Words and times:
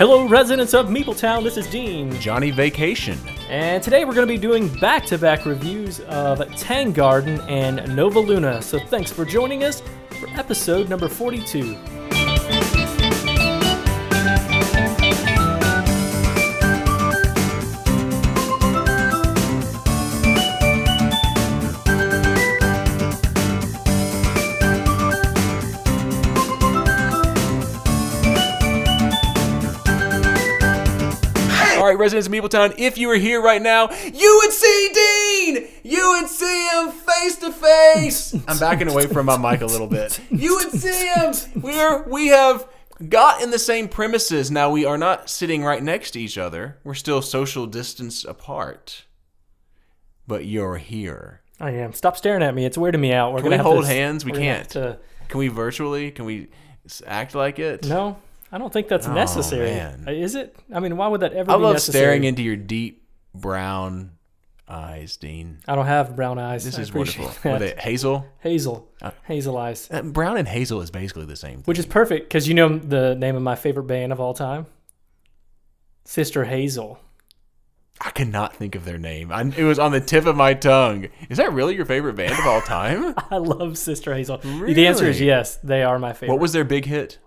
Hello, 0.00 0.26
residents 0.26 0.72
of 0.72 0.86
Meepletown. 0.86 1.42
This 1.42 1.58
is 1.58 1.66
Dean. 1.66 2.10
Johnny 2.20 2.50
Vacation. 2.50 3.18
And 3.50 3.82
today 3.82 4.06
we're 4.06 4.14
going 4.14 4.26
to 4.26 4.32
be 4.32 4.38
doing 4.38 4.66
back 4.80 5.04
to 5.04 5.18
back 5.18 5.44
reviews 5.44 6.00
of 6.08 6.42
Tang 6.56 6.90
Garden 6.92 7.38
and 7.50 7.94
Nova 7.94 8.18
Luna. 8.18 8.62
So 8.62 8.78
thanks 8.78 9.12
for 9.12 9.26
joining 9.26 9.62
us 9.62 9.82
for 10.18 10.26
episode 10.30 10.88
number 10.88 11.06
42. 11.06 11.99
Right, 31.90 31.98
residents 31.98 32.26
of 32.26 32.32
Meepletown, 32.32 32.74
if 32.78 32.96
you 32.98 33.08
were 33.08 33.16
here 33.16 33.42
right 33.42 33.60
now, 33.60 33.90
you 33.90 34.40
would 34.42 34.52
see 34.52 34.90
Dean! 34.94 35.68
You 35.82 36.10
would 36.10 36.28
see 36.28 36.68
him 36.70 36.90
face 36.90 37.36
to 37.36 37.52
face! 37.52 38.34
I'm 38.48 38.58
backing 38.58 38.88
away 38.88 39.06
from 39.06 39.26
my 39.26 39.36
mic 39.36 39.60
a 39.60 39.66
little 39.66 39.86
bit. 39.86 40.20
You 40.30 40.54
would 40.56 40.70
see 40.72 41.08
him! 41.08 41.34
We're, 41.60 42.02
we 42.08 42.28
have 42.28 42.66
got 43.08 43.42
in 43.42 43.50
the 43.50 43.58
same 43.58 43.88
premises. 43.88 44.50
Now, 44.50 44.70
we 44.70 44.84
are 44.84 44.96
not 44.96 45.28
sitting 45.28 45.64
right 45.64 45.82
next 45.82 46.12
to 46.12 46.20
each 46.20 46.38
other. 46.38 46.78
We're 46.84 46.94
still 46.94 47.20
social 47.22 47.66
distance 47.66 48.24
apart. 48.24 49.04
But 50.26 50.46
you're 50.46 50.76
here. 50.78 51.40
I 51.58 51.72
am. 51.72 51.92
Stop 51.92 52.16
staring 52.16 52.42
at 52.42 52.54
me. 52.54 52.64
It's 52.64 52.76
weirding 52.76 53.00
me 53.00 53.12
out. 53.12 53.32
We're 53.32 53.38
Can 53.40 53.50
gonna 53.50 53.54
we 53.54 53.56
have 53.58 53.66
hold 53.66 53.84
to, 53.84 53.90
hands? 53.90 54.24
We 54.24 54.32
can't. 54.32 54.68
to- 54.70 54.98
Can 55.28 55.38
we 55.38 55.48
virtually? 55.48 56.10
Can 56.10 56.24
we 56.24 56.48
act 57.06 57.34
like 57.34 57.58
it? 57.58 57.86
no, 57.86 58.16
I 58.52 58.58
don't 58.58 58.72
think 58.72 58.88
that's 58.88 59.06
Oh, 59.06 59.12
necessary. 59.12 59.66
man. 59.70 60.04
Uh, 60.08 60.10
Is 60.12 60.34
it? 60.34 60.56
I 60.74 60.80
mean, 60.80 60.96
why 60.96 61.06
would 61.08 61.20
that 61.20 61.32
ever 61.32 61.44
be 61.44 61.52
necessary? 61.52 61.58
I 61.60 61.62
love 61.66 61.72
necessary? 61.74 62.02
staring 62.04 62.24
into 62.24 62.42
your 62.42 62.56
deep 62.56 63.06
brown 63.34 64.12
eyes, 64.68 65.16
Dean. 65.16 65.58
I 65.68 65.74
don't 65.76 65.86
have 65.86 66.16
brown 66.16 66.38
eyes. 66.38 66.64
This 66.64 66.78
I 66.78 66.82
is 66.82 66.92
wonderful. 66.92 67.26
that. 67.42 67.52
With 67.60 67.62
it 67.62 67.78
hazel. 67.80 68.26
Hazel. 68.40 68.88
Uh, 69.02 69.10
Hazel 69.24 69.56
eyes. 69.56 69.88
Uh, 69.90 70.02
Brown 70.02 70.36
and 70.36 70.46
hazel 70.48 70.80
is 70.80 70.90
basically 70.90 71.26
the 71.26 71.36
same. 71.36 71.56
Thing. 71.56 71.62
Which 71.64 71.78
is 71.78 71.86
perfect 71.86 72.28
because 72.28 72.46
you 72.48 72.54
know 72.54 72.76
the 72.78 73.14
name 73.14 73.36
of 73.36 73.42
my 73.42 73.54
favorite 73.56 73.84
band 73.84 74.12
of 74.12 74.20
all 74.20 74.34
time? 74.34 74.66
Sister 76.04 76.44
Hazel. 76.44 76.98
I 78.00 78.10
cannot 78.10 78.56
think 78.56 78.74
of 78.74 78.84
their 78.86 78.96
name. 78.98 79.30
I, 79.30 79.42
it 79.42 79.64
was 79.64 79.78
on 79.78 79.92
the 79.92 80.00
tip 80.00 80.24
of 80.26 80.34
my 80.34 80.54
tongue. 80.54 81.08
Is 81.28 81.36
that 81.36 81.52
really 81.52 81.74
your 81.76 81.84
favorite 81.84 82.14
band 82.16 82.32
of 82.32 82.46
all 82.46 82.60
time? 82.62 83.14
I 83.30 83.36
love 83.36 83.76
Sister 83.76 84.14
Hazel. 84.14 84.38
Really? 84.42 84.72
The 84.72 84.86
answer 84.86 85.04
is 85.06 85.20
yes. 85.20 85.56
They 85.56 85.82
are 85.82 85.98
my 85.98 86.12
favorite. 86.14 86.34
what 86.34 86.40
was 86.40 86.52
their 86.52 86.64
big 86.64 86.86
hit? 86.86 87.18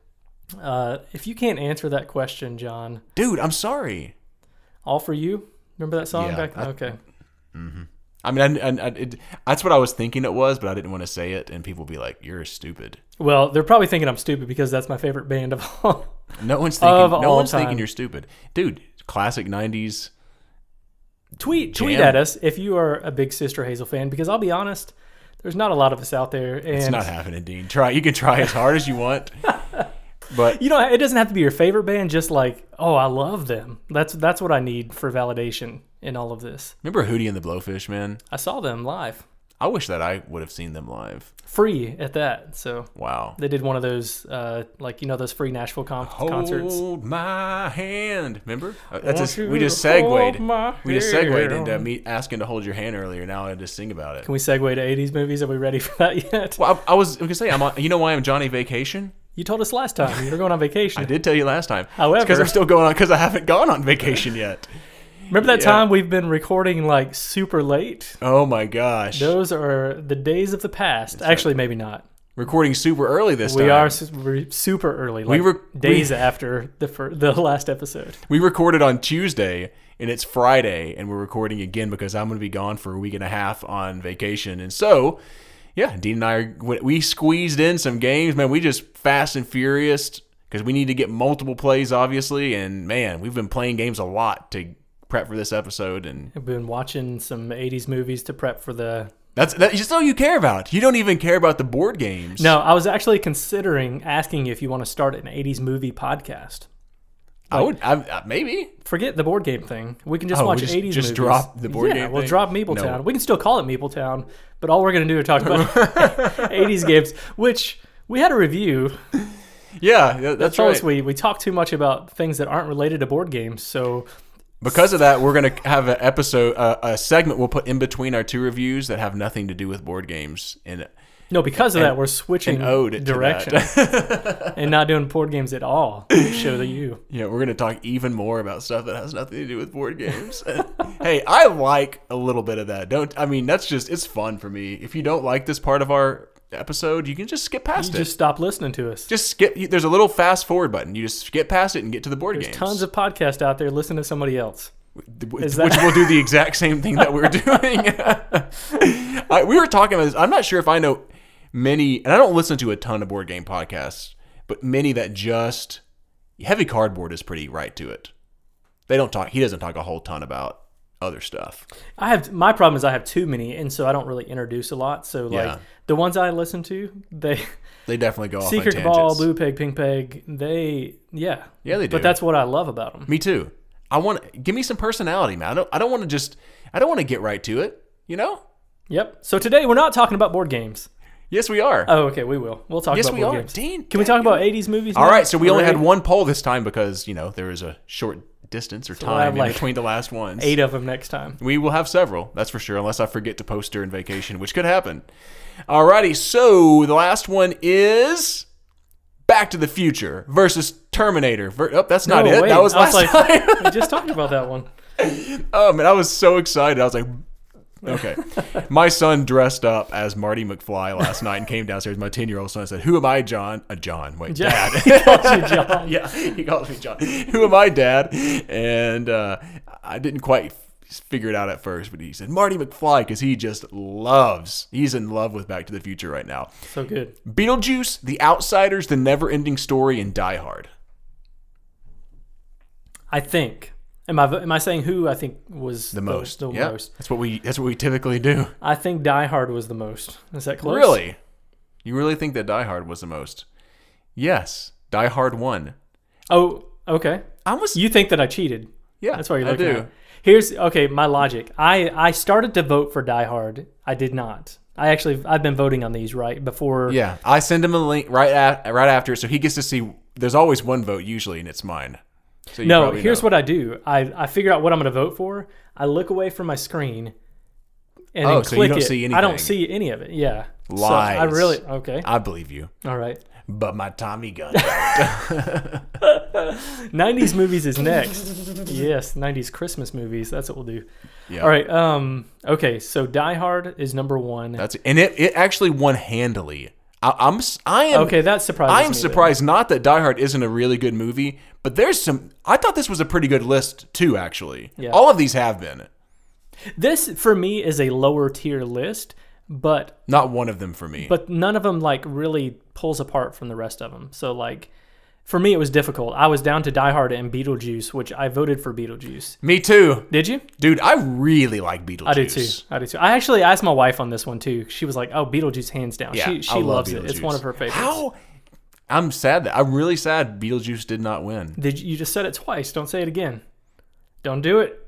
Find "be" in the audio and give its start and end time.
11.85-11.97, 24.37-24.51, 31.33-31.41, 82.41-82.49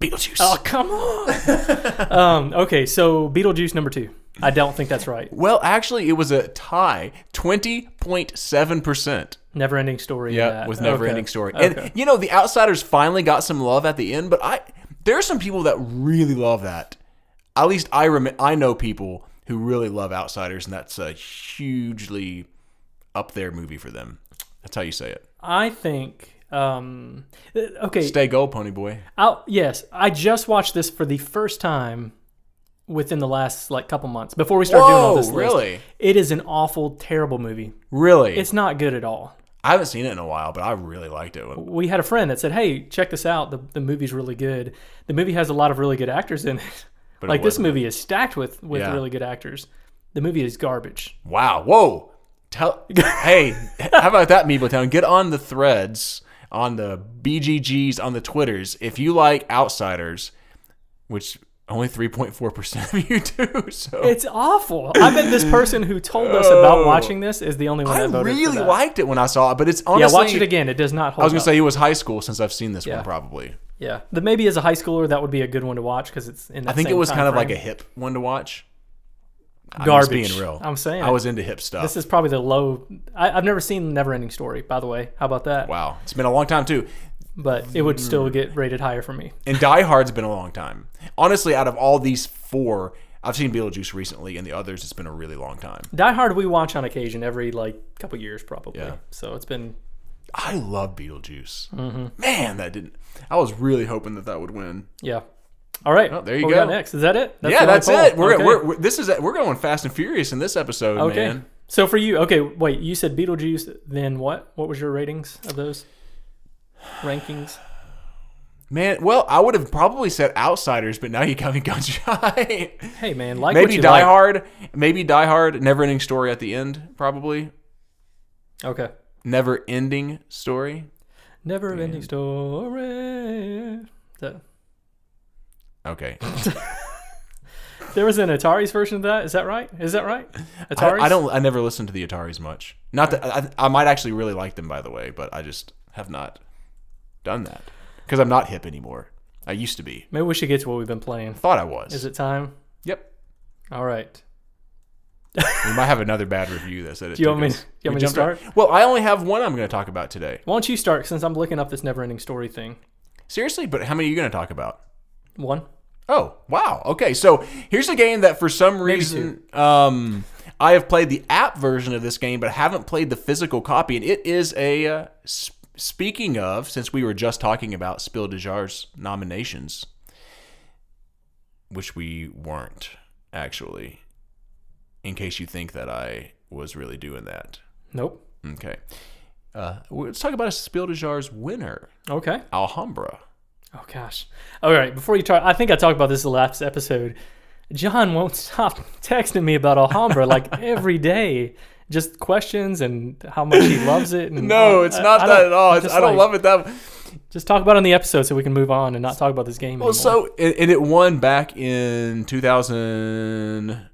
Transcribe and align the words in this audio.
Beetlejuice. 0.00 0.38
Oh 0.40 0.58
come 0.64 0.90
on. 0.90 2.10
um, 2.12 2.52
okay, 2.54 2.86
so 2.86 3.28
Beetlejuice 3.28 3.74
number 3.74 3.90
two. 3.90 4.10
I 4.42 4.50
don't 4.50 4.74
think 4.74 4.88
that's 4.88 5.06
right. 5.06 5.32
Well, 5.32 5.60
actually, 5.62 6.08
it 6.08 6.12
was 6.14 6.30
a 6.30 6.48
tie, 6.48 7.12
twenty 7.32 7.82
point 8.00 8.38
seven 8.38 8.80
percent. 8.80 9.36
Never 9.54 9.76
ending 9.76 9.98
story. 9.98 10.36
Yeah, 10.36 10.66
with 10.68 10.80
never 10.80 11.04
Okay. 11.04 11.10
ending 11.10 11.26
story. 11.26 11.52
Okay. 11.54 11.66
And 11.82 11.92
you 11.94 12.04
know, 12.06 12.16
the 12.16 12.30
Outsiders 12.30 12.82
finally 12.82 13.22
got 13.22 13.42
some 13.44 13.60
love 13.60 13.84
at 13.84 13.96
the 13.96 14.14
end, 14.14 14.30
but 14.30 14.40
I 14.42 14.60
there 15.04 15.18
are 15.18 15.22
some 15.22 15.38
people 15.38 15.64
that 15.64 15.76
really 15.78 16.34
love 16.34 16.62
that. 16.62 16.96
At 17.56 17.66
least 17.68 17.88
I 17.92 18.06
rem- 18.06 18.36
I 18.38 18.54
know 18.54 18.74
people 18.74 19.26
who 19.46 19.58
really 19.58 19.88
love 19.88 20.12
Outsiders, 20.12 20.66
and 20.66 20.72
that's 20.72 20.98
a 20.98 21.12
hugely 21.12 22.46
up 23.14 23.32
there 23.32 23.50
movie 23.50 23.76
for 23.78 23.90
them. 23.90 24.18
That's 24.62 24.76
how 24.76 24.82
you 24.82 24.92
say 24.92 25.10
it. 25.10 25.28
I 25.40 25.70
think. 25.70 26.36
Um, 26.52 27.26
uh, 27.54 27.60
okay. 27.86 28.02
Stay 28.02 28.26
gold, 28.26 28.50
pony 28.52 28.70
boy. 28.70 28.98
I'll, 29.16 29.44
yes, 29.46 29.84
I 29.92 30.10
just 30.10 30.48
watched 30.48 30.74
this 30.74 30.90
for 30.90 31.04
the 31.06 31.16
first 31.18 31.60
time 31.60 32.12
within 32.90 33.18
the 33.20 33.28
last 33.28 33.70
like 33.70 33.88
couple 33.88 34.08
months 34.08 34.34
before 34.34 34.58
we 34.58 34.64
started 34.64 34.86
doing 34.86 34.94
all 34.98 35.10
Whoa, 35.12 35.16
this. 35.16 35.26
list. 35.28 35.36
really? 35.36 35.80
It 35.98 36.16
is 36.16 36.30
an 36.30 36.40
awful, 36.42 36.90
terrible 36.96 37.38
movie. 37.38 37.72
Really? 37.90 38.36
It's 38.36 38.52
not 38.52 38.78
good 38.78 38.94
at 38.94 39.04
all. 39.04 39.36
I 39.62 39.72
haven't 39.72 39.86
seen 39.86 40.06
it 40.06 40.12
in 40.12 40.18
a 40.18 40.26
while, 40.26 40.52
but 40.52 40.62
I 40.62 40.72
really 40.72 41.08
liked 41.08 41.36
it. 41.36 41.58
we 41.58 41.88
had 41.88 42.00
a 42.00 42.02
friend 42.02 42.30
that 42.30 42.40
said, 42.40 42.52
"Hey, 42.52 42.84
check 42.88 43.10
this 43.10 43.24
out. 43.26 43.50
The 43.50 43.58
the 43.74 43.80
movie's 43.80 44.12
really 44.12 44.34
good. 44.34 44.74
The 45.06 45.12
movie 45.12 45.34
has 45.34 45.48
a 45.50 45.54
lot 45.54 45.70
of 45.70 45.78
really 45.78 45.96
good 45.96 46.08
actors 46.08 46.44
in 46.44 46.58
it. 46.58 46.84
But 47.20 47.26
it 47.26 47.30
like 47.32 47.42
this 47.42 47.58
movie 47.58 47.84
is 47.84 47.94
stacked 48.00 48.34
with 48.36 48.62
with 48.62 48.80
Yeah. 48.80 48.94
really 48.94 49.10
good 49.10 49.22
actors. 49.22 49.66
The 50.14 50.22
movie 50.22 50.42
is 50.42 50.56
garbage. 50.56 51.18
Wow. 51.22 51.62
Whoa. 51.64 52.12
Tell. 52.50 52.86
hey, 53.22 53.50
how 53.92 54.08
about 54.08 54.28
that, 54.28 54.46
Meepletown? 54.46 54.88
Get 54.88 55.04
on 55.04 55.28
the 55.28 55.36
threads, 55.38 56.22
on 56.50 56.76
the 56.76 56.98
BGGs, 57.20 58.02
on 58.02 58.14
the 58.14 58.22
Twitters. 58.22 58.78
If 58.80 58.98
you 58.98 59.12
like 59.12 59.48
Outsiders, 59.50 60.32
which 61.08 61.38
only 61.70 61.88
3.4% 61.88 62.92
of 62.92 63.10
you 63.10 63.20
do. 63.20 63.70
So 63.70 64.02
It's 64.02 64.26
awful. 64.26 64.92
I 64.96 65.14
bet 65.14 65.30
this 65.30 65.44
person 65.44 65.82
who 65.82 66.00
told 66.00 66.28
us 66.32 66.46
about 66.46 66.78
oh. 66.78 66.86
watching 66.86 67.20
this 67.20 67.40
is 67.42 67.56
the 67.56 67.68
only 67.68 67.84
one 67.84 67.96
I 67.96 68.00
that 68.00 68.08
voted 68.10 68.32
for 68.32 68.38
really 68.40 68.56
that. 68.56 68.66
liked 68.66 68.98
it 68.98 69.06
when 69.08 69.18
I 69.18 69.26
saw 69.26 69.52
it, 69.52 69.58
but 69.58 69.68
it's 69.68 69.80
Yeah, 69.86 69.92
honestly. 69.92 70.14
watch 70.18 70.34
it 70.34 70.42
again. 70.42 70.68
It 70.68 70.76
does 70.76 70.92
not 70.92 71.14
hold 71.14 71.22
I 71.22 71.24
was 71.26 71.32
going 71.32 71.40
to 71.40 71.44
say 71.44 71.56
it 71.56 71.60
was 71.62 71.76
high 71.76 71.92
school 71.92 72.20
since 72.20 72.40
I've 72.40 72.52
seen 72.52 72.72
this 72.72 72.86
Yeah. 72.86 72.96
one, 72.96 73.04
probably. 73.04 73.54
yeah, 73.78 74.00
the 74.12 74.20
maybe 74.20 74.46
as 74.46 74.56
a 74.56 74.60
high 74.60 74.72
schooler 74.74 75.08
that 75.08 75.22
would 75.22 75.30
be 75.30 75.40
a 75.42 75.46
good 75.48 75.64
one 75.64 75.76
to 75.76 75.82
watch 75.82 76.06
because 76.10 76.28
it's 76.28 76.50
in. 76.50 76.64
That 76.64 76.70
I 76.70 76.72
think 76.74 76.88
it 76.88 76.90
same 76.92 76.98
was 76.98 77.08
time 77.08 77.18
kind 77.18 77.28
of 77.28 77.34
like 77.34 77.50
a 77.50 77.54
frame. 77.54 77.64
hip 77.64 77.82
one 77.94 78.14
to 78.14 78.20
watch. 78.20 78.66
I'm 79.72 79.86
Garbage. 79.86 80.26
just 80.26 80.30
being 80.34 80.40
real. 80.42 80.58
I'm 80.62 80.76
saying 80.76 81.02
I 81.04 81.08
it. 81.08 81.12
was 81.12 81.26
into 81.26 81.42
hip 81.44 81.60
stuff. 81.60 81.82
This 81.82 81.96
is 81.96 82.04
probably 82.04 82.30
the 82.30 82.40
low. 82.40 82.88
I, 83.14 83.30
I've 83.30 83.44
never 83.44 83.60
seen 83.60 83.94
Never 83.94 84.12
Ending 84.12 84.30
Story, 84.30 84.62
by 84.62 84.80
the 84.80 84.88
way. 84.88 85.10
How 85.16 85.26
about 85.26 85.44
that? 85.44 85.68
wow. 85.68 85.98
It's 86.02 86.12
been 86.12 86.26
a 86.26 86.32
long 86.32 86.46
time, 86.46 86.64
too. 86.64 86.88
But 87.42 87.66
it 87.74 87.82
would 87.82 87.98
still 88.00 88.28
Mm. 88.28 88.32
get 88.32 88.56
rated 88.56 88.80
higher 88.80 89.02
for 89.02 89.12
me. 89.12 89.32
And 89.46 89.58
Die 89.58 89.82
Hard's 89.82 90.10
been 90.10 90.24
a 90.24 90.28
long 90.28 90.52
time. 90.52 90.88
Honestly, 91.16 91.54
out 91.54 91.66
of 91.68 91.76
all 91.76 91.98
these 91.98 92.26
four, 92.26 92.92
I've 93.22 93.36
seen 93.36 93.52
Beetlejuice 93.52 93.92
recently, 93.94 94.36
and 94.36 94.46
the 94.46 94.52
others, 94.52 94.82
it's 94.82 94.92
been 94.92 95.06
a 95.06 95.12
really 95.12 95.36
long 95.36 95.58
time. 95.58 95.82
Die 95.94 96.12
Hard 96.12 96.36
we 96.36 96.46
watch 96.46 96.76
on 96.76 96.84
occasion 96.84 97.22
every 97.22 97.52
like 97.52 97.80
couple 97.98 98.18
years 98.18 98.42
probably. 98.42 98.80
Yeah. 98.80 98.96
So 99.10 99.34
it's 99.34 99.44
been 99.44 99.74
I 100.34 100.54
love 100.54 100.94
Beetlejuice. 100.96 101.70
Mm-hmm. 101.74 102.06
Man, 102.20 102.56
that 102.58 102.72
didn't. 102.72 102.94
I 103.30 103.36
was 103.36 103.52
really 103.52 103.86
hoping 103.86 104.14
that 104.14 104.26
that 104.26 104.40
would 104.40 104.50
win. 104.52 104.86
yeah. 105.02 105.20
All 105.84 105.94
right. 105.94 106.12
Oh, 106.12 106.20
there 106.20 106.36
you 106.36 106.42
what 106.44 106.48
we 106.50 106.54
got 106.54 106.68
go. 106.68 106.74
next? 106.74 106.92
Is 106.92 107.00
that 107.00 107.16
it? 107.16 107.38
yeah, 107.42 107.48
the 107.50 107.56
only 107.56 107.66
that's 107.66 107.86
poll? 107.88 107.96
it. 107.98 108.16
We're, 108.16 108.34
okay. 108.34 108.44
we're, 108.44 108.64
we're 108.64 108.76
this 108.76 108.98
is 108.98 109.10
we're 109.18 109.32
going 109.32 109.56
fast 109.56 109.86
and 109.86 109.94
furious 109.94 110.30
in 110.30 110.38
this 110.38 110.54
episode, 110.54 110.98
okay. 110.98 111.28
man. 111.28 111.46
So 111.68 111.86
for 111.86 111.96
you, 111.96 112.18
okay, 112.18 112.40
wait. 112.40 112.80
You 112.80 112.94
said 112.94 113.16
Beetlejuice. 113.16 113.78
Then 113.86 114.18
what? 114.18 114.52
What 114.56 114.68
was 114.68 114.78
your 114.78 114.90
ratings 114.90 115.38
of 115.48 115.56
those 115.56 115.86
rankings? 117.00 117.58
Man, 118.72 119.02
well, 119.02 119.26
I 119.28 119.40
would 119.40 119.54
have 119.54 119.72
probably 119.72 120.10
said 120.10 120.32
Outsiders, 120.36 120.98
but 121.00 121.10
now 121.10 121.22
you 121.22 121.34
got 121.34 121.54
me 121.54 121.60
gun 121.70 121.80
shy. 121.80 122.72
Hey 122.98 123.14
man, 123.14 123.38
like 123.38 123.54
maybe 123.54 123.74
you 123.74 123.82
Die 123.82 123.90
like. 123.90 124.04
Hard. 124.04 124.44
Maybe 124.74 125.02
Die 125.02 125.26
Hard. 125.26 125.60
Never 125.62 125.82
ending 125.82 125.98
story 125.98 126.30
at 126.30 126.38
the 126.38 126.54
end. 126.54 126.94
Probably 126.96 127.50
Okay. 128.62 128.90
never 129.24 129.64
ending 129.66 130.20
story. 130.28 130.84
Never 131.44 131.72
ending 131.74 132.02
story. 132.02 133.80
Okay. 135.86 136.18
there 137.94 138.04
was 138.04 138.18
an 138.18 138.28
Atari's 138.28 138.70
version 138.70 138.96
of 138.96 139.02
that. 139.02 139.24
Is 139.24 139.32
that 139.32 139.46
right? 139.46 139.70
Is 139.80 139.92
that 139.92 140.04
right? 140.04 140.28
I, 140.68 140.74
Atari's. 140.74 141.02
I 141.02 141.08
don't. 141.08 141.32
I 141.32 141.38
never 141.38 141.60
listened 141.60 141.88
to 141.88 141.94
the 141.94 142.06
Ataris 142.06 142.38
much. 142.38 142.76
Not 142.92 143.10
that 143.12 143.24
I, 143.24 143.50
I 143.66 143.68
might 143.68 143.86
actually 143.86 144.12
really 144.12 144.34
like 144.34 144.54
them, 144.54 144.68
by 144.68 144.82
the 144.82 144.90
way, 144.90 145.10
but 145.10 145.32
I 145.34 145.42
just 145.42 145.72
have 145.92 146.10
not 146.10 146.38
done 147.24 147.44
that 147.44 147.62
because 148.04 148.18
I'm 148.18 148.28
not 148.28 148.48
hip 148.48 148.66
anymore. 148.66 149.10
I 149.46 149.52
used 149.52 149.76
to 149.78 149.82
be. 149.82 150.06
Maybe 150.10 150.22
we 150.22 150.34
should 150.34 150.48
get 150.48 150.60
to 150.62 150.68
what 150.68 150.78
we've 150.78 150.86
been 150.86 151.00
playing. 151.00 151.34
Thought 151.34 151.58
I 151.58 151.64
was. 151.64 151.94
Is 151.94 152.04
it 152.04 152.14
time? 152.14 152.54
Yep. 152.84 153.12
All 153.72 153.84
right. 153.84 154.22
We 155.66 155.72
might 155.76 155.86
have 155.86 156.00
another 156.00 156.26
bad 156.26 156.50
review 156.50 156.82
that 156.84 156.96
said 156.96 157.12
it. 157.12 157.16
Do 157.16 157.22
you 157.22 157.28
want 157.28 157.40
me? 157.40 157.46
us- 157.48 157.64
you 157.82 157.90
want 157.90 157.96
me 157.96 158.06
to 158.06 158.08
start? 158.08 158.40
Well, 158.56 158.70
I 158.70 158.82
only 158.82 159.02
have 159.02 159.22
one. 159.22 159.42
I'm 159.42 159.54
going 159.54 159.68
to 159.68 159.70
talk 159.70 159.86
about 159.88 160.10
today. 160.10 160.40
Why 160.44 160.54
don't 160.54 160.68
you 160.68 160.76
start 160.76 161.06
since 161.06 161.22
I'm 161.22 161.34
looking 161.34 161.58
up 161.60 161.70
this 161.70 161.84
never-ending 161.84 162.18
story 162.18 162.48
thing? 162.48 162.76
Seriously, 163.28 163.66
but 163.66 163.84
how 163.84 163.94
many 163.94 164.08
are 164.08 164.10
you 164.10 164.16
going 164.16 164.28
to 164.30 164.36
talk 164.36 164.50
about? 164.50 164.80
One. 165.36 165.62
Oh, 166.08 166.34
wow. 166.48 166.82
Okay, 166.84 167.14
so 167.14 167.44
here's 167.70 167.88
a 167.88 167.94
game 167.94 168.22
that 168.22 168.40
for 168.40 168.48
some 168.48 168.80
reason 168.80 169.42
um 169.52 170.24
I 170.58 170.72
have 170.72 170.88
played 170.88 171.08
the 171.08 171.22
app 171.30 171.56
version 171.56 171.94
of 171.94 172.02
this 172.02 172.18
game, 172.18 172.40
but 172.40 172.50
haven't 172.50 172.86
played 172.88 173.08
the 173.08 173.16
physical 173.16 173.60
copy, 173.60 173.96
and 173.96 174.04
it 174.04 174.26
is 174.26 174.52
a. 174.56 174.86
Uh, 174.86 175.06
speaking 175.80 176.38
of, 176.38 176.68
since 176.70 176.92
we 176.92 177.02
were 177.02 177.14
just 177.14 177.40
talking 177.40 177.74
about 177.74 178.00
Spiel 178.02 178.28
des 178.28 178.36
Jahres 178.38 178.86
nominations, 178.96 179.86
which 181.68 181.94
we 181.96 182.28
weren't 182.28 182.90
actually, 183.32 184.00
in 185.02 185.14
case 185.14 185.40
you 185.40 185.46
think 185.46 185.72
that 185.72 185.88
I 185.88 186.32
was 186.50 186.76
really 186.76 186.96
doing 186.96 187.24
that. 187.24 187.60
Nope. 187.92 188.26
Okay. 188.44 188.76
Uh, 189.54 189.78
let's 189.90 190.20
talk 190.20 190.32
about 190.32 190.48
a 190.48 190.52
Spiel 190.52 190.86
des 190.86 190.94
Jahres 190.94 191.32
winner, 191.32 191.88
Okay. 192.08 192.42
Alhambra. 192.52 193.20
Oh 193.74 193.84
gosh. 193.92 194.26
All 194.62 194.72
right. 194.72 194.92
Before 194.94 195.16
you 195.16 195.22
talk, 195.22 195.42
I 195.44 195.52
think 195.52 195.70
I 195.70 195.76
talked 195.76 195.94
about 195.96 196.08
this 196.08 196.22
the 196.22 196.30
last 196.30 196.60
episode. 196.60 197.14
John 197.72 198.14
won't 198.14 198.34
stop 198.46 198.78
texting 199.00 199.44
me 199.44 199.54
about 199.54 199.78
Alhambra 199.78 200.26
like 200.26 200.52
every 200.60 200.98
day. 200.98 201.54
Just 201.90 202.18
questions 202.20 202.80
and 202.80 203.16
how 203.28 203.44
much 203.44 203.62
he 203.64 203.84
loves 203.84 204.12
it. 204.12 204.30
And 204.32 204.46
No, 204.48 204.82
it's 204.84 204.96
I- 204.96 205.02
not 205.02 205.20
I 205.22 205.26
that 205.26 205.36
don't- 205.38 205.46
at 205.46 205.52
all. 205.52 205.70
I'm 205.72 205.76
It's, 205.78 205.84
just 205.86 205.94
I 205.96 206.00
don't 206.00 206.16
like, 206.16 206.18
love 206.18 206.34
it 206.34 206.42
that. 206.42 206.72
Just 207.30 207.46
talk 207.48 207.60
about 207.62 207.72
it 207.74 207.78
on 207.78 207.82
the 207.82 207.92
episode 207.92 208.22
so 208.22 208.34
we 208.36 208.42
can 208.44 208.52
move 208.52 208.70
on 208.70 208.94
and 208.94 209.02
not 209.02 209.18
talk 209.18 209.30
about 209.32 209.44
this 209.46 209.58
game. 209.58 209.80
Well, 209.80 209.88
anymore. 209.88 209.94
so 209.94 210.34
and, 210.38 210.54
and 210.54 210.70
it 210.70 210.80
won 210.80 211.18
back 211.18 211.56
in 211.56 212.24
2000. 212.24 213.88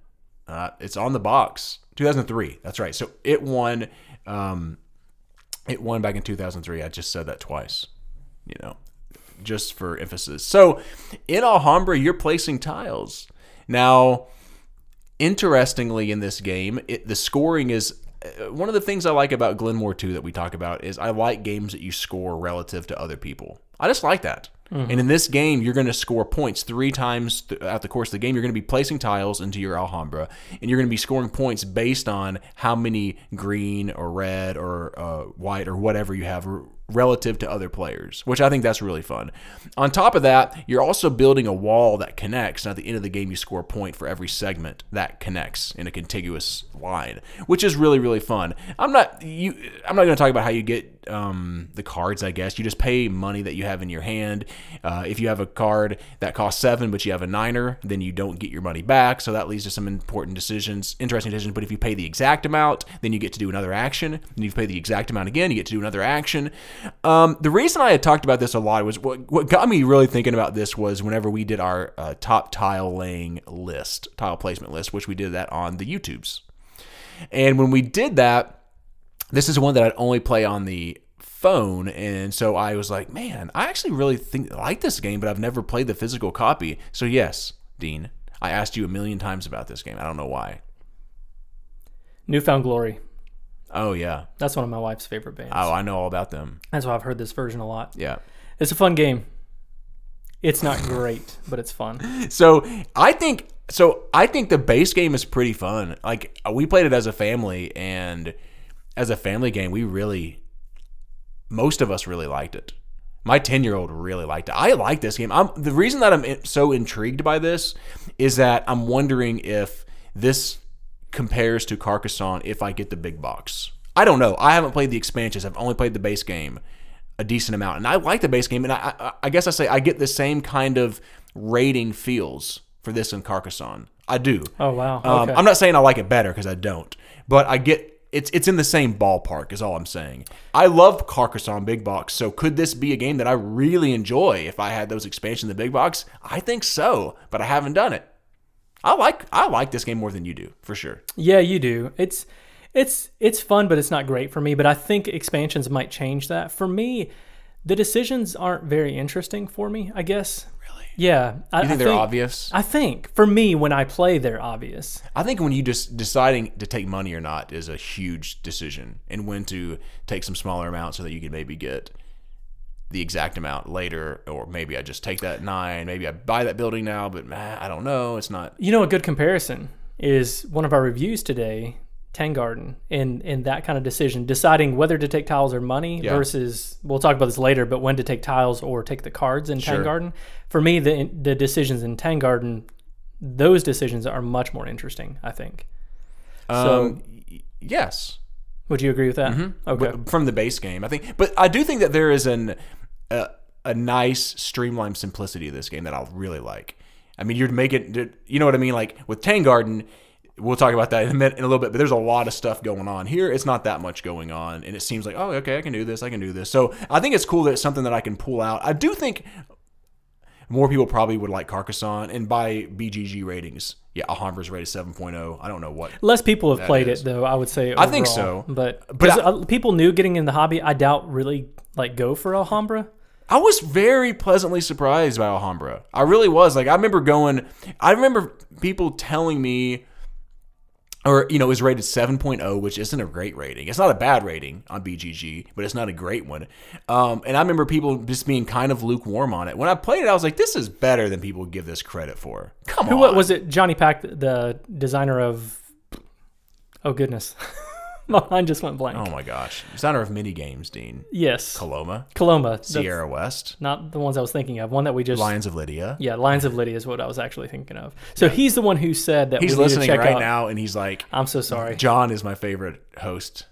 Uh, 0.48 0.70
it's 0.80 0.96
on 0.96 1.12
the 1.12 1.20
box. 1.20 1.78
2003. 1.96 2.58
That's 2.62 2.78
right. 2.78 2.94
So 2.94 3.10
it 3.24 3.42
won. 3.42 3.88
Um, 4.26 4.78
it 5.68 5.80
won 5.82 6.02
back 6.02 6.14
in 6.14 6.22
2003. 6.22 6.82
I 6.82 6.88
just 6.88 7.10
said 7.10 7.26
that 7.26 7.40
twice. 7.40 7.86
You 8.46 8.54
know, 8.62 8.76
just 9.42 9.74
for 9.74 9.96
emphasis. 9.98 10.44
So 10.44 10.80
in 11.26 11.42
Alhambra, 11.42 11.98
you're 11.98 12.14
placing 12.14 12.58
tiles. 12.60 13.26
Now, 13.66 14.26
interestingly, 15.18 16.10
in 16.10 16.20
this 16.20 16.40
game, 16.40 16.80
it, 16.88 17.06
the 17.06 17.16
scoring 17.16 17.70
is 17.70 18.00
uh, 18.24 18.52
one 18.52 18.68
of 18.68 18.74
the 18.74 18.80
things 18.80 19.06
I 19.06 19.10
like 19.10 19.32
about 19.32 19.56
Glenmore 19.56 19.94
2 19.94 20.14
that 20.14 20.22
we 20.22 20.32
talk 20.32 20.54
about 20.54 20.84
is 20.84 20.98
I 20.98 21.10
like 21.10 21.42
games 21.42 21.72
that 21.72 21.80
you 21.80 21.92
score 21.92 22.36
relative 22.36 22.86
to 22.88 23.00
other 23.00 23.16
people. 23.16 23.60
I 23.78 23.88
just 23.88 24.02
like 24.02 24.22
that. 24.22 24.48
And 24.90 24.98
in 24.98 25.06
this 25.06 25.28
game, 25.28 25.62
you're 25.62 25.74
going 25.74 25.86
to 25.86 25.92
score 25.92 26.24
points 26.24 26.64
three 26.64 26.90
times 26.90 27.42
throughout 27.42 27.82
the 27.82 27.88
course 27.88 28.08
of 28.08 28.12
the 28.12 28.18
game. 28.18 28.34
You're 28.34 28.42
going 28.42 28.52
to 28.52 28.60
be 28.60 28.66
placing 28.66 28.98
tiles 28.98 29.40
into 29.40 29.60
your 29.60 29.78
Alhambra, 29.78 30.28
and 30.60 30.68
you're 30.68 30.78
going 30.78 30.88
to 30.88 30.90
be 30.90 30.96
scoring 30.96 31.28
points 31.28 31.62
based 31.62 32.08
on 32.08 32.40
how 32.56 32.74
many 32.74 33.16
green 33.34 33.92
or 33.92 34.10
red 34.10 34.56
or 34.56 34.98
uh, 34.98 35.22
white 35.36 35.68
or 35.68 35.76
whatever 35.76 36.14
you 36.14 36.24
have 36.24 36.48
relative 36.88 37.38
to 37.38 37.50
other 37.50 37.68
players, 37.68 38.22
which 38.26 38.40
I 38.40 38.48
think 38.48 38.62
that's 38.62 38.80
really 38.80 39.02
fun. 39.02 39.32
On 39.76 39.90
top 39.90 40.14
of 40.14 40.22
that, 40.22 40.64
you're 40.66 40.82
also 40.82 41.10
building 41.10 41.46
a 41.46 41.52
wall 41.52 41.98
that 41.98 42.16
connects. 42.16 42.64
And 42.64 42.70
at 42.70 42.76
the 42.76 42.86
end 42.86 42.96
of 42.96 43.02
the 43.02 43.08
game, 43.08 43.30
you 43.30 43.36
score 43.36 43.60
a 43.60 43.64
point 43.64 43.96
for 43.96 44.06
every 44.06 44.28
segment 44.28 44.84
that 44.92 45.18
connects 45.18 45.72
in 45.72 45.86
a 45.86 45.90
contiguous 45.90 46.64
line, 46.74 47.20
which 47.46 47.64
is 47.64 47.76
really 47.76 47.98
really 47.98 48.20
fun. 48.20 48.54
I'm 48.78 48.92
not 48.92 49.22
you. 49.22 49.70
I'm 49.86 49.96
not 49.96 50.04
going 50.04 50.16
to 50.16 50.16
talk 50.16 50.30
about 50.30 50.44
how 50.44 50.50
you 50.50 50.62
get 50.62 50.96
um, 51.08 51.68
the 51.74 51.82
cards. 51.82 52.22
I 52.22 52.30
guess 52.30 52.58
you 52.58 52.64
just 52.64 52.78
pay 52.78 53.08
money 53.08 53.42
that 53.42 53.54
you 53.54 53.64
have 53.64 53.82
in 53.82 53.88
your 53.88 54.00
hand. 54.00 54.44
Uh, 54.82 55.04
if 55.06 55.20
you 55.20 55.28
have 55.28 55.40
a 55.40 55.46
card 55.46 55.98
that 56.20 56.34
costs 56.34 56.60
seven, 56.60 56.90
but 56.90 57.04
you 57.04 57.12
have 57.12 57.22
a 57.22 57.26
niner, 57.26 57.78
then 57.82 58.00
you 58.00 58.12
don't 58.12 58.38
get 58.38 58.50
your 58.50 58.62
money 58.62 58.82
back. 58.82 59.20
So 59.20 59.32
that 59.32 59.48
leads 59.48 59.64
to 59.64 59.70
some 59.70 59.88
important 59.88 60.34
decisions, 60.34 60.96
interesting 60.98 61.32
decisions. 61.32 61.54
But 61.54 61.64
if 61.64 61.70
you 61.70 61.78
pay 61.78 61.94
the 61.94 62.06
exact 62.06 62.46
amount, 62.46 62.84
then 63.00 63.12
you 63.12 63.18
get 63.18 63.32
to 63.34 63.38
do 63.38 63.48
another 63.48 63.72
action. 63.72 64.14
And 64.14 64.44
you 64.44 64.52
pay 64.52 64.66
the 64.66 64.76
exact 64.76 65.10
amount 65.10 65.28
again, 65.28 65.50
you 65.50 65.56
get 65.56 65.66
to 65.66 65.72
do 65.72 65.80
another 65.80 66.02
action. 66.02 66.50
Um, 67.04 67.36
the 67.40 67.50
reason 67.50 67.82
I 67.82 67.92
had 67.92 68.02
talked 68.02 68.24
about 68.24 68.40
this 68.40 68.54
a 68.54 68.58
lot 68.60 68.84
was 68.84 68.98
what, 68.98 69.30
what 69.30 69.48
got 69.48 69.68
me 69.68 69.82
really 69.82 70.06
thinking 70.06 70.34
about 70.34 70.54
this 70.54 70.76
was 70.76 71.02
whenever 71.02 71.30
we 71.30 71.44
did 71.44 71.60
our 71.60 71.92
uh, 71.96 72.14
top 72.20 72.52
tile 72.52 72.94
laying 72.94 73.40
list, 73.46 74.08
tile 74.16 74.36
placement 74.36 74.72
list, 74.72 74.92
which 74.92 75.08
we 75.08 75.14
did 75.14 75.32
that 75.32 75.50
on 75.52 75.76
the 75.76 75.86
YouTubes. 75.86 76.40
And 77.32 77.58
when 77.58 77.70
we 77.70 77.82
did 77.82 78.16
that, 78.16 78.60
this 79.30 79.48
is 79.48 79.58
one 79.58 79.74
that 79.74 79.82
I'd 79.82 79.92
only 79.96 80.20
play 80.20 80.44
on 80.44 80.64
the 80.64 80.98
phone 81.18 81.86
and 81.88 82.32
so 82.32 82.56
I 82.56 82.76
was 82.76 82.90
like, 82.90 83.12
man, 83.12 83.50
I 83.54 83.66
actually 83.66 83.92
really 83.92 84.16
think 84.16 84.52
like 84.52 84.80
this 84.80 85.00
game, 85.00 85.20
but 85.20 85.28
I've 85.28 85.38
never 85.38 85.62
played 85.62 85.86
the 85.86 85.94
physical 85.94 86.32
copy. 86.32 86.78
So 86.92 87.04
yes, 87.04 87.52
Dean, 87.78 88.10
I 88.40 88.50
asked 88.50 88.76
you 88.76 88.84
a 88.84 88.88
million 88.88 89.18
times 89.18 89.46
about 89.46 89.68
this 89.68 89.82
game. 89.82 89.96
I 89.98 90.02
don't 90.02 90.16
know 90.16 90.26
why. 90.26 90.62
New 92.26 92.40
Found 92.40 92.64
Glory. 92.64 93.00
Oh 93.70 93.92
yeah. 93.92 94.26
That's 94.38 94.56
one 94.56 94.64
of 94.64 94.70
my 94.70 94.78
wife's 94.78 95.06
favorite 95.06 95.34
bands. 95.36 95.52
Oh, 95.54 95.72
I 95.72 95.82
know 95.82 95.98
all 95.98 96.06
about 96.06 96.30
them. 96.30 96.60
That's 96.70 96.86
why 96.86 96.94
I've 96.94 97.02
heard 97.02 97.18
this 97.18 97.32
version 97.32 97.60
a 97.60 97.66
lot. 97.66 97.94
Yeah. 97.96 98.16
It's 98.58 98.72
a 98.72 98.76
fun 98.76 98.94
game. 98.94 99.26
It's 100.42 100.62
not 100.62 100.80
great, 100.82 101.38
but 101.48 101.58
it's 101.58 101.72
fun. 101.72 102.00
So 102.30 102.64
I 102.94 103.12
think 103.12 103.48
so. 103.68 104.04
I 104.12 104.26
think 104.26 104.48
the 104.48 104.58
base 104.58 104.92
game 104.92 105.14
is 105.14 105.24
pretty 105.24 105.52
fun. 105.52 105.96
Like 106.04 106.38
uh, 106.46 106.52
we 106.52 106.66
played 106.66 106.86
it 106.86 106.92
as 106.92 107.06
a 107.06 107.12
family, 107.12 107.74
and 107.74 108.34
as 108.96 109.10
a 109.10 109.16
family 109.16 109.50
game, 109.50 109.70
we 109.70 109.84
really, 109.84 110.42
most 111.48 111.80
of 111.80 111.90
us 111.90 112.06
really 112.06 112.26
liked 112.26 112.54
it. 112.54 112.72
My 113.24 113.38
ten 113.38 113.64
year 113.64 113.74
old 113.74 113.90
really 113.90 114.24
liked 114.24 114.48
it. 114.48 114.52
I 114.52 114.72
like 114.72 115.00
this 115.00 115.16
game. 115.18 115.32
I'm 115.32 115.50
the 115.56 115.72
reason 115.72 116.00
that 116.00 116.12
I'm 116.12 116.44
so 116.44 116.72
intrigued 116.72 117.24
by 117.24 117.38
this 117.38 117.74
is 118.18 118.36
that 118.36 118.64
I'm 118.68 118.86
wondering 118.86 119.40
if 119.40 119.84
this 120.14 120.58
compares 121.16 121.64
to 121.66 121.76
Carcassonne 121.76 122.42
if 122.44 122.62
I 122.62 122.70
get 122.70 122.90
the 122.90 122.96
big 122.96 123.20
box. 123.20 123.72
I 123.96 124.04
don't 124.04 124.18
know. 124.20 124.36
I 124.38 124.54
haven't 124.54 124.72
played 124.72 124.90
the 124.90 124.96
expansions. 124.96 125.44
I've 125.44 125.56
only 125.56 125.74
played 125.74 125.94
the 125.94 125.98
base 125.98 126.22
game 126.22 126.60
a 127.18 127.24
decent 127.24 127.54
amount, 127.54 127.78
and 127.78 127.86
I 127.88 127.96
like 127.96 128.20
the 128.20 128.28
base 128.28 128.46
game. 128.46 128.64
And 128.64 128.72
I, 128.72 128.94
I, 129.00 129.12
I 129.24 129.30
guess 129.30 129.46
I 129.46 129.50
say 129.50 129.66
I 129.66 129.80
get 129.80 129.98
the 129.98 130.06
same 130.06 130.42
kind 130.42 130.76
of 130.76 131.00
rating 131.34 131.92
feels 131.94 132.60
for 132.82 132.92
this 132.92 133.12
in 133.12 133.22
Carcassonne. 133.22 133.88
I 134.06 134.18
do. 134.18 134.44
Oh 134.60 134.72
wow. 134.72 135.00
Um, 135.02 135.22
Okay. 135.22 135.32
I'm 135.34 135.44
not 135.44 135.56
saying 135.56 135.74
I 135.74 135.78
like 135.80 135.98
it 135.98 136.08
better 136.08 136.30
because 136.30 136.46
I 136.46 136.54
don't, 136.54 136.94
but 137.26 137.46
I 137.46 137.56
get 137.58 137.92
it's 138.12 138.30
it's 138.34 138.46
in 138.48 138.56
the 138.56 138.64
same 138.64 138.94
ballpark. 138.94 139.52
Is 139.52 139.62
all 139.62 139.76
I'm 139.76 139.86
saying. 139.86 140.26
I 140.52 140.66
love 140.66 141.06
Carcassonne 141.06 141.64
big 141.64 141.82
box. 141.82 142.12
So 142.12 142.30
could 142.30 142.56
this 142.56 142.74
be 142.74 142.92
a 142.92 142.96
game 142.96 143.16
that 143.16 143.26
I 143.26 143.32
really 143.32 143.92
enjoy 143.94 144.44
if 144.46 144.60
I 144.60 144.68
had 144.68 144.90
those 144.90 145.06
expansions 145.06 145.44
in 145.44 145.48
the 145.48 145.54
big 145.64 145.72
box? 145.72 146.04
I 146.22 146.38
think 146.40 146.62
so, 146.64 147.16
but 147.30 147.40
I 147.40 147.46
haven't 147.46 147.72
done 147.72 147.94
it. 147.94 148.06
I 148.86 148.94
like 148.94 149.26
I 149.32 149.48
like 149.48 149.72
this 149.72 149.84
game 149.84 149.98
more 149.98 150.12
than 150.12 150.24
you 150.24 150.32
do 150.32 150.52
for 150.62 150.76
sure. 150.76 151.02
Yeah, 151.16 151.40
you 151.40 151.58
do. 151.58 151.92
It's 151.96 152.24
it's 152.72 153.10
it's 153.18 153.40
fun, 153.42 153.66
but 153.66 153.78
it's 153.78 153.90
not 153.90 154.06
great 154.06 154.30
for 154.30 154.40
me. 154.40 154.54
But 154.54 154.64
I 154.64 154.74
think 154.74 155.08
expansions 155.08 155.68
might 155.68 155.90
change 155.90 156.28
that. 156.28 156.52
For 156.52 156.68
me, 156.68 157.10
the 157.64 157.74
decisions 157.74 158.36
aren't 158.36 158.62
very 158.64 158.96
interesting 158.96 159.48
for 159.48 159.68
me. 159.68 159.90
I 159.92 160.02
guess. 160.02 160.46
Really? 160.70 160.86
Yeah, 160.94 161.38
I, 161.52 161.62
You 161.62 161.68
think 161.68 161.80
I 161.80 161.84
they're 161.84 161.92
obvious? 161.92 162.48
I 162.54 162.62
think 162.62 163.12
for 163.12 163.26
me, 163.26 163.56
when 163.56 163.72
I 163.72 163.82
play, 163.84 164.18
they're 164.18 164.40
obvious. 164.40 165.02
I 165.16 165.24
think 165.24 165.40
when 165.40 165.50
you 165.52 165.62
just 165.62 165.96
deciding 165.96 166.52
to 166.58 166.66
take 166.66 166.86
money 166.86 167.12
or 167.12 167.20
not 167.20 167.52
is 167.52 167.68
a 167.68 167.76
huge 167.76 168.40
decision, 168.42 169.00
and 169.08 169.26
when 169.26 169.44
to 169.46 169.78
take 170.06 170.22
some 170.22 170.36
smaller 170.36 170.68
amount 170.68 170.94
so 170.94 171.02
that 171.02 171.12
you 171.12 171.20
can 171.20 171.32
maybe 171.32 171.56
get 171.56 171.90
the 172.90 173.00
exact 173.00 173.36
amount 173.36 173.68
later, 173.68 174.22
or 174.28 174.46
maybe 174.46 174.76
I 174.76 174.82
just 174.82 175.02
take 175.02 175.20
that 175.20 175.42
nine, 175.42 175.86
maybe 175.86 176.06
I 176.06 176.12
buy 176.12 176.44
that 176.44 176.56
building 176.56 176.84
now, 176.84 177.08
but 177.08 177.26
man, 177.26 177.58
I 177.58 177.66
don't 177.68 177.84
know. 177.84 178.16
It's 178.16 178.30
not. 178.30 178.54
You 178.58 178.70
know, 178.72 178.82
a 178.82 178.86
good 178.86 179.02
comparison 179.02 179.70
is 179.98 180.46
one 180.46 180.64
of 180.64 180.72
our 180.72 180.82
reviews 180.82 181.22
today, 181.22 181.78
Tang 182.12 182.32
Garden, 182.32 182.76
in 182.88 183.20
in 183.22 183.42
that 183.42 183.64
kind 183.64 183.76
of 183.76 183.82
decision, 183.82 184.24
deciding 184.24 184.76
whether 184.76 184.96
to 184.98 185.08
take 185.08 185.26
tiles 185.26 185.52
or 185.52 185.60
money 185.60 186.00
Yeah. 186.00 186.14
versus 186.14 186.78
we'll 186.82 186.98
talk 187.00 187.16
about 187.16 187.26
this 187.26 187.38
later, 187.38 187.66
but 187.66 187.80
when 187.80 187.96
to 187.96 188.02
take 188.04 188.22
tiles 188.22 188.62
or 188.62 188.82
take 188.82 189.02
the 189.02 189.10
cards 189.10 189.50
in 189.50 189.58
Sure. 189.58 189.74
Tang 189.74 189.84
Garden. 189.84 190.12
For 190.48 190.60
me, 190.60 190.78
the 190.78 191.10
the 191.12 191.34
decisions 191.34 191.82
in 191.82 191.96
Tang 191.96 192.18
Garden, 192.20 192.64
those 193.20 193.62
decisions 193.62 194.06
are 194.06 194.22
much 194.22 194.54
more 194.54 194.66
interesting. 194.66 195.18
I 195.22 195.32
think. 195.32 195.66
So- 196.48 196.84
Um, 196.84 197.02
y- 197.30 197.40
yes, 197.60 198.18
Would 198.68 198.82
you 198.82 198.90
agree 198.90 199.06
with 199.06 199.16
that? 199.16 199.32
Mm-hmm. 199.32 199.68
Okay. 199.68 199.90
But 199.92 200.08
from 200.08 200.24
the 200.24 200.32
base 200.32 200.58
game, 200.58 200.84
I 200.84 200.88
think. 200.88 201.16
But 201.16 201.32
I 201.36 201.48
do 201.48 201.62
think 201.64 201.80
that 201.80 201.92
there 201.92 202.10
is 202.10 202.26
an 202.26 202.56
a, 203.10 203.28
a 203.64 203.74
nice 203.74 204.34
streamlined 204.40 204.96
simplicity 204.96 205.48
of 205.48 205.54
this 205.54 205.68
game 205.68 205.84
that 205.84 205.94
I'll 205.94 206.08
really 206.12 206.40
like. 206.40 206.76
I 207.18 207.24
mean, 207.24 207.36
you're 207.36 207.48
making, 207.48 208.12
you 208.26 208.38
know 208.38 208.44
what 208.44 208.54
I 208.54 208.58
mean? 208.58 208.74
Like 208.74 208.98
with 209.06 209.20
Tang 209.20 209.42
Garden, 209.42 209.84
we'll 210.38 210.56
talk 210.56 210.74
about 210.74 210.90
that 210.90 211.04
in 211.04 211.10
a, 211.10 211.14
minute, 211.14 211.38
in 211.38 211.44
a 211.44 211.46
little 211.46 211.58
bit. 211.58 211.72
But 211.72 211.78
there's 211.78 211.90
a 211.90 211.96
lot 211.96 212.26
of 212.26 212.34
stuff 212.34 212.62
going 212.62 212.88
on 212.88 213.06
here. 213.06 213.32
It's 213.32 213.46
not 213.46 213.64
that 213.64 213.80
much 213.80 214.02
going 214.02 214.30
on, 214.30 214.64
and 214.64 214.76
it 214.76 214.80
seems 214.80 215.06
like, 215.06 215.16
oh, 215.16 215.30
okay, 215.32 215.58
I 215.58 215.62
can 215.62 215.72
do 215.72 215.84
this, 215.84 216.02
I 216.02 216.10
can 216.10 216.20
do 216.20 216.32
this. 216.32 216.50
So 216.50 216.74
I 216.90 217.00
think 217.00 217.14
it's 217.14 217.24
cool 217.24 217.44
that 217.44 217.52
it's 217.52 217.62
something 217.62 217.84
that 217.84 217.92
I 217.92 218.00
can 218.00 218.16
pull 218.16 218.40
out. 218.40 218.60
I 218.64 218.72
do 218.72 218.94
think 218.94 219.24
more 220.48 220.68
people 220.68 220.86
probably 220.86 221.16
would 221.16 221.30
like 221.30 221.48
Carcassonne, 221.48 222.10
and 222.10 222.28
by 222.28 222.62
BGG 222.64 223.24
ratings, 223.24 223.76
yeah, 223.94 224.04
Alhambra's 224.08 224.50
rated 224.50 224.68
7.0. 224.68 225.38
I 225.40 225.48
don't 225.48 225.60
know 225.60 225.72
what 225.72 225.90
Less 226.02 226.22
people 226.22 226.56
have 226.56 226.66
played 226.66 226.86
is. 226.88 227.00
it 227.00 227.04
though. 227.04 227.24
I 227.24 227.34
would 227.34 227.48
say. 227.48 227.74
I 227.76 227.86
think 227.86 228.06
so. 228.06 228.44
but 228.46 228.82
But 228.96 229.10
I- 229.10 229.22
uh, 229.22 229.44
people 229.44 229.72
new 229.72 229.92
getting 229.92 230.16
in 230.16 230.24
the 230.24 230.32
hobby, 230.32 230.60
I 230.62 230.72
doubt 230.74 231.10
really 231.10 231.48
like 231.76 231.96
go 231.96 232.14
for 232.14 232.34
Alhambra. 232.34 232.88
I 233.28 233.38
was 233.38 233.58
very 233.58 234.14
pleasantly 234.14 234.60
surprised 234.60 235.18
by 235.18 235.26
Alhambra. 235.26 235.82
I 235.92 236.02
really 236.02 236.28
was. 236.28 236.54
Like 236.54 236.68
I 236.68 236.74
remember 236.74 237.00
going 237.00 237.44
I 237.80 237.90
remember 237.92 238.34
people 238.60 238.92
telling 238.92 239.42
me 239.42 239.84
or 241.06 241.26
you 241.30 241.38
know, 241.38 241.50
is 241.50 241.62
rated 241.62 241.84
7.0, 241.84 242.60
which 242.60 242.78
isn't 242.78 243.00
a 243.00 243.06
great 243.06 243.36
rating. 243.36 243.68
It's 243.68 243.78
not 243.78 243.90
a 243.90 243.94
bad 243.94 244.24
rating 244.24 244.64
on 244.68 244.82
BGG, 244.82 245.46
but 245.54 245.64
it's 245.64 245.74
not 245.74 245.88
a 245.88 245.92
great 245.92 246.26
one. 246.26 246.46
Um, 246.88 247.22
and 247.26 247.36
I 247.36 247.40
remember 247.40 247.64
people 247.64 247.96
just 247.98 248.26
being 248.26 248.44
kind 248.44 248.72
of 248.72 248.82
lukewarm 248.82 249.32
on 249.32 249.48
it. 249.48 249.56
When 249.56 249.68
I 249.68 249.74
played 249.74 250.02
it, 250.02 250.08
I 250.08 250.12
was 250.12 250.22
like, 250.24 250.36
this 250.36 250.56
is 250.56 250.68
better 250.68 251.08
than 251.08 251.20
people 251.20 251.44
give 251.46 251.64
this 251.66 251.82
credit 251.82 252.18
for. 252.18 252.52
Come 252.66 252.86
Who 252.88 252.94
on. 252.94 253.00
what 253.00 253.14
was 253.14 253.30
it? 253.30 253.48
Jonny 253.48 253.74
Pac, 253.74 254.02
the 254.02 254.60
designer 254.76 255.20
of 255.20 255.62
Oh 256.84 256.92
goodness, 256.92 257.34
my 258.08 258.24
mind 258.30 258.46
just 258.46 258.62
went 258.62 258.78
blank. 258.78 258.96
Oh 258.98 259.10
my 259.10 259.22
gosh. 259.22 259.64
Designer 259.72 260.00
of 260.00 260.10
mini 260.10 260.32
games, 260.32 260.70
Dean. 260.70 261.04
Yes, 261.10 261.56
Coloma. 261.56 262.06
Coloma. 262.14 262.62
Sierra 262.62 263.08
West. 263.08 263.56
not 263.60 263.90
the 263.92 263.98
ones 263.98 264.16
I 264.16 264.20
was 264.20 264.32
thinking 264.32 264.58
of. 264.60 264.70
One 264.70 264.84
that 264.84 264.94
we 264.94 265.04
just 265.04 265.20
Lions 265.20 265.46
of 265.46 265.54
Lydia. 265.54 265.96
yeah, 265.98 266.14
Lions 266.14 266.44
of 266.44 266.54
Lydia 266.54 266.76
is 266.76 266.86
what 266.86 267.00
I 267.00 267.06
was 267.06 267.18
actually 267.18 267.48
thinking 267.48 267.76
of. 267.76 267.94
So 268.14 268.28
he's 268.28 268.54
the 268.54 268.62
one 268.62 268.76
who 268.76 268.94
said 268.94 269.30
that 269.30 269.42
He's 269.42 269.52
we 269.52 269.56
need 269.58 269.62
listening 269.64 269.86
to 269.88 269.92
check 269.94 270.00
right 270.00 270.12
out. 270.14 270.20
now 270.20 270.46
and 270.48 270.58
he's 270.58 270.76
like, 270.76 271.04
I'm 271.12 271.26
so 271.26 271.40
sorry. 271.40 271.76
John 271.76 272.10
is 272.10 272.22
my 272.22 272.34
favorite 272.34 272.82
host. 272.98 273.46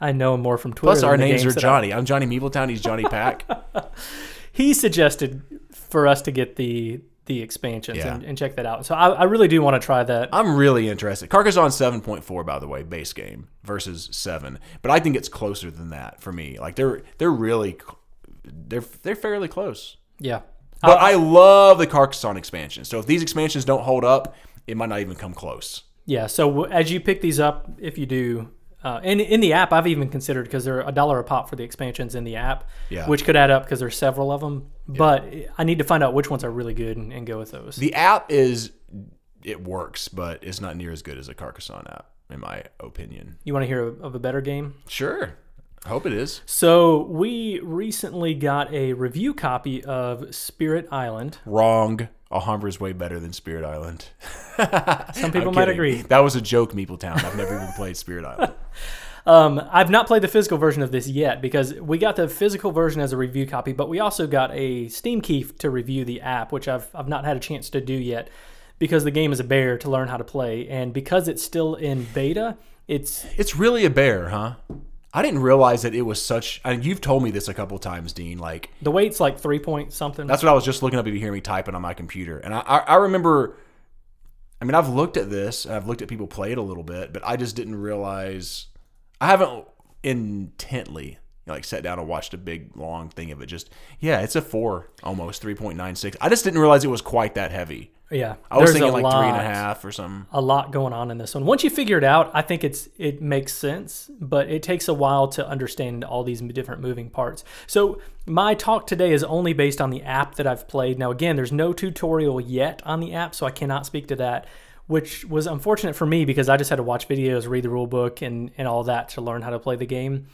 I 0.00 0.12
know 0.12 0.34
him 0.34 0.40
more 0.42 0.58
from 0.58 0.72
Twitter. 0.74 0.92
Plus, 0.94 1.02
our 1.02 1.16
names 1.16 1.42
are 1.42 1.46
games 1.48 1.56
I- 1.56 1.60
Johnny. 1.60 1.92
I'm 1.92 2.04
Johnny 2.04 2.26
Meepletown. 2.26 2.70
He's 2.70 2.80
Jonny 2.80 3.02
Pac. 3.04 3.44
he 4.52 4.72
suggested 4.72 5.42
for 5.72 6.06
us 6.06 6.22
to 6.22 6.30
get 6.30 6.56
the 6.56 7.00
the 7.28 7.40
expansions 7.40 7.98
Yeah. 7.98 8.14
and, 8.16 8.24
and 8.24 8.36
check 8.36 8.56
that 8.56 8.66
out. 8.66 8.84
So 8.84 8.94
I, 8.96 9.10
I 9.10 9.22
really 9.24 9.46
do 9.46 9.62
want 9.62 9.80
to 9.80 9.84
try 9.86 10.02
that. 10.02 10.30
I'm 10.32 10.56
really 10.56 10.88
interested. 10.88 11.30
Carcassonne 11.30 11.68
7.4, 11.70 12.44
by 12.44 12.58
the 12.58 12.66
way, 12.66 12.82
base 12.82 13.12
game 13.12 13.46
versus 13.62 14.08
seven, 14.12 14.58
but 14.82 14.90
I 14.90 14.98
think 14.98 15.14
it's 15.14 15.28
closer 15.28 15.70
than 15.70 15.90
that 15.90 16.20
for 16.20 16.32
me. 16.32 16.58
Like 16.58 16.74
they're 16.74 17.02
they're 17.18 17.30
really 17.30 17.76
they're 18.44 18.84
they're 19.02 19.16
fairly 19.16 19.48
close. 19.48 19.96
Yeah. 20.18 20.40
But 20.82 20.98
I 20.98 21.14
love 21.14 21.78
the 21.78 21.86
Carcassonne 21.86 22.36
expansion. 22.36 22.84
So 22.84 22.98
if 22.98 23.06
these 23.06 23.22
expansions 23.22 23.64
don't 23.64 23.82
hold 23.82 24.04
up, 24.04 24.34
it 24.66 24.76
might 24.76 24.88
not 24.88 25.00
even 25.00 25.16
come 25.16 25.34
close. 25.34 25.82
Yeah. 26.06 26.26
So 26.28 26.64
as 26.64 26.90
you 26.92 27.00
pick 27.00 27.20
these 27.20 27.40
up, 27.40 27.68
if 27.78 27.98
you 27.98 28.06
do, 28.06 28.50
uh, 28.84 29.00
in 29.02 29.18
in 29.20 29.40
the 29.40 29.52
app, 29.52 29.72
I've 29.72 29.88
even 29.88 30.08
considered 30.08 30.44
because 30.44 30.64
they're 30.64 30.80
a 30.82 30.92
dollar 30.92 31.18
a 31.18 31.24
pop 31.24 31.48
for 31.50 31.56
the 31.56 31.64
expansions 31.64 32.14
in 32.14 32.22
the 32.24 32.36
app, 32.36 32.64
Yeah. 32.90 33.06
which 33.08 33.24
could 33.24 33.34
add 33.36 33.50
up 33.50 33.64
because 33.64 33.80
there's 33.80 33.96
several 33.96 34.30
of 34.30 34.40
them. 34.40 34.70
But 34.88 35.32
I 35.58 35.64
need 35.64 35.78
to 35.78 35.84
find 35.84 36.02
out 36.02 36.14
which 36.14 36.30
ones 36.30 36.44
are 36.44 36.50
really 36.50 36.74
good 36.74 36.96
and, 36.96 37.12
and 37.12 37.26
go 37.26 37.38
with 37.38 37.50
those. 37.50 37.76
The 37.76 37.94
app 37.94 38.30
is 38.30 38.72
it 39.44 39.62
works, 39.62 40.08
but 40.08 40.42
it's 40.42 40.60
not 40.60 40.76
near 40.76 40.90
as 40.90 41.02
good 41.02 41.18
as 41.18 41.28
a 41.28 41.34
Carcassonne 41.34 41.86
app, 41.88 42.06
in 42.30 42.40
my 42.40 42.64
opinion. 42.80 43.38
you 43.44 43.52
want 43.52 43.62
to 43.64 43.66
hear 43.66 43.86
of, 43.86 44.14
a 44.14 44.18
better 44.18 44.40
game? 44.40 44.74
Sure. 44.88 45.34
I 45.84 45.90
hope 45.90 46.06
it 46.06 46.12
is. 46.12 46.42
So 46.44 47.02
we 47.04 47.60
recently 47.60 48.34
got 48.34 48.72
a 48.72 48.94
review 48.94 49.32
copy 49.32 49.84
of 49.84 50.34
Spirit 50.34 50.88
Island. 50.90 51.38
Wrong. 51.46 52.08
Alhambra's 52.30 52.78
way 52.78 52.92
better 52.92 53.18
than 53.18 53.32
Spirit 53.32 53.64
Island. 53.64 54.06
Some 55.14 55.32
people 55.32 55.52
might 55.52 55.68
agree. 55.68 56.02
That 56.02 56.18
was 56.18 56.36
a 56.36 56.42
joke, 56.42 56.72
Meepletown. 56.72 57.24
I've 57.24 57.36
never 57.36 57.54
even 57.54 57.72
played 57.74 57.96
Spirit 57.96 58.24
Island. 58.26 58.52
Um, 59.28 59.60
I've 59.70 59.90
not 59.90 60.06
played 60.06 60.22
the 60.22 60.28
physical 60.28 60.56
version 60.56 60.82
of 60.82 60.90
this 60.90 61.06
yet 61.06 61.42
because 61.42 61.74
we 61.74 61.98
got 61.98 62.16
the 62.16 62.28
physical 62.28 62.72
version 62.72 63.02
as 63.02 63.12
a 63.12 63.16
review 63.18 63.46
copy, 63.46 63.74
but 63.74 63.90
we 63.90 64.00
also 64.00 64.26
got 64.26 64.50
a 64.54 64.88
Steam 64.88 65.20
key 65.20 65.44
to 65.58 65.68
review 65.68 66.06
the 66.06 66.22
app, 66.22 66.50
which 66.50 66.66
I've, 66.66 66.88
I've 66.94 67.08
not 67.08 67.26
had 67.26 67.36
a 67.36 67.40
chance 67.40 67.68
to 67.70 67.80
do 67.82 67.92
yet 67.92 68.30
because 68.78 69.04
the 69.04 69.10
game 69.10 69.30
is 69.30 69.38
a 69.38 69.44
bear 69.44 69.76
to 69.78 69.90
learn 69.90 70.08
how 70.08 70.16
to 70.16 70.24
play. 70.24 70.66
And 70.68 70.94
because 70.94 71.28
it's 71.28 71.42
still 71.42 71.74
in 71.74 72.04
beta, 72.14 72.56
it's 72.86 73.26
It's 73.36 73.54
really 73.54 73.84
a 73.84 73.90
bear, 73.90 74.30
huh? 74.30 74.54
I 75.12 75.20
didn't 75.22 75.40
realize 75.40 75.82
that 75.82 75.94
it 75.94 76.02
was 76.02 76.24
such. 76.24 76.62
I 76.64 76.72
mean, 76.72 76.82
you've 76.82 77.02
told 77.02 77.22
me 77.22 77.30
this 77.30 77.48
a 77.48 77.54
couple 77.54 77.78
times, 77.78 78.14
Dean. 78.14 78.38
Like 78.38 78.70
the 78.80 78.90
weight's 78.90 79.20
like 79.20 79.38
three 79.38 79.58
point 79.58 79.92
something. 79.92 80.26
that's 80.26 80.42
what 80.42 80.50
I 80.50 80.54
was 80.54 80.64
just 80.64 80.82
looking 80.82 80.98
up. 80.98 81.06
If 81.06 81.12
you 81.12 81.20
hear 81.20 81.32
me 81.32 81.40
typing 81.40 81.74
on 81.74 81.82
my 81.82 81.92
computer, 81.94 82.38
and 82.38 82.54
I, 82.54 82.60
I, 82.60 82.78
I 82.78 82.94
remember. 82.96 83.56
I 84.60 84.64
mean, 84.64 84.74
I've 84.74 84.88
looked 84.88 85.16
at 85.16 85.30
this. 85.30 85.64
and 85.66 85.74
I've 85.74 85.86
looked 85.86 86.02
at 86.02 86.08
people 86.08 86.26
play 86.26 86.52
it 86.52 86.58
a 86.58 86.62
little 86.62 86.82
bit, 86.82 87.12
but 87.12 87.22
I 87.26 87.36
just 87.36 87.56
didn't 87.56 87.76
realize. 87.76 88.66
I 89.20 89.26
haven't 89.26 89.66
intently 90.02 91.18
like 91.46 91.64
sat 91.64 91.82
down 91.82 91.98
and 91.98 92.06
watched 92.06 92.34
a 92.34 92.38
big 92.38 92.76
long 92.76 93.08
thing 93.08 93.30
of 93.32 93.40
it. 93.40 93.46
Just 93.46 93.70
yeah, 94.00 94.20
it's 94.20 94.36
a 94.36 94.42
four, 94.42 94.90
almost 95.02 95.40
three 95.40 95.54
point 95.54 95.76
nine 95.76 95.94
six. 95.96 96.16
I 96.20 96.28
just 96.28 96.44
didn't 96.44 96.60
realize 96.60 96.84
it 96.84 96.88
was 96.88 97.00
quite 97.00 97.34
that 97.36 97.50
heavy. 97.50 97.90
yeah. 98.10 98.36
I 98.50 98.58
was 98.58 98.72
thinking 98.72 98.92
like 98.92 99.02
three 99.02 99.28
and 99.28 99.36
a 99.36 99.40
lot- 99.40 99.44
half 99.44 99.84
or 99.84 99.90
something. 99.90 100.26
a 100.30 100.40
lot 100.42 100.72
going 100.72 100.92
on 100.92 101.10
in 101.10 101.16
this 101.18 101.34
one. 101.34 101.46
Once 101.46 101.64
you 101.64 101.70
figure 101.70 101.96
it 101.98 102.04
out, 102.04 102.30
I 102.34 102.42
think 102.42 102.64
it's 102.64 102.88
it 102.98 103.22
makes 103.22 103.54
sense, 103.54 104.10
but 104.20 104.50
it 104.50 104.62
takes 104.62 104.88
a 104.88 104.94
while 104.94 105.26
to 105.28 105.46
understand 105.48 106.04
all 106.04 106.22
these 106.22 106.40
different 106.42 106.82
moving 106.82 107.08
parts. 107.08 107.44
So 107.66 108.00
my 108.26 108.52
talk 108.54 108.86
today 108.86 109.12
is 109.12 109.24
only 109.24 109.54
based 109.54 109.80
on 109.80 109.88
the 109.88 110.02
app 110.02 110.34
that 110.34 110.46
I've 110.46 110.68
played. 110.68 110.98
Now 110.98 111.10
again, 111.10 111.36
there's 111.36 111.52
no 111.52 111.72
tutorial 111.72 112.40
yet 112.42 112.82
on 112.84 113.00
the 113.00 113.14
app, 113.14 113.34
so 113.34 113.46
I 113.46 113.50
cannot 113.50 113.86
speak 113.86 114.06
to 114.08 114.16
that, 114.16 114.46
which 114.88 115.24
was 115.26 115.46
unfortunate 115.46 115.94
for 115.94 116.06
me 116.06 116.24
because 116.24 116.48
I 116.48 116.56
just 116.56 116.70
had 116.70 116.76
to 116.76 116.82
watch 116.82 117.06
videos, 117.08 117.48
read 117.48 117.62
the 117.62 117.70
rule 117.70 117.86
book 117.86 118.20
and 118.20 118.50
and 118.58 118.66
all 118.66 118.82
that 118.84 119.10
to 119.10 119.20
learn 119.20 119.42
how 119.42 119.50
to 119.50 119.60
play 119.60 119.76
the 119.76 119.86
game. 119.86 120.26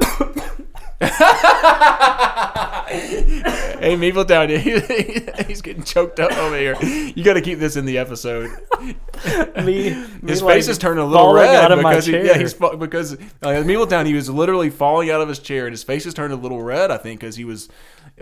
Hey, 3.80 3.96
Meepletown, 3.96 4.48
he, 4.58 5.44
he's 5.44 5.62
getting 5.62 5.84
choked 5.84 6.18
up 6.18 6.32
over 6.32 6.56
here. 6.56 6.74
You 6.82 7.22
got 7.22 7.34
to 7.34 7.40
keep 7.40 7.60
this 7.60 7.76
in 7.76 7.84
the 7.84 7.98
episode. 7.98 8.50
Me, 9.64 9.90
His 9.90 10.22
me, 10.22 10.32
face 10.32 10.44
like, 10.44 10.68
is 10.68 10.78
turning 10.78 11.02
a 11.02 11.06
little 11.06 11.32
red 11.32 11.54
out 11.54 11.70
of 11.70 11.80
my 11.80 11.92
because 11.92 12.06
he, 12.06 12.16
yeah, 12.16 12.38
he's 12.38 12.54
because 12.54 13.14
uh, 13.14 13.62
Meepletown, 13.64 14.06
he 14.06 14.14
was 14.14 14.28
literally 14.28 14.70
falling 14.70 15.10
out 15.10 15.20
of 15.20 15.28
his 15.28 15.38
chair, 15.38 15.66
and 15.66 15.72
his 15.72 15.82
face 15.82 16.06
is 16.06 16.14
turned 16.14 16.32
a 16.32 16.36
little 16.36 16.62
red. 16.62 16.90
I 16.90 16.96
think 16.96 17.20
because 17.20 17.36
he 17.36 17.44
was 17.44 17.68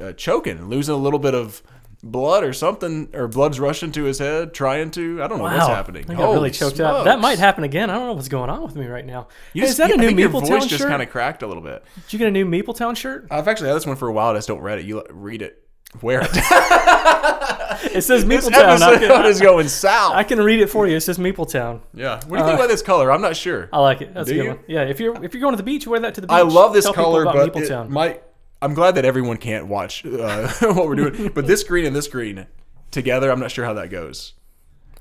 uh, 0.01 0.13
choking, 0.13 0.69
losing 0.69 0.95
a 0.95 0.99
little 0.99 1.19
bit 1.19 1.35
of 1.35 1.63
blood 2.03 2.45
or 2.45 2.53
something, 2.53 3.09
or 3.15 3.27
blood's 3.29 3.59
rushing 3.59 3.91
to 3.93 4.05
his 4.05 4.19
head, 4.19 4.55
trying 4.55 4.91
to. 4.93 5.23
I 5.23 5.27
don't 5.29 5.39
know 5.39 5.45
what's 5.45 5.67
happening. 5.67 6.05
I 6.09 6.15
got 6.15 6.33
really 6.33 6.51
choked 6.51 6.79
up. 6.81 7.05
That 7.05 7.21
might 7.21 7.39
happen 7.39 7.65
again. 7.65 7.91
I 7.91 7.95
don't 7.95 8.07
know 8.07 8.13
what's 8.13 8.29
going 8.29 8.51
on 8.51 8.63
with 8.63 8.77
me 8.77 8.87
right 8.87 9.05
now. 9.05 9.29
You 9.53 9.63
Hey, 9.63 9.69
just- 9.69 9.73
is 9.73 9.77
that 9.79 9.91
a 9.91 9.95
I 9.95 9.97
new 9.97 10.17
your 10.17 10.29
Meepletown 10.31 10.49
voice 10.49 10.67
just 10.67 10.85
kind 10.87 11.03
of 11.03 11.11
cracked 11.11 11.43
a 11.43 11.47
little 11.47 11.63
bit. 11.63 11.85
Did 12.05 12.13
you 12.13 12.19
get 12.19 12.29
a 12.29 12.31
new 12.31 12.45
Meepletown 12.47 12.97
shirt? 12.97 13.27
I've 13.31 13.49
actually 13.49 13.69
had 13.69 13.77
this 13.77 13.87
one 13.87 13.97
for 13.97 14.09
a 14.09 14.13
while. 14.13 14.33
I 14.33 14.35
just 14.39 14.49
don't 14.49 14.61
read 14.61 14.79
it. 14.79 14.85
You 14.87 15.03
read 15.11 15.43
it. 15.43 15.63
Wear 16.03 16.21
it. 16.23 16.31
It 17.93 18.03
says 18.03 18.25
this 18.25 18.47
Meepletown. 18.49 18.81
I 18.81 18.95
episode 18.95 18.99
can, 19.09 19.27
is 19.27 19.41
going 19.41 19.69
south. 19.69 20.15
I 20.15 20.25
can 20.25 20.41
read 20.41 20.61
it 20.61 20.69
for 20.71 20.87
you. 20.87 20.97
It 20.97 21.01
says 21.03 21.19
Meepletown. 21.19 21.81
yeah. 21.93 22.15
What 22.27 22.39
do 22.39 22.43
you 22.43 22.45
think 22.45 22.53
uh, 22.53 22.55
about 22.65 22.69
this 22.69 22.81
color? 22.81 23.13
I'm 23.13 23.21
not 23.21 23.37
sure. 23.37 23.69
I 23.73 23.81
like 23.81 24.01
it. 24.01 24.15
That's 24.15 24.29
Do 24.29 24.35
a 24.35 24.37
good 24.37 24.43
you? 24.45 24.51
one. 24.51 24.59
Yeah, 24.67 24.83
if 24.85 24.99
you're 24.99 25.23
if 25.25 25.35
you're 25.35 25.41
going 25.43 25.53
to 25.53 25.57
the 25.59 25.63
beach, 25.63 25.87
wear 25.87 26.01
that 26.01 26.15
to 26.15 26.21
the 26.23 26.27
beach. 26.27 26.35
I 26.35 26.41
love 26.43 26.73
this 26.73 26.85
Tell 26.87 26.95
color, 26.95 27.25
but 27.25 27.37
it 27.37 27.53
Meepletown. 27.53 27.89
might. 27.91 28.23
I'm 28.63 28.75
glad 28.75 28.95
that 28.95 29.05
everyone 29.05 29.37
can't 29.37 29.67
watch 29.67 30.05
uh, 30.05 30.49
what 30.61 30.87
we're 30.87 30.95
doing. 30.95 31.33
But 31.35 31.47
this 31.47 31.63
green 31.69 31.85
and 31.85 31.95
this 31.95 32.09
green 32.09 32.47
together, 32.91 33.31
I'm 33.31 33.41
not 33.41 33.51
sure 33.51 33.65
how 33.65 33.75
that 33.75 33.91
goes. 33.91 34.33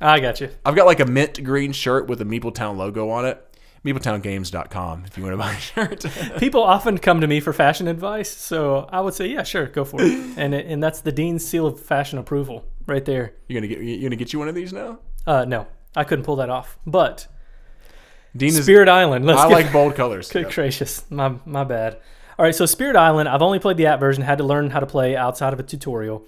I 0.02 0.20
got 0.20 0.42
you. 0.42 0.50
I've 0.66 0.76
got 0.76 0.86
like 0.86 1.00
a 1.00 1.06
mint 1.06 1.44
green 1.44 1.72
shirt 1.72 2.08
with 2.08 2.22
a 2.22 2.26
Meepletown 2.26 2.76
logo 2.76 3.10
on 3.10 3.26
it. 3.26 3.42
MeepletownGames.com 3.86 5.04
if 5.06 5.18
you 5.18 5.24
want 5.24 5.34
to 5.34 5.38
buy 5.38 5.54
a 5.54 5.60
shirt. 5.60 6.06
People 6.40 6.64
often 6.64 6.98
come 6.98 7.22
to 7.22 7.28
me 7.28 7.40
for 7.40 7.54
fashion 7.54 7.88
advice, 7.88 8.30
so 8.30 8.90
I 8.92 9.00
would 9.00 9.14
say, 9.14 9.28
yeah, 9.28 9.44
sure, 9.44 9.68
go 9.68 9.86
for 9.86 10.02
it. 10.02 10.38
and 10.38 10.54
it, 10.56 10.66
and 10.66 10.84
that's 10.84 11.02
the 11.02 11.12
dean's 11.12 11.46
seal 11.46 11.68
of 11.68 11.80
fashion 11.80 12.18
approval 12.18 12.66
right 12.88 13.06
there. 13.06 13.34
you're 13.48 13.62
gonna 13.62 13.68
get 13.68 13.80
you 13.80 14.02
gonna 14.02 14.16
get 14.16 14.34
you 14.34 14.40
one 14.40 14.48
of 14.48 14.56
these 14.56 14.74
now. 14.74 15.00
Uh, 15.26 15.46
no, 15.46 15.68
I 15.96 16.04
couldn't 16.04 16.26
pull 16.26 16.38
that 16.38 16.50
off. 16.50 16.78
But 16.86 17.28
Dean 18.36 18.50
is. 18.50 18.64
Spirit 18.64 18.90
Island. 18.90 19.26
Let's 19.26 19.42
I 19.42 19.50
get, 19.50 19.54
like 19.54 19.72
bold 19.72 19.96
colors. 19.96 20.32
Good 20.32 20.52
gracious, 20.52 21.10
my 21.10 21.36
my 21.46 21.64
bad. 21.64 22.00
All 22.38 22.44
right, 22.44 22.56
so 22.56 22.66
Spirit 22.66 22.96
Island, 22.96 23.30
I've 23.30 23.42
only 23.42 23.60
played 23.60 23.78
the 23.78 23.86
app 23.86 24.00
version, 24.00 24.24
had 24.24 24.40
to 24.40 24.44
learn 24.44 24.70
how 24.70 24.80
to 24.80 24.86
play 24.86 25.16
outside 25.16 25.54
of 25.54 25.60
a 25.60 25.64
tutorial. 25.64 26.26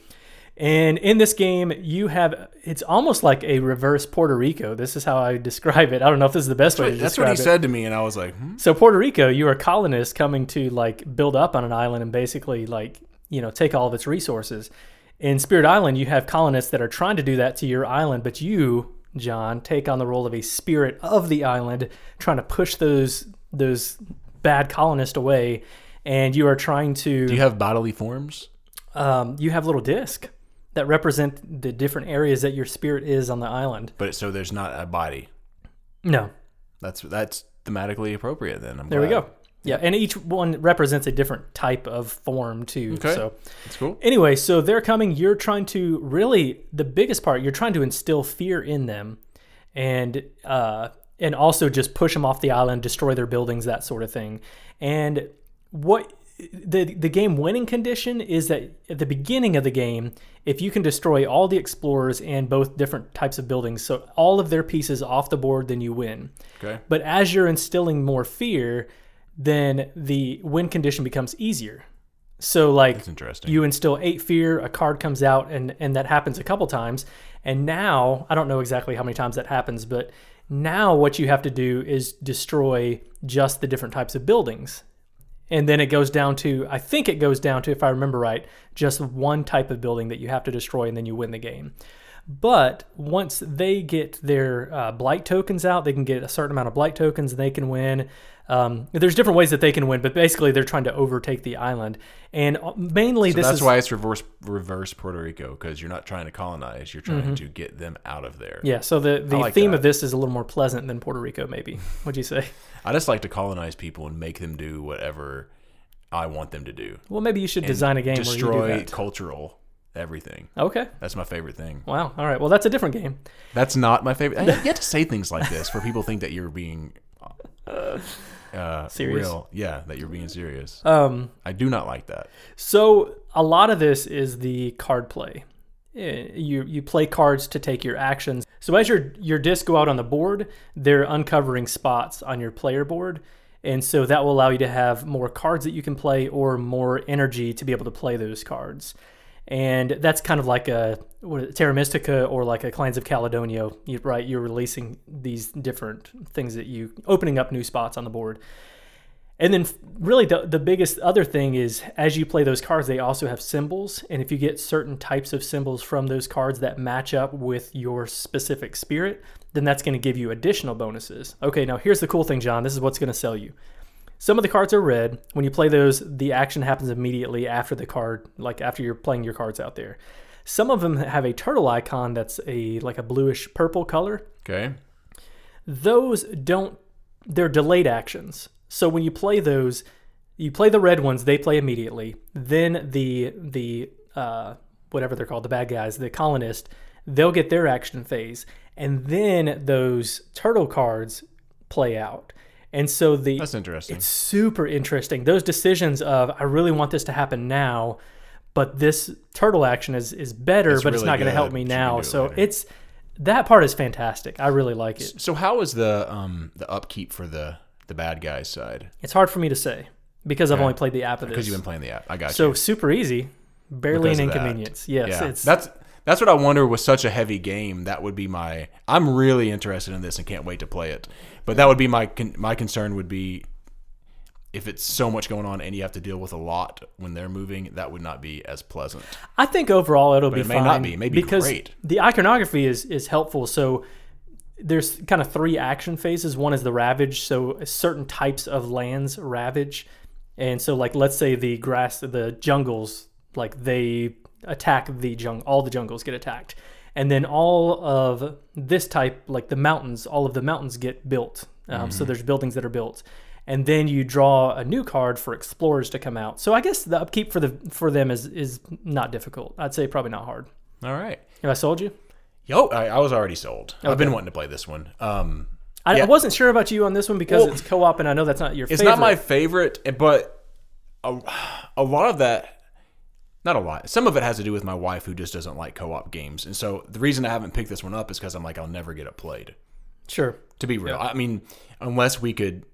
And 0.56 0.98
in 0.98 1.20
this 1.20 1.34
game, 1.34 1.72
you 1.82 2.08
have 2.08 2.50
it's 2.64 2.82
almost 2.82 3.22
like 3.22 3.44
a 3.44 3.60
reverse 3.60 4.08
Puerto 4.08 4.36
Rico. 4.36 4.74
This 4.74 4.96
is 4.96 5.04
how 5.04 5.18
I 5.18 5.38
describe 5.38 5.94
it. 5.94 6.02
I 6.02 6.10
don't 6.10 6.18
know 6.18 6.26
if 6.26 6.34
this 6.34 6.42
is 6.42 6.48
the 6.48 6.56
best 6.56 6.80
way 6.80 6.86
to 6.86 6.92
describe 6.92 7.00
it. 7.00 7.04
That's 7.04 7.18
what 7.18 7.28
he 7.28 7.34
it. 7.34 7.44
said 7.44 7.62
to 7.62 7.68
me, 7.68 7.86
and 7.86 7.94
I 7.94 8.02
was 8.02 8.18
like, 8.18 8.36
hmm? 8.36 8.58
So 8.58 8.74
Puerto 8.74 8.98
Rico, 8.98 9.28
you 9.28 9.48
are 9.48 9.56
colonists 9.56 10.14
coming 10.14 10.48
to 10.48 10.70
like 10.72 11.16
build 11.16 11.36
up 11.36 11.56
on 11.56 11.64
an 11.64 11.72
island 11.72 12.02
and 12.02 12.12
basically 12.12 12.66
like 12.66 13.00
you 13.30 13.42
know 13.42 13.52
take 13.52 13.76
all 13.76 13.88
of 13.88 13.94
its 13.94 14.08
resources. 14.08 14.72
In 15.20 15.40
Spirit 15.40 15.66
Island, 15.66 15.98
you 15.98 16.06
have 16.08 16.26
colonists 16.26 16.72
that 16.72 16.82
are 16.82 16.88
trying 16.88 17.18
to 17.18 17.24
do 17.24 17.36
that 17.38 17.58
to 17.58 17.68
your 17.68 17.86
island, 17.86 18.24
but 18.24 18.40
you, 18.40 18.96
John, 19.16 19.62
take 19.62 19.90
on 19.90 19.98
the 20.00 20.06
role 20.06 20.28
of 20.28 20.34
a 20.34 20.42
spirit 20.42 21.00
of 21.02 21.28
the 21.28 21.44
island, 21.44 21.90
trying 22.18 22.38
to 22.38 22.44
push 22.44 22.76
those 22.76 23.28
those 23.54 23.98
bad 24.42 24.70
colonists 24.70 25.18
away, 25.18 25.64
and 26.08 26.36
you 26.36 26.48
are 26.48 26.56
trying 26.56 26.94
to. 26.96 27.28
do 27.28 27.34
you 27.34 27.42
have 27.42 27.58
bodily 27.60 27.92
forms? 27.92 28.50
um, 28.96 29.36
you 29.38 29.52
have 29.52 29.66
little 29.68 29.82
disc 29.82 30.30
that 30.74 30.88
represent 30.88 31.62
the 31.62 31.72
different 31.72 32.08
areas 32.08 32.42
that 32.42 32.54
your 32.54 32.66
spirit 32.66 33.04
is 33.04 33.30
on 33.30 33.40
the 33.40 33.48
island. 33.48 33.92
But 33.98 34.16
so 34.16 34.32
there's 34.32 34.52
not 34.52 34.80
a 34.80 34.86
body. 34.88 35.30
No, 36.04 36.30
That's 36.82 37.02
that's 37.02 37.44
thematically 37.66 38.14
appropriate. 38.16 38.62
Then 38.62 38.80
I'm 38.80 38.90
there 38.90 39.02
we 39.02 39.08
go. 39.08 39.30
Yeah, 39.64 39.80
and 39.82 39.94
each 39.94 40.16
one 40.16 40.62
represents 40.62 41.08
a 41.08 41.12
different 41.12 41.54
type 41.54 41.88
of 41.88 42.12
form 42.12 42.66
too. 42.66 42.94
Okay. 42.94 43.14
So 43.14 43.34
That's 43.66 43.76
cool. 43.76 43.98
Anyway, 44.02 44.36
so 44.38 44.62
they're 44.62 44.82
coming. 44.82 45.12
You're 45.12 45.36
trying 45.36 45.66
to 45.68 46.00
really 46.00 46.62
the 46.72 46.86
biggest 46.86 47.22
part. 47.24 47.42
You're 47.42 47.52
trying 47.52 47.74
to 47.74 47.82
instill 47.82 48.24
fear 48.24 48.62
in 48.62 48.86
them, 48.86 49.18
and 49.76 50.24
uh, 50.46 50.90
and 51.20 51.36
also 51.36 51.68
just 51.70 51.94
push 51.94 52.14
them 52.14 52.24
off 52.24 52.40
the 52.40 52.52
island, 52.52 52.82
destroy 52.82 53.14
their 53.14 53.26
buildings, 53.26 53.66
that 53.66 53.84
sort 53.84 54.04
of 54.04 54.12
thing. 54.12 54.40
And 54.80 55.30
what 55.82 56.14
the 56.54 56.94
the 56.94 57.10
game 57.10 57.36
winning 57.38 57.66
condition 57.66 58.22
is 58.22 58.48
that 58.48 58.72
at 58.90 59.00
the 59.00 59.06
beginning 59.06 59.56
of 59.56 59.64
the 59.64 59.72
game, 59.72 60.14
if 60.46 60.62
you 60.62 60.70
can 60.70 60.82
destroy 60.82 61.26
all 61.26 61.48
the 61.48 61.58
explorers 61.58 62.22
and 62.22 62.48
both 62.48 62.78
different 62.78 63.14
types 63.14 63.40
of 63.40 63.48
buildings, 63.48 63.82
so 63.82 64.08
all 64.16 64.40
of 64.40 64.50
their 64.50 64.64
pieces 64.64 65.02
off 65.02 65.30
the 65.30 65.38
board, 65.38 65.68
then 65.68 65.82
you 65.82 65.94
win. 65.94 66.30
Okay. 66.58 66.80
But 66.88 67.02
as 67.02 67.34
you're 67.34 67.48
instilling 67.48 68.06
more 68.06 68.24
fear, 68.24 68.88
then 69.38 69.92
the 69.96 70.40
win 70.44 70.70
condition 70.70 71.04
becomes 71.04 71.36
easier. 71.40 71.86
So 72.40 72.72
like 72.72 72.98
That's 72.98 73.08
interesting. 73.08 73.52
you 73.52 73.64
instill 73.64 73.98
eight 74.00 74.22
fear, 74.22 74.60
a 74.60 74.70
card 74.70 75.00
comes 75.00 75.24
out, 75.24 75.52
and 75.52 75.76
and 75.80 75.96
that 75.96 76.06
happens 76.06 76.38
a 76.38 76.44
couple 76.44 76.68
times, 76.68 77.06
And 77.44 77.66
now, 77.66 78.28
I 78.30 78.36
don't 78.36 78.48
know 78.48 78.60
exactly 78.60 78.96
how 78.96 79.04
many 79.04 79.16
times 79.16 79.38
that 79.38 79.48
happens, 79.48 79.86
but 79.86 80.12
now 80.50 80.94
what 80.94 81.18
you 81.18 81.28
have 81.28 81.42
to 81.44 81.50
do 81.50 81.84
is 81.86 82.14
destroy 82.14 83.02
just 83.26 83.60
the 83.62 83.68
different 83.68 83.94
types 83.94 84.16
of 84.16 84.26
buildings. 84.26 84.84
And 85.50 85.68
then 85.68 85.80
it 85.80 85.86
goes 85.86 86.10
down 86.10 86.36
to, 86.38 86.68
I 86.70 86.78
think 86.78 87.08
it 87.08 87.16
goes 87.16 87.40
down 87.40 87.62
to, 87.64 87.72
if 87.72 87.84
I 87.84 87.90
remember 87.90 88.20
right, 88.20 88.46
just 88.76 89.00
one 89.00 89.44
type 89.44 89.72
of 89.72 89.80
building 89.80 90.10
that 90.10 90.20
you 90.20 90.28
have 90.28 90.44
to 90.44 90.52
destroy 90.52 90.88
and 90.88 90.98
then 90.98 91.06
you 91.06 91.16
win 91.16 91.32
the 91.32 91.38
game. 91.38 91.74
But 92.28 92.84
once 92.96 93.42
they 93.46 93.82
get 93.82 94.20
their 94.22 94.74
uh, 94.74 94.92
blight 94.92 95.24
tokens 95.26 95.64
out, 95.64 95.86
they 95.86 95.94
can 95.94 96.04
get 96.04 96.24
a 96.24 96.28
certain 96.28 96.52
amount 96.52 96.68
of 96.68 96.74
blight 96.74 96.96
tokens 96.96 97.32
and 97.32 97.40
they 97.40 97.52
can 97.52 97.70
win. 97.70 98.10
Um, 98.50 98.88
there's 98.94 99.16
different 99.16 99.36
ways 99.38 99.50
that 99.52 99.60
they 99.62 99.72
can 99.74 99.88
win, 99.88 100.02
but 100.02 100.14
basically 100.14 100.52
they're 100.52 100.64
trying 100.64 100.86
to 100.86 100.94
overtake 100.94 101.44
the 101.44 101.58
island. 101.58 101.98
And 102.34 102.58
uh, 102.58 102.74
mainly 102.78 103.32
So 103.32 103.38
this 103.38 103.46
that's 103.46 103.58
is 103.60 103.64
why 103.64 103.78
it's 103.78 103.92
reverse 103.92 104.24
reverse 104.42 104.94
Puerto 104.94 105.22
Rico 105.22 105.52
because 105.52 105.82
you're 105.82 105.90
not 105.90 106.06
trying 106.06 106.26
to 106.26 106.32
colonize, 106.32 106.94
you're 106.94 107.02
trying 107.02 107.24
Mm-hmm. 107.24 107.34
to 107.36 107.48
get 107.48 107.78
them 107.78 107.98
out 108.06 108.24
of 108.26 108.40
there. 108.40 108.60
yeah. 108.64 108.80
So 108.82 109.00
the 109.00 109.20
the 109.26 109.38
like 109.38 109.54
theme 109.54 109.72
that. 109.72 109.78
of 109.78 109.84
this 109.84 110.02
is 110.04 110.12
a 110.14 110.18
little 110.18 110.34
more 110.34 110.46
pleasant 110.46 110.88
than 110.88 111.00
Puerto 111.00 111.20
Rico, 111.20 111.46
maybe. 111.48 111.76
What'd 112.04 112.18
you 112.18 112.24
say? 112.24 112.46
I 112.86 112.92
just 112.94 113.08
like 113.10 113.22
to 113.24 113.30
colonize 113.30 113.76
people 113.76 114.08
and 114.08 114.18
make 114.20 114.40
them 114.40 114.56
do 114.58 114.82
whatever 114.82 115.50
I 116.12 116.28
want 116.28 116.52
them 116.52 116.64
to 116.66 116.74
do. 116.74 117.00
Well, 117.10 117.22
maybe 117.22 117.42
you 117.42 117.48
should 117.48 117.66
design 117.66 117.98
a 117.98 118.02
game 118.02 118.16
where 118.16 118.26
you 118.26 118.32
Destroy 118.32 118.68
do 118.74 118.78
that. 118.80 118.92
cultural 118.92 119.60
everything. 119.98 120.48
Okay. 120.58 120.88
That's 121.00 121.16
my 121.16 121.24
favorite 121.24 121.56
thing. 121.56 121.84
Wow. 121.86 122.14
All 122.18 122.26
right. 122.26 122.40
Well, 122.40 122.50
that's 122.50 122.66
a 122.66 122.70
different 122.70 122.94
game. 122.94 123.20
That's 123.54 123.76
not 123.76 124.04
my 124.04 124.14
favorite. 124.14 124.46
You 124.48 124.54
have 124.54 124.76
to 124.76 124.82
say 124.82 125.04
things 125.04 125.32
like 125.32 125.50
this 125.50 125.70
for 125.70 125.82
people 125.82 126.04
think 126.04 126.22
that 126.22 126.32
you're 126.32 126.50
being 126.50 126.94
uh, 127.66 128.00
Serious? 128.90 129.28
real. 129.28 129.48
Yeah, 129.52 129.82
that 129.88 129.98
you're 129.98 130.08
being 130.10 130.30
serious. 130.30 130.82
Um, 130.86 131.30
I 131.46 131.52
do 131.52 131.70
not 131.70 131.86
like 131.88 132.08
that. 132.08 132.28
So 132.56 133.16
a 133.36 133.44
lot 133.44 133.70
of 133.70 133.80
this 133.80 134.06
is 134.08 134.40
the 134.40 134.72
card 134.72 135.10
play. 135.10 135.44
Eh, 135.96 136.28
You 136.34 136.64
you 136.64 136.82
play 136.82 137.06
cards 137.08 137.48
to 137.50 137.60
take 137.60 137.84
your 137.84 137.98
actions. 137.98 138.46
So 138.60 138.76
as 138.76 138.88
your 138.88 139.14
your 139.20 139.40
discs 139.40 139.64
go 139.66 139.78
out 139.78 139.88
on 139.90 139.98
the 139.98 140.04
board, 140.04 140.48
they're 140.76 141.04
uncovering 141.04 141.68
spots 141.68 142.22
on 142.24 142.40
your 142.40 142.52
player 142.52 142.86
board, 142.86 143.20
and 143.64 143.84
so 143.84 144.06
that 144.06 144.24
will 144.24 144.32
allow 144.32 144.50
you 144.50 144.58
to 144.60 144.68
have 144.68 145.06
more 145.06 145.30
cards 145.30 145.66
that 145.66 145.72
you 145.72 145.82
can 145.82 145.96
play 145.96 146.28
or 146.28 146.58
more 146.58 147.02
energy 147.08 147.54
to 147.54 147.66
be 147.66 147.72
able 147.72 147.86
to 147.86 147.92
play 147.92 148.16
those 148.18 148.44
cards. 148.44 148.94
And 149.48 149.92
that's 149.92 150.20
kind 150.20 150.40
of 150.40 150.46
like 150.46 150.68
a 150.68 151.00
what, 151.22 151.56
Terra 151.56 151.74
Mystica 151.74 152.26
or 152.26 152.44
like 152.44 152.64
a 152.64 152.72
Clans 152.72 152.98
of 152.98 153.06
Caledonia, 153.06 153.70
right? 154.02 154.26
You're 154.26 154.42
releasing 154.42 154.98
these 155.08 155.48
different 155.52 156.12
things 156.34 156.56
that 156.56 156.66
you 156.66 156.94
opening 157.06 157.40
up 157.40 157.52
new 157.52 157.64
spots 157.64 157.98
on 157.98 158.04
the 158.04 158.10
board. 158.10 158.40
And 159.40 159.54
then, 159.54 159.68
really, 160.00 160.26
the, 160.26 160.48
the 160.48 160.58
biggest 160.58 160.98
other 161.00 161.24
thing 161.24 161.54
is 161.54 161.84
as 161.96 162.18
you 162.18 162.26
play 162.26 162.44
those 162.44 162.60
cards, 162.60 162.88
they 162.88 162.98
also 162.98 163.28
have 163.28 163.40
symbols. 163.40 164.04
And 164.10 164.20
if 164.22 164.32
you 164.32 164.38
get 164.38 164.60
certain 164.60 164.98
types 164.98 165.32
of 165.32 165.44
symbols 165.44 165.84
from 165.84 166.08
those 166.08 166.28
cards 166.28 166.60
that 166.62 166.80
match 166.80 167.14
up 167.14 167.34
with 167.34 167.74
your 167.76 168.08
specific 168.08 168.76
spirit, 168.76 169.24
then 169.54 169.64
that's 169.64 169.84
going 169.84 169.94
to 169.94 170.00
give 170.00 170.18
you 170.18 170.32
additional 170.32 170.74
bonuses. 170.74 171.36
Okay, 171.44 171.66
now 171.66 171.78
here's 171.78 172.00
the 172.00 172.08
cool 172.08 172.24
thing, 172.24 172.40
John. 172.40 172.64
This 172.64 172.74
is 172.74 172.82
what's 172.82 172.98
going 172.98 173.10
to 173.10 173.14
sell 173.14 173.38
you. 173.38 173.54
Some 174.20 174.38
of 174.40 174.44
the 174.44 174.50
cards 174.50 174.74
are 174.74 174.82
red. 174.82 175.20
When 175.34 175.46
you 175.46 175.52
play 175.52 175.70
those, 175.70 176.02
the 176.06 176.32
action 176.34 176.62
happens 176.64 176.90
immediately 176.90 177.48
after 177.48 177.76
the 177.76 177.86
card, 177.86 178.28
like 178.38 178.62
after 178.62 178.82
you're 178.82 178.96
playing 178.96 179.24
your 179.24 179.34
cards 179.34 179.60
out 179.60 179.76
there. 179.76 179.98
Some 180.44 180.72
of 180.72 180.82
them 180.82 180.98
have 180.98 181.26
a 181.26 181.34
turtle 181.34 181.68
icon 181.68 182.14
that's 182.14 182.40
a 182.48 182.80
like 182.80 182.98
a 182.98 183.04
bluish 183.04 183.54
purple 183.54 183.84
color 183.86 184.26
Okay. 184.50 184.76
those 185.66 186.24
don't 186.24 186.78
they're 187.26 187.50
delayed 187.50 187.86
actions 187.86 188.48
so 188.70 188.88
when 188.88 189.04
you 189.04 189.12
play 189.12 189.42
those 189.42 189.84
you 190.38 190.50
play 190.50 190.70
the 190.70 190.80
red 190.80 191.02
ones 191.02 191.26
they 191.26 191.38
play 191.38 191.58
immediately 191.58 192.16
then 192.34 192.88
the 192.92 193.34
the 193.38 193.90
uh, 194.16 194.56
whatever 194.92 195.16
they're 195.16 195.26
called 195.26 195.44
the 195.44 195.50
bad 195.50 195.68
guys 195.68 195.98
the 195.98 196.10
colonists, 196.10 196.70
they'll 197.06 197.32
get 197.34 197.50
their 197.50 197.68
action 197.68 198.06
phase 198.06 198.46
and 198.78 199.08
then 199.08 199.62
those 199.66 200.22
turtle 200.34 200.68
cards 200.68 201.26
play 201.68 201.98
out 201.98 202.32
and 202.74 202.90
so 202.90 203.16
the 203.16 203.40
That's 203.40 203.54
interesting. 203.54 203.98
it's 203.98 204.06
super 204.08 204.68
interesting. 204.68 205.24
Those 205.24 205.44
decisions 205.44 206.02
of 206.02 206.32
I 206.40 206.44
really 206.44 206.72
want 206.72 206.92
this 206.92 207.04
to 207.06 207.12
happen 207.12 207.48
now, 207.48 208.00
but 208.54 208.80
this 208.80 209.10
turtle 209.34 209.66
action 209.66 209.96
is 209.96 210.14
is 210.14 210.34
better, 210.34 210.72
It's 210.72 210.84
but 210.84 210.94
it's 210.94 211.04
not 211.04 211.18
going 211.20 211.28
to 211.28 211.32
help 211.32 211.52
me 211.52 211.62
but 211.64 211.70
you 211.72 211.76
can 211.76 211.78
now. 211.80 212.00
it 212.00 212.04
So 212.06 212.24
later. 212.24 212.34
it's 212.38 212.66
that 213.20 213.46
part 213.48 213.64
is 213.64 213.74
fantastic. 213.74 214.40
I 214.40 214.48
really 214.48 214.74
like 214.76 215.02
it. 215.02 215.20
so 215.22 215.34
how 215.34 215.62
is 215.62 215.74
the 215.74 216.12
um 216.12 216.52
the 216.56 216.70
upkeep 216.70 217.12
for 217.14 217.26
the 217.28 217.58
the 217.88 217.94
bad 217.96 218.22
guys 218.22 218.50
side? 218.50 218.90
It's 219.02 219.14
hard 219.14 219.30
for 219.30 219.40
me 219.40 219.50
to 219.50 219.56
say 219.56 219.88
because 220.26 220.52
I've 220.52 220.60
only 220.62 220.74
played 220.74 220.94
the 220.94 221.04
app 221.04 221.22
of 221.22 221.30
this. 221.30 221.36
Because 221.36 221.48
you've 221.48 221.56
been 221.58 221.64
playing 221.64 221.82
the 221.82 221.92
app. 221.92 222.06
I 222.10 222.18
got 222.18 222.32
So 222.32 222.50
you. 222.50 222.54
So 222.56 222.60
super 222.60 222.92
easy, 222.92 223.30
barely 223.72 224.10
Because 224.10 224.20
an 224.20 224.26
inconvenience. 224.26 224.90
Yes, 224.90 225.10
Yeah, 225.10 225.28
it's 225.30 225.44
that's 225.44 225.70
that's 226.08 226.22
what 226.22 226.30
I 226.30 226.34
wonder 226.36 226.66
with 226.66 226.80
such 226.80 227.04
a 227.04 227.10
heavy 227.10 227.38
game. 227.38 227.84
That 227.84 228.02
would 228.02 228.16
be 228.16 228.30
my. 228.30 228.70
I'm 228.88 229.14
really 229.14 229.52
interested 229.52 229.94
in 229.94 230.02
this 230.02 230.18
and 230.18 230.26
can't 230.26 230.46
wait 230.46 230.60
to 230.60 230.66
play 230.66 230.92
it. 230.92 231.06
But 231.44 231.58
that 231.58 231.68
would 231.68 231.78
be 231.78 231.90
my 231.90 232.10
my 232.38 232.56
concern 232.56 232.96
would 232.96 233.10
be 233.10 233.44
if 234.54 234.70
it's 234.70 234.82
so 234.82 235.12
much 235.12 235.28
going 235.28 235.46
on 235.46 235.60
and 235.60 235.76
you 235.76 235.82
have 235.82 235.92
to 235.92 236.00
deal 236.00 236.18
with 236.18 236.32
a 236.32 236.38
lot 236.38 236.82
when 236.96 237.14
they're 237.14 237.28
moving. 237.28 237.72
That 237.74 237.92
would 237.92 238.02
not 238.02 238.22
be 238.22 238.46
as 238.46 238.62
pleasant. 238.62 239.04
I 239.38 239.48
think 239.48 239.70
overall 239.70 240.14
it'll 240.14 240.32
be 240.32 240.40
it 240.40 240.48
may 240.48 240.56
fine. 240.56 240.64
not 240.64 240.82
be. 240.82 240.94
It 240.94 241.00
may 241.00 241.10
be 241.10 241.22
because 241.22 241.44
great. 241.44 241.72
the 241.84 242.00
iconography 242.00 242.66
is 242.66 242.86
is 242.86 243.08
helpful. 243.08 243.46
So 243.46 243.84
there's 244.58 245.02
kind 245.08 245.22
of 245.22 245.30
three 245.30 245.58
action 245.58 245.98
phases. 245.98 246.38
One 246.38 246.54
is 246.54 246.64
the 246.64 246.72
ravage. 246.72 247.24
So 247.24 247.60
certain 247.66 248.06
types 248.06 248.48
of 248.48 248.72
lands 248.72 249.20
ravage, 249.20 249.86
and 250.38 250.62
so 250.62 250.74
like 250.74 250.96
let's 250.96 251.18
say 251.18 251.36
the 251.36 251.58
grass, 251.58 252.00
the 252.00 252.32
jungles, 252.40 253.10
like 253.36 253.62
they 253.62 254.16
attack 254.44 254.90
the 255.00 255.10
jung. 255.16 255.42
All 255.42 255.62
the 255.62 255.70
jungles 255.70 256.04
get 256.04 256.14
attacked, 256.14 256.56
and 256.96 257.10
then 257.12 257.26
all 257.26 257.84
of 257.84 258.38
this 258.56 258.88
type, 258.88 259.24
like 259.28 259.50
the 259.50 259.56
mountains, 259.56 260.06
all 260.06 260.26
of 260.26 260.34
the 260.34 260.42
mountains 260.42 260.78
get 260.78 261.08
built. 261.08 261.46
Um, 261.70 261.92
So 261.92 262.06
there's 262.06 262.24
buildings 262.24 262.54
that 262.56 262.64
are 262.66 262.70
built. 262.70 263.04
And 263.50 263.66
then 263.66 263.88
you 263.88 264.04
draw 264.04 264.54
a 264.56 264.66
new 264.66 264.84
card 264.84 265.18
for 265.18 265.34
explorers 265.34 265.90
to 265.92 266.00
come 266.00 266.18
out. 266.18 266.40
So 266.42 266.54
I 266.54 266.60
guess 266.60 266.84
the 266.84 267.00
upkeep 267.00 267.32
for 267.32 267.40
the 267.40 267.58
for 267.70 267.90
them 267.92 268.12
is 268.12 268.26
is 268.26 268.60
not 268.84 269.12
difficult. 269.12 269.54
I'd 269.58 269.74
say 269.74 269.88
probably 269.88 270.12
not 270.12 270.26
hard. 270.26 270.48
All 270.84 270.94
right. 270.94 271.20
Have 271.42 271.52
I 271.52 271.54
sold 271.54 271.80
you? 271.80 271.92
Yo, 272.46 272.68
I, 272.68 272.88
I 272.88 273.00
was 273.00 273.14
already 273.14 273.36
sold. 273.36 273.76
I've 273.84 273.98
been 273.98 274.12
wanting 274.12 274.26
to 274.26 274.32
play 274.32 274.48
this 274.48 274.68
one. 274.68 274.90
Um, 275.00 275.48
I, 275.86 275.98
Yeah. 275.98 276.04
I 276.04 276.06
wasn't 276.08 276.34
sure 276.34 276.50
about 276.50 276.72
you 276.72 276.84
on 276.86 276.92
this 276.94 277.08
one 277.10 277.18
because 277.18 277.44
Well, 277.44 277.52
it's 277.54 277.62
co-op, 277.62 278.00
and 278.02 278.08
I 278.10 278.14
know 278.14 278.26
that's 278.26 278.40
not 278.42 278.56
your. 278.58 278.68
it's 278.70 278.82
favorite. 278.82 278.92
not 278.92 279.00
my 279.00 279.16
favorite, 279.16 279.98
but 279.98 280.46
a, 281.06 281.18
a 281.78 281.84
lot 281.84 282.10
of 282.10 282.18
that, 282.18 282.57
not 283.48 283.56
a 283.56 283.60
lot. 283.60 283.90
Some 283.90 284.06
of 284.08 284.18
it 284.18 284.24
has 284.24 284.38
to 284.38 284.44
do 284.44 284.52
with 284.52 284.66
my 284.66 284.76
wife 284.76 285.06
who 285.06 285.16
just 285.16 285.34
doesn't 285.34 285.58
like 285.58 285.74
co-op 285.74 286.12
games, 286.12 286.46
and 286.46 286.56
so 286.56 286.84
the 286.90 287.00
reason 287.00 287.26
I 287.26 287.30
haven't 287.30 287.54
picked 287.54 287.70
this 287.70 287.84
one 287.84 287.94
up 287.96 288.12
is 288.12 288.20
because 288.20 288.36
I'm 288.36 288.44
like 288.44 288.58
I'll 288.58 288.68
never 288.68 288.94
get 288.94 289.08
it 289.08 289.18
played. 289.18 289.56
sure. 290.08 290.38
To 290.60 290.68
be 290.68 290.80
real, 290.80 290.98
I 291.00 291.14
mean, 291.14 291.44
unless 291.80 292.20
we 292.20 292.34
could, 292.34 292.66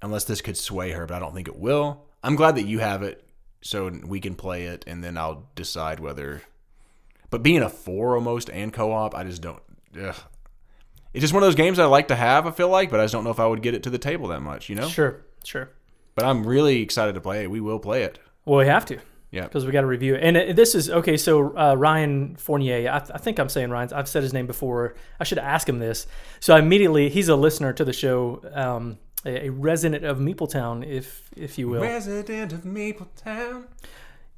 unless 0.00 0.24
this 0.24 0.40
could 0.40 0.56
sway 0.56 0.92
her, 0.92 1.04
but 1.04 1.14
I 1.16 1.18
don't 1.18 1.34
think 1.34 1.48
it 1.48 1.58
will. 1.58 2.06
I'm 2.22 2.36
glad 2.36 2.54
that 2.54 2.62
you 2.62 2.78
have 2.78 3.02
it, 3.02 3.24
so 3.60 3.90
we 4.06 4.20
can 4.20 4.36
play 4.36 4.66
it, 4.66 4.84
and 4.86 5.02
then 5.02 5.18
I'll 5.18 5.48
decide 5.56 5.98
whether. 5.98 6.42
But 7.30 7.42
being 7.42 7.60
a 7.60 7.68
four 7.68 8.14
almost 8.14 8.48
and 8.50 8.72
co-op, 8.72 9.16
I 9.16 9.24
just 9.24 9.42
don't. 9.42 9.60
Ugh. 10.00 10.14
It's 11.12 11.22
just 11.22 11.34
one 11.34 11.42
of 11.42 11.48
those 11.48 11.56
games 11.56 11.80
I 11.80 11.86
like 11.86 12.08
to 12.08 12.14
have. 12.14 12.46
I 12.46 12.52
feel 12.52 12.68
like, 12.68 12.88
but 12.90 13.00
I 13.00 13.04
just 13.04 13.12
don't 13.12 13.24
know 13.24 13.30
if 13.30 13.40
I 13.40 13.46
would 13.46 13.62
get 13.62 13.74
it 13.74 13.82
to 13.82 13.90
the 13.90 13.98
table 13.98 14.28
that 14.28 14.40
much, 14.40 14.68
you 14.68 14.76
know. 14.76 14.88
Sure, 14.88 15.24
sure. 15.44 15.70
But 16.14 16.24
I'm 16.24 16.46
really 16.46 16.82
excited 16.82 17.14
to 17.16 17.20
play 17.20 17.42
it. 17.42 17.50
We 17.50 17.60
will 17.60 17.80
play 17.80 18.04
it. 18.04 18.20
Well, 18.44 18.60
we 18.60 18.66
have 18.66 18.86
to 18.86 19.00
Yeah. 19.34 19.42
because 19.42 19.66
we 19.66 19.72
got 19.72 19.80
to 19.80 19.86
review 19.86 20.14
it. 20.14 20.22
And 20.22 20.56
this 20.56 20.74
is 20.74 20.88
okay. 20.88 21.16
So 21.16 21.56
uh, 21.56 21.74
Ryan 21.74 22.36
Fournier, 22.36 22.88
I, 22.88 22.98
I 22.98 23.18
think 23.18 23.38
I'm 23.38 23.48
saying 23.48 23.70
Ryan's. 23.70 23.92
I've 23.92 24.08
said 24.08 24.22
his 24.22 24.32
name 24.32 24.46
before. 24.46 24.94
I 25.18 25.24
should 25.24 25.38
ask 25.38 25.68
him 25.68 25.80
this. 25.80 26.06
So 26.40 26.54
I 26.54 26.60
immediately, 26.60 27.08
he's 27.08 27.28
a 27.28 27.36
listener 27.36 27.72
to 27.72 27.84
the 27.84 27.92
show, 27.92 28.40
um, 28.52 28.98
a, 29.26 29.46
a 29.46 29.48
resident 29.50 30.04
of 30.04 30.18
Meepletown, 30.18 30.86
if 30.86 31.28
if 31.36 31.58
you 31.58 31.68
will. 31.68 31.82
Resident 31.82 32.52
of 32.52 32.62
Mapletown. 32.62 33.64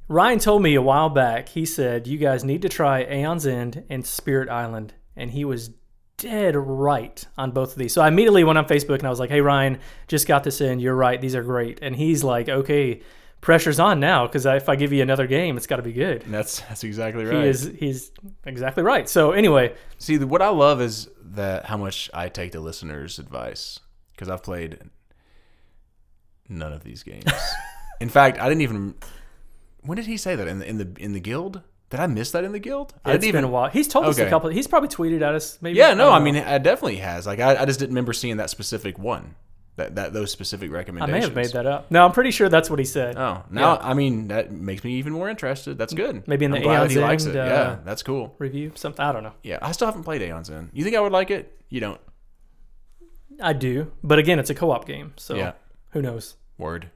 Ryan 0.09 0.39
told 0.39 0.63
me 0.63 0.75
a 0.77 0.83
while 0.83 1.09
back, 1.09 1.49
he 1.51 1.67
said, 1.67 2.07
you 2.07 2.17
guys 2.17 2.45
need 2.45 2.63
to 2.63 2.69
try 2.69 3.03
Aeon's 3.03 3.47
End 3.47 3.85
and 3.91 4.07
Spirit 4.07 4.49
Island. 4.49 4.95
And 5.17 5.33
he 5.33 5.45
was 5.45 5.71
dead 6.17 6.55
right 6.57 7.27
on 7.37 7.51
both 7.51 7.73
of 7.73 7.79
these. 7.79 7.93
So 7.93 8.01
I 8.01 8.09
immediately 8.09 8.45
went 8.45 8.59
on 8.59 8.67
Facebook 8.67 8.99
and 8.99 9.07
I 9.07 9.11
was 9.11 9.21
like, 9.21 9.31
hey, 9.31 9.41
Ryan, 9.41 9.79
just 10.07 10.27
got 10.27 10.45
this 10.45 10.61
in. 10.61 10.79
You're 10.79 10.95
right. 10.95 11.21
These 11.21 11.35
are 11.35 11.43
great. 11.43 11.81
And 11.83 11.97
he's 11.97 12.23
like, 12.25 12.49
okay, 12.49 13.03
pressure's 13.41 13.79
on 13.79 14.01
now 14.01 14.27
because 14.27 14.47
if 14.47 14.69
I 14.69 14.77
give 14.77 14.93
you 14.93 15.03
another 15.03 15.27
game, 15.27 15.57
it's 15.57 15.67
got 15.67 15.77
to 15.77 15.83
be 15.83 15.93
good. 15.93 16.25
And 16.25 16.35
that's 16.35 16.61
that's 16.61 16.85
exactly 16.85 17.25
right. 17.25 17.45
He 17.45 17.49
is 17.49 17.73
he's 17.79 18.11
exactly 18.45 18.83
right. 18.83 19.09
So 19.09 19.33
anyway, 19.33 19.75
See, 19.99 20.19
what 20.19 20.43
I 20.43 20.49
love 20.49 20.81
is 20.81 21.09
that 21.21 21.67
how 21.67 21.77
much 21.77 22.11
I 22.13 22.29
take 22.29 22.53
the 22.53 22.61
listeners' 22.61 23.19
advice 23.19 23.81
because 24.13 24.29
I've 24.29 24.43
played 24.43 24.79
none 26.49 26.73
of 26.73 26.85
these 26.85 27.03
games. 27.03 27.25
in 28.01 28.09
fact, 28.09 28.39
I 28.39 28.49
didn't 28.49 28.63
even. 28.63 28.95
When 29.81 29.97
did 29.97 30.07
he 30.07 30.17
say 30.17 30.37
that 30.37 30.49
in 30.49 30.59
the 30.59 30.69
in 30.69 30.79
the 30.79 30.93
in 30.99 31.13
the 31.13 31.21
guild? 31.21 31.63
Did 31.89 32.01
I 32.01 32.09
miss 32.09 32.33
that 32.33 32.43
in 32.43 32.51
the 32.51 32.59
guild? 32.59 32.95
I 33.05 33.13
it's 33.13 33.23
didn't 33.23 33.35
been 33.35 33.39
even. 33.41 33.45
a 33.45 33.49
while. 33.49 33.71
He's 33.71 33.87
told 33.87 34.07
us 34.07 34.19
a 34.19 34.29
couple. 34.29 34.51
He's 34.51 34.67
probably 34.67 34.89
tweeted 34.89 35.23
at 35.23 35.35
us. 35.35 35.59
Maybe. 35.63 35.79
Yeah, 35.79 35.95
no, 35.95 36.07
don't 36.07 36.15
I 36.15 36.19
mean, 36.19 36.37
I 36.37 36.59
definitely 36.59 36.97
has. 36.97 37.27
Like, 37.29 37.39
I, 37.39 37.63
I 37.63 37.65
just 37.65 37.79
didn't 37.79 37.93
remember 37.93 38.13
seeing 38.13 38.39
that 38.39 38.51
specific 38.51 38.99
one. 38.99 39.37
That 39.77 39.95
that 39.97 40.13
those 40.15 40.31
specific 40.31 40.73
recommendations. 40.73 41.15
I 41.15 41.19
may 41.19 41.25
have 41.27 41.35
made 41.35 41.53
that 41.53 41.67
up. 41.67 41.91
No, 41.91 42.05
I'm 42.05 42.13
pretty 42.13 42.31
sure 42.31 42.49
that's 42.49 42.71
what 42.71 42.79
he 42.79 42.85
said. 42.87 43.17
Oh, 43.19 43.43
now 43.51 43.75
Yeah. 43.75 43.79
I 43.87 43.93
mean 43.95 44.29
that 44.29 44.51
makes 44.51 44.83
me 44.85 44.95
even 44.95 45.13
more 45.13 45.29
interested. 45.29 45.77
That's 45.77 45.93
good. 45.93 46.27
Maybe 46.27 46.47
in 46.47 46.51
the 46.51 46.59
I'm 46.59 46.65
Aeon's 46.83 46.93
he 46.95 46.99
likes 46.99 47.27
End, 47.27 47.37
it. 47.37 47.41
uh, 47.41 47.45
yeah, 47.45 47.77
that's 47.85 48.03
cool. 48.03 48.35
Review 48.39 48.73
something. 48.75 49.05
I 49.05 49.13
don't 49.13 49.23
know. 49.23 49.35
Yeah, 49.43 49.59
I 49.61 49.73
still 49.73 49.87
haven't 49.87 50.05
played 50.05 50.23
Aeon's 50.23 50.49
End. 50.49 50.71
You 50.73 50.83
think 50.83 50.97
I 50.97 51.01
would 51.01 51.13
like 51.13 51.31
it? 51.31 51.61
You 51.69 51.81
don't. 51.81 52.01
I 53.43 53.53
do, 53.53 53.93
but 54.03 54.19
again, 54.19 54.39
it's 54.39 54.49
a 54.51 54.55
co-op 54.55 54.87
game, 54.87 55.13
so 55.17 55.35
Yeah. 55.35 55.53
who 55.91 56.01
knows? 56.01 56.37
Word, 56.57 56.89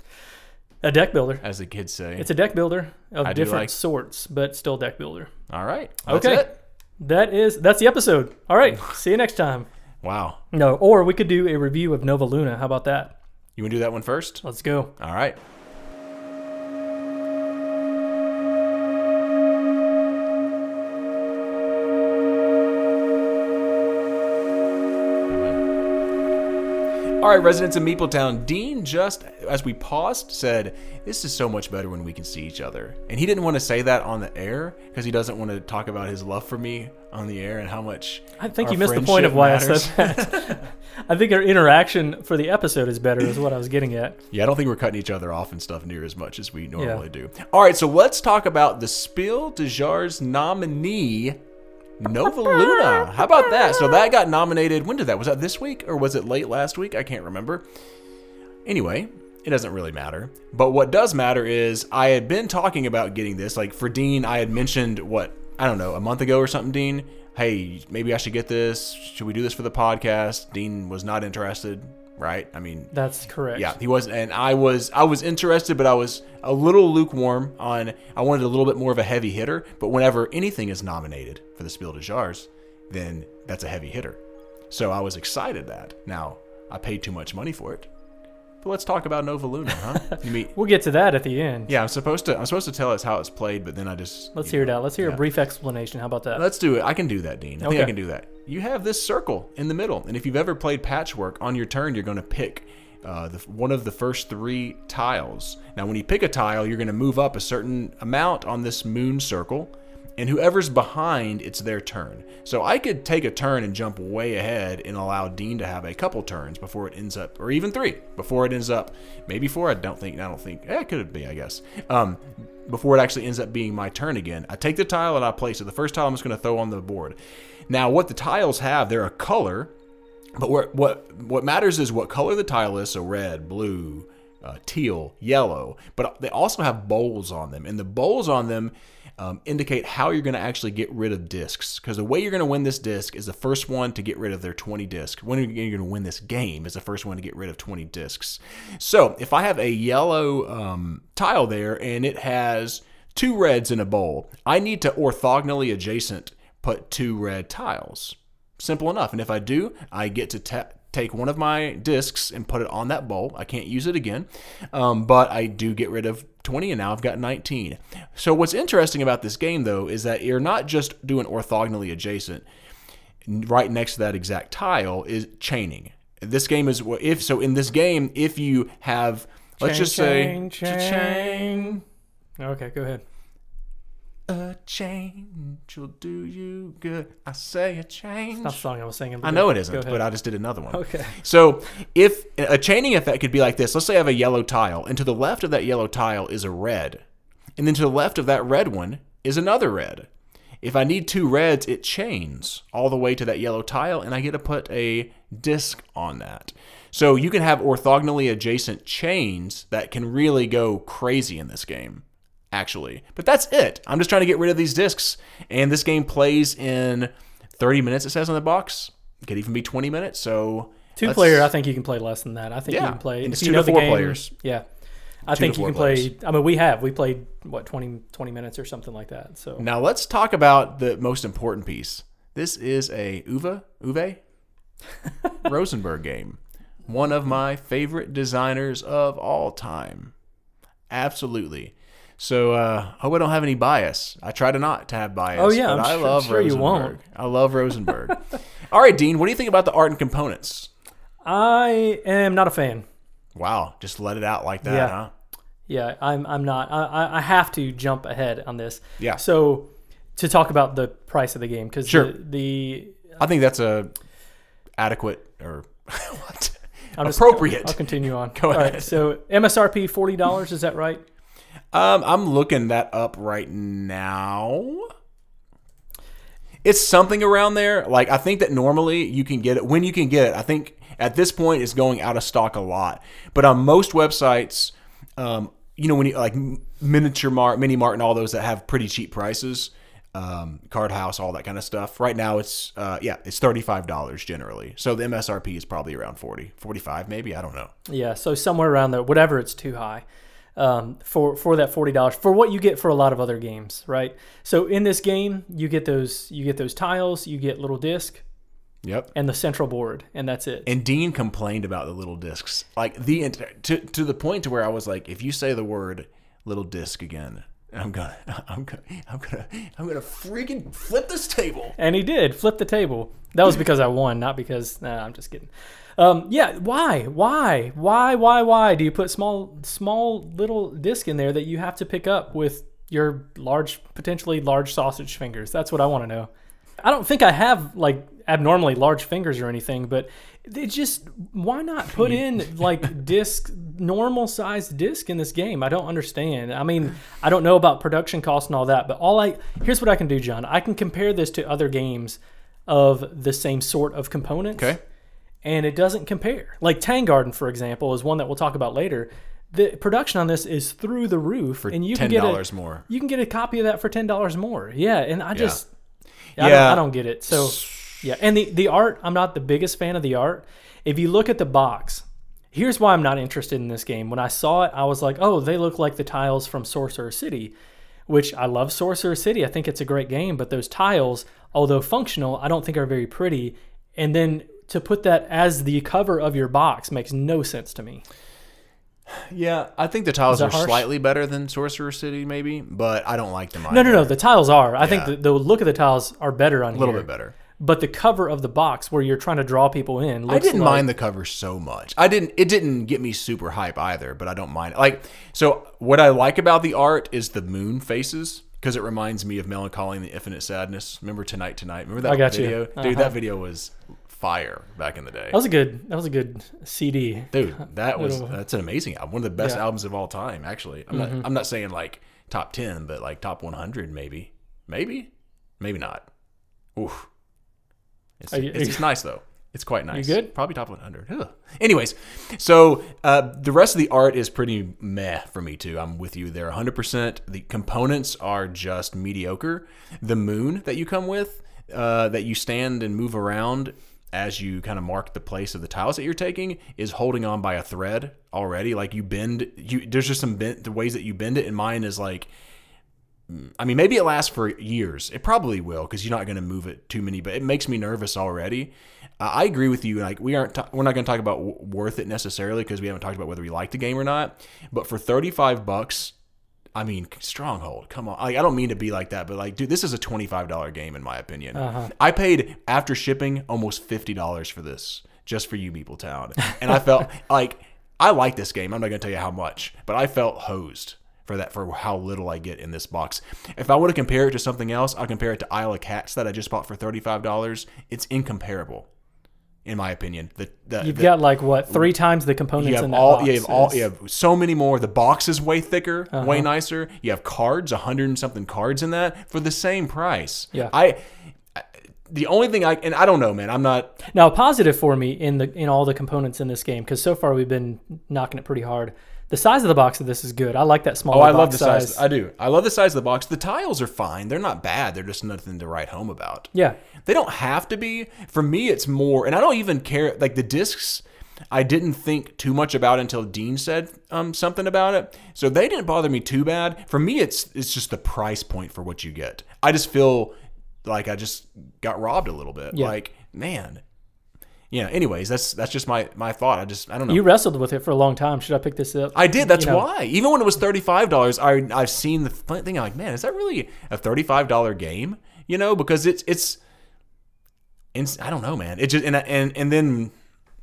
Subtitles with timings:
[0.82, 1.38] A deck builder.
[1.42, 2.16] as the kids say.
[2.18, 5.28] It's a deck builder of I different like- sorts, but still deck builder.
[5.52, 5.90] All right.
[6.06, 6.34] That's Okay.
[6.36, 6.56] it.
[7.00, 8.34] That is that's the episode.
[8.48, 9.66] All right, see you next time.
[10.02, 10.38] Wow.
[10.52, 12.56] No, or we could do a review of Nova Luna.
[12.56, 13.20] How about that?
[13.54, 14.44] You want to do that one first?
[14.44, 14.94] Let's go.
[15.00, 15.36] All right.
[27.22, 31.70] All right, residents of Meepletown, Dean just, as we paused, said, This is so much
[31.70, 32.94] better when we can see each other.
[33.10, 35.60] And he didn't want to say that on the air because he doesn't want to
[35.60, 38.22] talk about his love for me on the air and how much.
[38.40, 39.90] I think you missed the point of why matters.
[39.98, 40.74] I said that.
[41.10, 44.18] I think our interaction for the episode is better, is what I was getting at.
[44.30, 46.54] Yeah, I don't think we're cutting each other off and stuff near as much as
[46.54, 47.28] we normally do.
[47.52, 51.34] All right, so let's talk about the Spiel des Jahres nominee,
[52.00, 53.12] Nova Luna.
[53.14, 53.74] How about that?
[53.76, 54.86] So that got nominated.
[54.86, 55.18] When did that?
[55.18, 56.94] Was that this week or was it late last week?
[56.94, 57.64] I can't remember.
[58.66, 59.08] Anyway,
[59.44, 60.30] it doesn't really matter.
[60.52, 63.56] But what does matter is I had been talking about getting this.
[63.56, 66.72] Like for Dean, I had mentioned what I don't know a month ago or something.
[66.72, 67.04] Dean,
[67.36, 68.92] hey, maybe I should get this.
[68.92, 70.52] Should we do this for the podcast?
[70.52, 71.82] Dean was not interested.
[72.18, 72.48] Right?
[72.52, 73.60] I mean, That's correct.
[73.60, 77.54] yeah, he was, and I was, I was interested, but I was a little lukewarm
[77.58, 77.92] on.
[78.14, 79.64] I wanted a little bit more of a heavy hitter.
[79.78, 82.48] But whenever anything is nominated for the Spiel des Jahres,
[82.90, 84.16] then that's a heavy hitter.
[84.68, 85.94] So I was excited that.
[86.06, 86.38] Now
[86.70, 87.86] I paid too much money for it.
[88.62, 90.16] But let's talk about Nova Luna, huh?
[90.22, 90.48] you mean?
[90.54, 91.70] We'll get to that at the end.
[91.70, 92.38] Yeah, I'm supposed to.
[92.38, 94.68] I'm supposed to tell us how it's played, but then I just Let's hear it
[94.68, 94.82] out.
[94.82, 95.98] Let's hear a brief explanation.
[96.00, 96.40] How about that?
[96.40, 96.82] Let's do it.
[96.82, 97.62] I can do that, Dean.
[97.62, 97.86] I think I Okay.
[97.86, 98.26] can do that.
[98.46, 101.66] You have this circle in the middle, and if you've ever played patchwork, on your
[101.66, 102.64] turn you're going to pick
[103.04, 105.56] uh, the, one of the first three tiles.
[105.76, 108.62] Now, when you pick a tile, you're going to move up a certain amount on
[108.62, 109.70] this moon circle,
[110.20, 112.22] and whoever's behind, it's their turn.
[112.44, 115.86] So I could take a turn and jump way ahead and allow Dean to have
[115.86, 118.94] a couple turns before it ends up, or even three before it ends up,
[119.28, 119.70] maybe four.
[119.70, 120.20] I don't think.
[120.20, 120.64] I don't think.
[120.66, 121.26] Eh, it could be.
[121.26, 121.62] I guess.
[121.88, 122.18] Um,
[122.68, 125.32] before it actually ends up being my turn again, I take the tile and I
[125.32, 125.64] place it.
[125.64, 127.14] The first tile I'm just going to throw on the board.
[127.70, 129.70] Now, what the tiles have, they're a color,
[130.38, 132.90] but what what what matters is what color the tile is.
[132.90, 134.06] So red, blue,
[134.44, 135.78] uh, teal, yellow.
[135.96, 138.72] But they also have bowls on them, and the bowls on them
[139.20, 141.78] um, indicate how you're going to actually get rid of discs.
[141.78, 144.16] Because the way you're going to win this disc is the first one to get
[144.16, 145.22] rid of their 20 discs.
[145.22, 147.58] When you're going to win this game is the first one to get rid of
[147.58, 148.38] 20 discs.
[148.78, 152.80] So if I have a yellow um, tile there and it has
[153.14, 158.14] two reds in a bowl, I need to orthogonally adjacent put two red tiles.
[158.58, 159.12] Simple enough.
[159.12, 162.62] And if I do, I get to ta- take one of my discs and put
[162.62, 163.32] it on that bowl.
[163.36, 164.26] I can't use it again,
[164.72, 167.78] um, but I do get rid of 20, and now I've got 19.
[168.14, 172.44] So what's interesting about this game, though, is that you're not just doing orthogonally adjacent.
[173.28, 175.92] Right next to that exact tile is chaining.
[176.20, 177.40] This game is what if so.
[177.40, 179.26] In this game, if you have,
[179.60, 181.82] let's Chain, just say, chain, chain.
[182.38, 183.02] Okay, go ahead.
[184.30, 187.12] A change will do you good.
[187.26, 188.38] I say a change.
[188.38, 189.20] Not the song I was singing.
[189.22, 190.74] I know it isn't, but I just did another one.
[190.74, 191.04] Okay.
[191.22, 191.62] So
[191.94, 194.84] if a chaining effect could be like this, let's say I have a yellow tile,
[194.84, 197.02] and to the left of that yellow tile is a red,
[197.58, 200.06] and then to the left of that red one is another red.
[200.62, 204.14] If I need two reds, it chains all the way to that yellow tile, and
[204.14, 206.52] I get to put a disc on that.
[206.90, 212.02] So you can have orthogonally adjacent chains that can really go crazy in this game,
[212.52, 213.02] actually.
[213.14, 213.80] But that's it.
[213.86, 215.16] I'm just trying to get rid of these discs,
[215.48, 217.08] and this game plays in
[217.58, 218.04] 30 minutes.
[218.04, 218.90] It says on the box.
[219.22, 220.18] It could even be 20 minutes.
[220.18, 222.52] So Two player, I think you can play less than that.
[222.52, 223.24] I think Yeah, you can play.
[223.24, 224.32] and it's if two you to four game, players.
[224.42, 224.62] Yeah,
[225.26, 226.16] I Two think you can play.
[226.26, 229.38] I mean, we have we played what 20, 20 minutes or something like that.
[229.38, 232.02] So Now let's talk about the most important piece.
[232.34, 234.16] This is a Uwe Uwe
[235.50, 236.38] Rosenberg game.
[236.86, 240.14] One of my favorite designers of all time.
[240.90, 241.74] Absolutely.
[242.22, 244.18] So uh, hope I don't have any bias.
[244.22, 245.40] I try to not to have bias.
[245.42, 246.60] Oh, yeah, but I'm I sure- love sure you Rosenberg.
[246.60, 247.00] won't.
[247.16, 248.10] I love Rosenberg.
[248.72, 249.18] all right, Dean.
[249.18, 250.68] What do you think about the art and components?
[251.24, 252.84] I am not a fan.
[253.34, 254.88] Wow, just let it out like that, Yeah.
[254.88, 255.10] huh?
[255.66, 256.26] Yeah, I'm.
[256.26, 256.70] I'm not.
[256.70, 258.82] I, I- I have to jump ahead on this.
[258.98, 259.16] Yeah.
[259.16, 259.70] So
[260.16, 262.12] to talk about the price of the game because Sure.
[262.12, 263.88] the, the I think that's a
[264.76, 266.50] adequate or what
[266.98, 267.62] I'm just- appropriate.
[267.66, 268.32] I'll continue on.
[268.38, 268.82] Go All right, ahead.
[268.82, 270.52] so MSRP forty dollars.
[270.52, 271.00] Is that right?
[271.72, 274.64] Um, I'm looking that up right now.
[276.64, 277.86] it's something around there.
[277.86, 280.34] Like I think that normally you can get it when you can get it.
[280.34, 283.02] I think at this point it's going out of stock a lot.
[283.34, 284.72] But on most websites,
[285.16, 286.34] um, you know, when you like
[286.80, 289.70] miniature mart, mini mart, and all those that have pretty cheap prices,
[290.14, 292.00] um, card house, all that kind of stuff.
[292.00, 294.74] Right now it's uh, yeah, it's thirty five dollars generally.
[294.76, 297.34] So the MSRP is probably around 40, 45 maybe.
[297.34, 297.70] I don't know.
[297.88, 300.04] Yeah, so somewhere around there, whatever it's too high
[300.60, 303.38] um, for for that forty dollars for what you get for a lot of other
[303.38, 304.14] games, right?
[304.42, 308.22] So in this game, you get those you get those tiles, you get little disc,
[308.82, 309.10] Yep.
[309.16, 310.62] and the central board, and that's it.
[310.66, 313.28] And Dean complained about the little discs, like the
[313.62, 316.06] to to the point to where I was like, if you say the word
[316.44, 318.16] little disc again, I'm gonna,
[318.48, 319.46] I'm gonna, I'm gonna,
[319.78, 321.74] I'm gonna freaking flip this table.
[321.78, 323.12] And he did flip the table.
[323.34, 324.82] That was because I won, not because.
[324.82, 325.48] Nah, I'm just kidding.
[326.00, 331.18] Um, yeah, why, why, why, why, why do you put small, small little disc in
[331.18, 335.52] there that you have to pick up with your large, potentially large sausage fingers?
[335.52, 336.30] That's what I want to know.
[336.82, 340.08] I don't think I have like abnormally large fingers or anything, but
[340.48, 345.62] they just why not put in like disc normal sized disc in this game?
[345.62, 346.50] I don't understand.
[346.50, 349.82] I mean, I don't know about production costs and all that, but all I here's
[349.82, 350.46] what I can do, John.
[350.46, 352.20] I can compare this to other games
[352.66, 354.62] of the same sort of components.
[354.62, 354.80] Okay.
[355.42, 356.56] And it doesn't compare.
[356.60, 359.10] Like Tang Garden, for example, is one that we'll talk about later.
[359.52, 362.52] The production on this is through the roof, and you can ten get a, dollars
[362.52, 362.84] more.
[362.88, 364.70] you can get a copy of that for ten dollars more.
[364.74, 365.66] Yeah, and I just
[366.38, 366.48] I, Yeah.
[366.48, 367.24] don't, I don't get it.
[367.24, 367.48] So
[368.02, 370.44] yeah, and the the art, I'm not the biggest fan of the art.
[370.84, 372.04] If you look at the box,
[372.50, 374.08] here's why I'm not interested in this game.
[374.10, 377.10] When I saw it, I was like, oh, they look like the tiles from Sorcerer
[377.10, 377.52] City,
[378.06, 379.44] which I love Sorcerer City.
[379.44, 381.24] I think it's a great game, but those tiles,
[381.54, 383.56] although functional, I don't think are very pretty.
[383.96, 387.82] And then to put that as the cover of your box makes no sense to
[387.82, 388.02] me.
[389.32, 390.66] Yeah, I think the tiles are harsh?
[390.66, 393.64] slightly better than Sorcerer City, maybe, but I don't like them.
[393.64, 394.04] No, no, no.
[394.04, 394.76] The tiles are.
[394.76, 396.76] I think the, the look of the tiles are better on here.
[396.76, 397.02] a little here.
[397.02, 397.34] bit better.
[397.58, 400.38] But the cover of the box where you're trying to draw people in, looks I
[400.38, 401.92] didn't like, mind the cover so much.
[401.98, 402.32] I didn't.
[402.36, 404.76] It didn't get me super hype either, but I don't mind.
[404.76, 405.02] Like,
[405.32, 409.38] so what I like about the art is the moon faces because it reminds me
[409.38, 410.98] of Mellon Collie and the Infinite Sadness.
[411.02, 411.88] Remember Tonight Tonight?
[411.88, 412.78] Remember that I got video, dude?
[412.78, 412.94] Uh-huh.
[412.94, 413.72] That video was
[414.20, 415.24] fire back in the day.
[415.30, 415.88] That was a good.
[415.88, 417.24] That was a good CD.
[417.32, 419.12] Dude, that was that's an amazing album.
[419.12, 419.56] One of the best Yeah.
[419.56, 419.64] Mm-hmm.
[419.64, 420.44] albums of all time.
[420.44, 421.10] Actually, I'm not.
[421.24, 424.32] I'm not saying like top ten, but like top 100, maybe,
[424.68, 425.10] maybe,
[425.58, 426.08] maybe not.
[426.78, 427.08] Oof.
[428.20, 429.22] It's, you- it's, it's nice though.
[429.52, 430.06] It's quite nice.
[430.06, 430.32] good?
[430.32, 431.06] Probably top 100.
[431.10, 431.28] Ugh.
[431.60, 431.96] Anyways,
[432.38, 435.76] so uh, the rest of the art is pretty meh for me too.
[435.76, 437.18] I'm with you there 100%.
[437.26, 439.66] The components are just mediocre.
[440.00, 441.42] The moon that you come with,
[441.74, 443.72] uh, that you stand and move around
[444.12, 447.24] as you kind of mark the place of the tiles that you're taking, is holding
[447.24, 448.74] on by a thread already.
[448.74, 451.56] Like you bend, you there's just some bent the ways that you bend it, and
[451.56, 452.28] mine is like
[453.58, 455.10] I mean, maybe it lasts for years.
[455.10, 457.20] It probably will because you're not going to move it too many.
[457.20, 458.72] But it makes me nervous already.
[459.20, 460.00] Uh, I agree with you.
[460.00, 462.80] Like we aren't, ta- we're not going to talk about w- worth it necessarily because
[462.80, 464.44] we haven't talked about whether we like the game or not.
[464.72, 466.14] But for 35 bucks,
[466.74, 467.88] I mean, Stronghold.
[467.88, 469.92] Come on, like, I don't mean to be like that, but like, dude, this is
[469.92, 471.56] a twenty-five dollar game in my opinion.
[471.56, 471.88] Uh-huh.
[471.98, 476.78] I paid after shipping almost fifty dollars for this just for you, Meepletown, and I
[476.78, 477.60] felt like
[477.98, 478.72] I like this game.
[478.72, 481.70] I'm not going to tell you how much, but I felt hosed for that for
[481.72, 483.20] how little I get in this box.
[483.56, 485.80] If I were to compare it to something else, I'll compare it to Isle of
[485.80, 487.66] Cats that I just bought for thirty-five dollars.
[487.90, 488.88] It's incomparable,
[489.64, 490.30] in my opinion.
[490.36, 492.96] The, the You've the- got like what three times the components you have in that
[492.96, 493.26] all box.
[493.26, 494.78] you have all you have so many more.
[494.78, 496.24] The box is way thicker, Uh-huh.
[496.26, 496.88] way nicer.
[497.02, 500.46] You have cards, a hundred and something cards in that for the same price.
[500.52, 500.70] Yeah.
[500.72, 500.96] I.
[501.56, 501.62] I-
[502.12, 503.50] The only thing I and I don't know, man.
[503.50, 504.02] I'm not.
[504.14, 507.14] Now, positive for me in the in all the components in this game because so
[507.14, 508.94] far we've been knocking it pretty hard.
[509.30, 510.56] The size of the box of this is good.
[510.56, 511.16] I like that small.
[511.16, 511.96] Oh, I love the size.
[511.96, 512.32] I do.
[512.38, 513.26] I love the size of the box.
[513.26, 514.26] The tiles are fine.
[514.28, 514.94] They're not bad.
[514.94, 516.48] They're just nothing to write home about.
[516.52, 518.06] yeah, They don't have to be.
[518.28, 520.16] For me, it's more, and I don't even care.
[520.18, 521.02] Like the discs,
[521.48, 525.16] I didn't think too much about until Dean said um, something about it.
[525.34, 526.88] So they didn't bother me too bad.
[526.88, 529.44] For me, it's it's just the price point for what you get.
[529.62, 530.34] I just feel
[530.84, 531.46] like I just
[531.80, 532.74] got robbed a little bit.
[532.74, 532.88] Yeah.
[532.88, 533.82] Like man,
[534.70, 534.88] yeah.
[534.88, 536.60] Anyways, that's that's just my my thought.
[536.60, 537.14] I just I don't know.
[537.14, 538.38] you wrestled with it for a long time.
[538.38, 539.12] Should I pick this up?
[539.16, 539.48] I did.
[539.48, 540.04] That's You know, why.
[540.04, 542.78] Even when it was thirty five dollars, I I've seen the thing.
[542.78, 545.16] I'm like, man, is that really a thirty five dollar game?
[545.48, 546.58] You know, because it's it's,
[547.94, 548.78] it's I don't know, man.
[548.78, 550.12] It just and and and then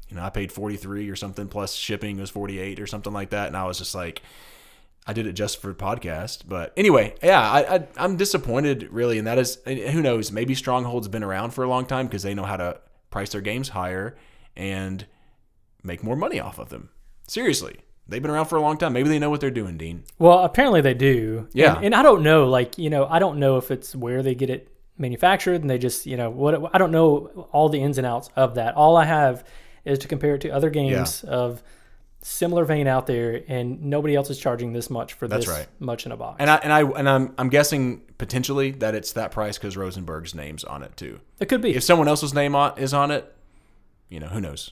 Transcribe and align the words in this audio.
you 0.07 0.15
know 0.15 0.23
I 0.23 0.29
paid 0.29 0.53
forty 0.53 0.77
three 0.77 1.09
or 1.09 1.17
something 1.17 1.49
plus 1.49 1.73
shipping 1.73 2.17
was 2.17 2.29
forty 2.29 2.59
eight 2.59 2.79
or 2.79 2.87
something 2.87 3.11
like 3.11 3.31
that, 3.31 3.47
and 3.47 3.57
I 3.57 3.65
was 3.65 3.77
just 3.77 3.93
like. 3.93 4.21
I 5.09 5.13
did 5.13 5.25
it 5.25 5.33
just 5.33 5.61
for 5.61 5.73
podcast, 5.73 6.43
but 6.49 6.73
anyway, 6.75 7.15
yeah, 7.23 7.39
I, 7.39 7.75
I 7.75 7.87
I'm 7.95 8.17
disappointed 8.17 8.89
really, 8.91 9.17
and 9.17 9.25
that 9.25 9.37
is 9.37 9.57
who 9.65 10.01
knows. 10.01 10.33
Maybe 10.33 10.53
Stronghold's 10.53 11.07
been 11.07 11.23
around 11.23 11.51
for 11.51 11.63
a 11.63 11.69
long 11.69 11.85
time 11.85 12.07
because 12.07 12.23
they 12.23 12.33
know 12.33 12.43
how 12.43 12.57
to 12.57 12.81
price 13.17 13.31
their 13.31 13.41
games 13.41 13.69
higher 13.69 14.15
and 14.55 15.07
make 15.81 16.03
more 16.03 16.15
money 16.15 16.39
off 16.39 16.59
of 16.59 16.69
them. 16.69 16.89
Seriously, 17.27 17.77
they've 18.07 18.21
been 18.21 18.29
around 18.29 18.45
for 18.45 18.57
a 18.57 18.61
long 18.61 18.77
time. 18.77 18.93
Maybe 18.93 19.09
they 19.09 19.17
know 19.17 19.31
what 19.31 19.41
they're 19.41 19.49
doing, 19.49 19.75
Dean. 19.75 20.03
Well, 20.19 20.39
apparently 20.39 20.81
they 20.81 20.93
do. 20.93 21.47
Yeah. 21.51 21.77
and, 21.77 21.85
and 21.85 21.95
I 21.95 22.03
don't 22.03 22.21
know. 22.21 22.47
Like 22.47 22.77
you 22.77 22.91
know, 22.91 23.07
I 23.07 23.17
don't 23.17 23.39
know 23.39 23.57
if 23.57 23.71
it's 23.71 23.95
where 23.95 24.21
they 24.21 24.35
get 24.35 24.51
it 24.51 24.71
manufactured 24.99 25.61
and 25.61 25.69
they 25.69 25.79
just 25.79 26.05
you 26.05 26.15
know 26.15 26.29
what 26.29 26.75
I 26.75 26.77
don't 26.77 26.91
know 26.91 27.47
all 27.51 27.69
the 27.69 27.81
ins 27.81 27.97
and 27.97 28.05
outs 28.05 28.29
of 28.35 28.53
that. 28.53 28.75
All 28.75 28.95
I 28.97 29.05
have 29.05 29.43
is 29.83 29.97
to 29.99 30.07
compare 30.07 30.35
it 30.35 30.41
to 30.41 30.49
other 30.49 30.69
games 30.69 31.23
of 31.23 31.63
similar 32.27 32.65
vein 32.65 32.87
out 32.87 33.07
there, 33.07 33.41
and 33.47 33.81
nobody 33.83 34.15
else 34.15 34.29
is 34.29 34.37
charging 34.37 34.73
this 34.73 34.89
much 34.89 35.13
for 35.13 35.27
That's 35.27 35.45
this 35.45 35.55
right. 35.55 35.67
much 35.79 36.05
in 36.05 36.11
a 36.11 36.17
box. 36.17 36.37
And 36.39 36.49
I 36.49 36.55
and 36.57 36.73
I 36.73 36.81
and 36.81 37.09
I'm 37.09 37.33
I'm 37.37 37.49
guessing 37.49 38.01
potentially 38.17 38.71
that 38.71 38.93
it's 38.95 39.13
that 39.13 39.31
price 39.31 39.57
because 39.57 39.75
Rosenberg's 39.77 40.35
name's 40.35 40.63
on 40.63 40.83
it 40.83 40.95
too. 40.97 41.19
it 41.39 41.47
could 41.47 41.61
be. 41.61 41.75
If 41.75 41.83
someone 41.83 42.07
else's 42.07 42.33
name 42.33 42.55
on, 42.55 42.77
is 42.77 42.93
on 42.93 43.11
it, 43.11 43.33
you 44.09 44.19
know 44.19 44.27
who 44.27 44.41
knows. 44.41 44.71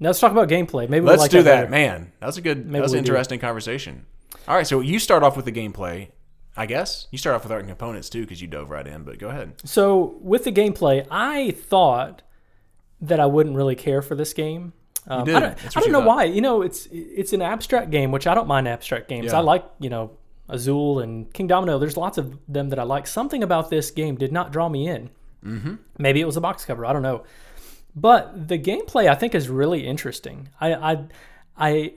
now 0.00 0.08
let's 0.08 0.20
talk 0.20 0.32
about 0.32 0.48
gameplay. 0.48 0.88
Maybe 0.88 1.04
Let's 1.06 1.20
we 1.20 1.24
like 1.24 1.30
do 1.30 1.42
that, 1.42 1.54
better. 1.62 1.70
man. 1.70 2.12
That's 2.20 2.36
a 2.38 2.40
good. 2.40 2.66
Maybe 2.66 2.80
that's 2.80 2.92
an 2.92 3.02
do. 3.04 3.10
interesting 3.10 3.38
conversation. 3.40 4.06
All 4.48 4.54
right, 4.54 4.66
so 4.66 4.80
you 4.80 4.98
start 4.98 5.22
off 5.22 5.36
with 5.36 5.44
the 5.44 5.52
gameplay. 5.52 6.08
I 6.56 6.64
guess 6.64 7.06
you 7.10 7.18
start 7.18 7.36
off 7.36 7.42
with 7.42 7.52
our 7.52 7.62
components 7.62 8.08
too 8.08 8.22
because 8.22 8.40
you 8.40 8.48
dove 8.48 8.70
right 8.70 8.86
in. 8.86 9.02
But 9.02 9.18
go 9.18 9.28
ahead. 9.28 9.54
So 9.64 10.16
with 10.22 10.44
the 10.44 10.52
gameplay, 10.52 11.06
I 11.10 11.50
thought 11.50 12.22
that 13.02 13.20
I 13.20 13.26
wouldn't 13.26 13.56
really 13.56 13.74
care 13.74 14.00
for 14.00 14.14
this 14.14 14.32
game. 14.32 14.72
Um. 15.08 15.22
I 15.22 15.24
don't, 15.24 15.76
I 15.76 15.80
don't 15.80 15.92
know 15.92 16.00
thought. 16.00 16.06
why. 16.06 16.24
You 16.24 16.40
know, 16.40 16.62
it's 16.62 16.88
it's 16.90 17.32
an 17.32 17.42
abstract 17.42 17.90
game, 17.90 18.12
which 18.12 18.26
I 18.26 18.34
don't 18.34 18.48
mind 18.48 18.66
abstract 18.68 19.08
games. 19.08 19.26
Yeah. 19.26 19.38
I 19.38 19.40
like 19.40 19.64
you 19.78 19.90
know 19.90 20.12
Azul 20.48 21.00
and 21.00 21.32
Kingdomino. 21.32 21.78
There's 21.78 21.96
lots 21.96 22.18
of 22.18 22.38
them 22.48 22.70
that 22.70 22.78
I 22.78 22.82
like. 22.82 23.06
Something 23.06 23.42
about 23.42 23.70
this 23.70 23.90
game 23.90 24.16
did 24.16 24.32
not 24.32 24.52
draw 24.52 24.68
me 24.68 24.88
in. 24.88 25.10
Mm-hmm. 25.44 25.74
Maybe 25.98 26.20
it 26.20 26.24
was 26.24 26.36
a 26.36 26.40
box 26.40 26.64
cover. 26.64 26.84
I 26.84 26.92
don't 26.92 27.02
know. 27.02 27.24
But 27.94 28.48
the 28.48 28.58
gameplay 28.58 29.08
I 29.08 29.14
think 29.14 29.34
is 29.34 29.48
really 29.48 29.86
interesting. 29.86 30.48
I 30.60 30.74
I 30.74 31.04
I 31.56 31.92